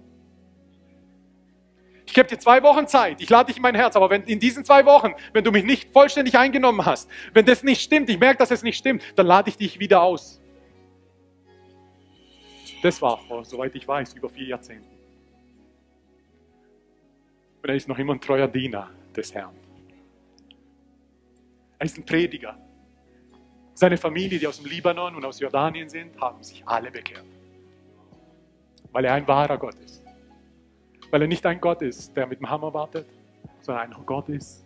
Ich 2.06 2.14
gebe 2.14 2.28
dir 2.28 2.38
zwei 2.38 2.62
Wochen 2.62 2.88
Zeit, 2.88 3.22
ich 3.22 3.30
lade 3.30 3.48
dich 3.48 3.58
in 3.58 3.62
mein 3.62 3.76
Herz, 3.76 3.96
aber 3.96 4.10
wenn 4.10 4.24
in 4.24 4.40
diesen 4.40 4.66
zwei 4.66 4.86
Wochen, 4.86 5.14
wenn 5.32 5.46
du 5.46 5.52
mich 5.52 5.64
nicht 5.64 5.94
vollständig 5.94 6.38
eingenommen 6.38 6.86
hast, 6.86 7.10
wenn 7.34 7.46
das 7.46 7.64
nicht 7.64 7.82
stimmt, 7.82 8.10
ich 8.10 8.20
merke, 8.20 8.38
dass 8.38 8.52
es 8.52 8.64
nicht 8.64 8.78
stimmt, 8.78 9.02
dann 9.16 9.28
lade 9.28 9.50
ich 9.50 9.56
dich 9.56 9.80
wieder 9.80 10.02
aus. 10.02 10.41
Das 12.82 13.02
war 13.02 13.18
vor, 13.18 13.46
soweit 13.46 13.76
ich 13.76 13.88
weiß, 13.88 14.14
über 14.14 14.30
vier 14.30 14.48
Jahrzehnten. 14.48 14.90
Und 17.62 17.70
er 17.70 17.76
ist 17.76 17.88
noch 17.88 18.00
immer 18.00 18.14
ein 18.14 18.22
treuer 18.22 18.48
Diener 18.48 18.90
des 19.16 19.34
Herrn. 19.34 19.56
Er 21.78 21.86
ist 21.86 21.98
ein 21.98 22.06
Prediger. 22.06 22.58
Seine 23.74 23.98
Familie, 23.98 24.40
die 24.40 24.48
aus 24.48 24.60
dem 24.60 24.70
Libanon 24.70 25.16
und 25.16 25.26
aus 25.26 25.40
Jordanien 25.40 25.90
sind, 25.90 26.20
haben 26.20 26.44
sich 26.44 26.68
alle 26.68 26.92
bekehrt. 26.92 27.26
Weil 28.92 29.06
er 29.06 29.14
ein 29.14 29.28
wahrer 29.28 29.58
Gott 29.58 29.76
ist. 29.76 30.04
Weil 31.12 31.22
er 31.22 31.28
nicht 31.28 31.46
ein 31.46 31.62
Gott 31.62 31.82
ist, 31.82 32.16
der 32.16 32.26
mit 32.26 32.40
dem 32.40 32.50
Hammer 32.50 32.74
wartet, 32.74 33.08
sondern 33.62 33.94
ein 33.94 34.06
Gott 34.06 34.30
ist, 34.30 34.66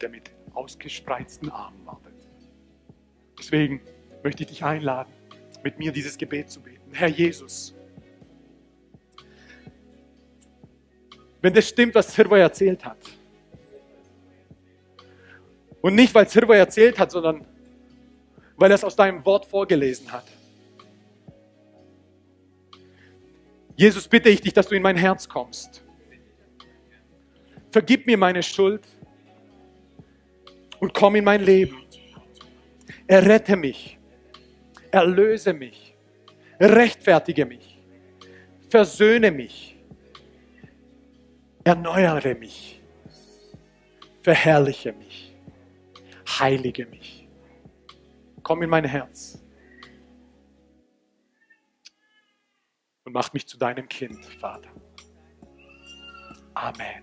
der 0.00 0.08
mit 0.08 0.30
ausgespreizten 0.54 1.50
Armen 1.50 1.84
wartet. 1.86 2.14
Deswegen 3.38 3.80
möchte 4.22 4.44
ich 4.44 4.48
dich 4.48 4.64
einladen, 4.64 5.12
mit 5.62 5.78
mir 5.78 5.92
dieses 5.92 6.18
Gebet 6.18 6.50
zu 6.50 6.60
beten. 6.60 6.81
Herr 6.92 7.08
Jesus, 7.08 7.74
wenn 11.40 11.52
das 11.52 11.68
stimmt, 11.68 11.94
was 11.94 12.14
Sirwa 12.14 12.38
erzählt 12.38 12.84
hat, 12.84 12.98
und 15.80 15.96
nicht, 15.96 16.14
weil 16.14 16.28
Sirwa 16.28 16.54
erzählt 16.54 16.98
hat, 16.98 17.10
sondern 17.10 17.44
weil 18.56 18.70
er 18.70 18.76
es 18.76 18.84
aus 18.84 18.94
deinem 18.94 19.24
Wort 19.26 19.44
vorgelesen 19.44 20.10
hat. 20.12 20.24
Jesus, 23.74 24.06
bitte 24.06 24.28
ich 24.28 24.40
dich, 24.40 24.52
dass 24.52 24.68
du 24.68 24.76
in 24.76 24.82
mein 24.82 24.96
Herz 24.96 25.28
kommst. 25.28 25.82
Vergib 27.72 28.06
mir 28.06 28.16
meine 28.16 28.42
Schuld 28.42 28.86
und 30.78 30.94
komm 30.94 31.16
in 31.16 31.24
mein 31.24 31.42
Leben. 31.42 31.82
Errette 33.08 33.56
mich, 33.56 33.98
erlöse 34.92 35.52
mich, 35.52 35.91
rechtfertige 36.62 37.44
mich, 37.44 37.78
versöhne 38.68 39.30
mich, 39.30 39.76
erneuere 41.64 42.34
mich, 42.34 42.80
verherrliche 44.22 44.92
mich, 44.92 45.36
heilige 46.26 46.86
mich. 46.86 47.28
Komm 48.42 48.62
in 48.62 48.70
mein 48.70 48.84
Herz. 48.84 49.42
und 53.04 53.12
mach 53.12 53.32
mich 53.32 53.46
zu 53.46 53.58
deinem 53.58 53.88
Kind, 53.88 54.24
Vater. 54.24 54.70
Amen. 56.54 57.02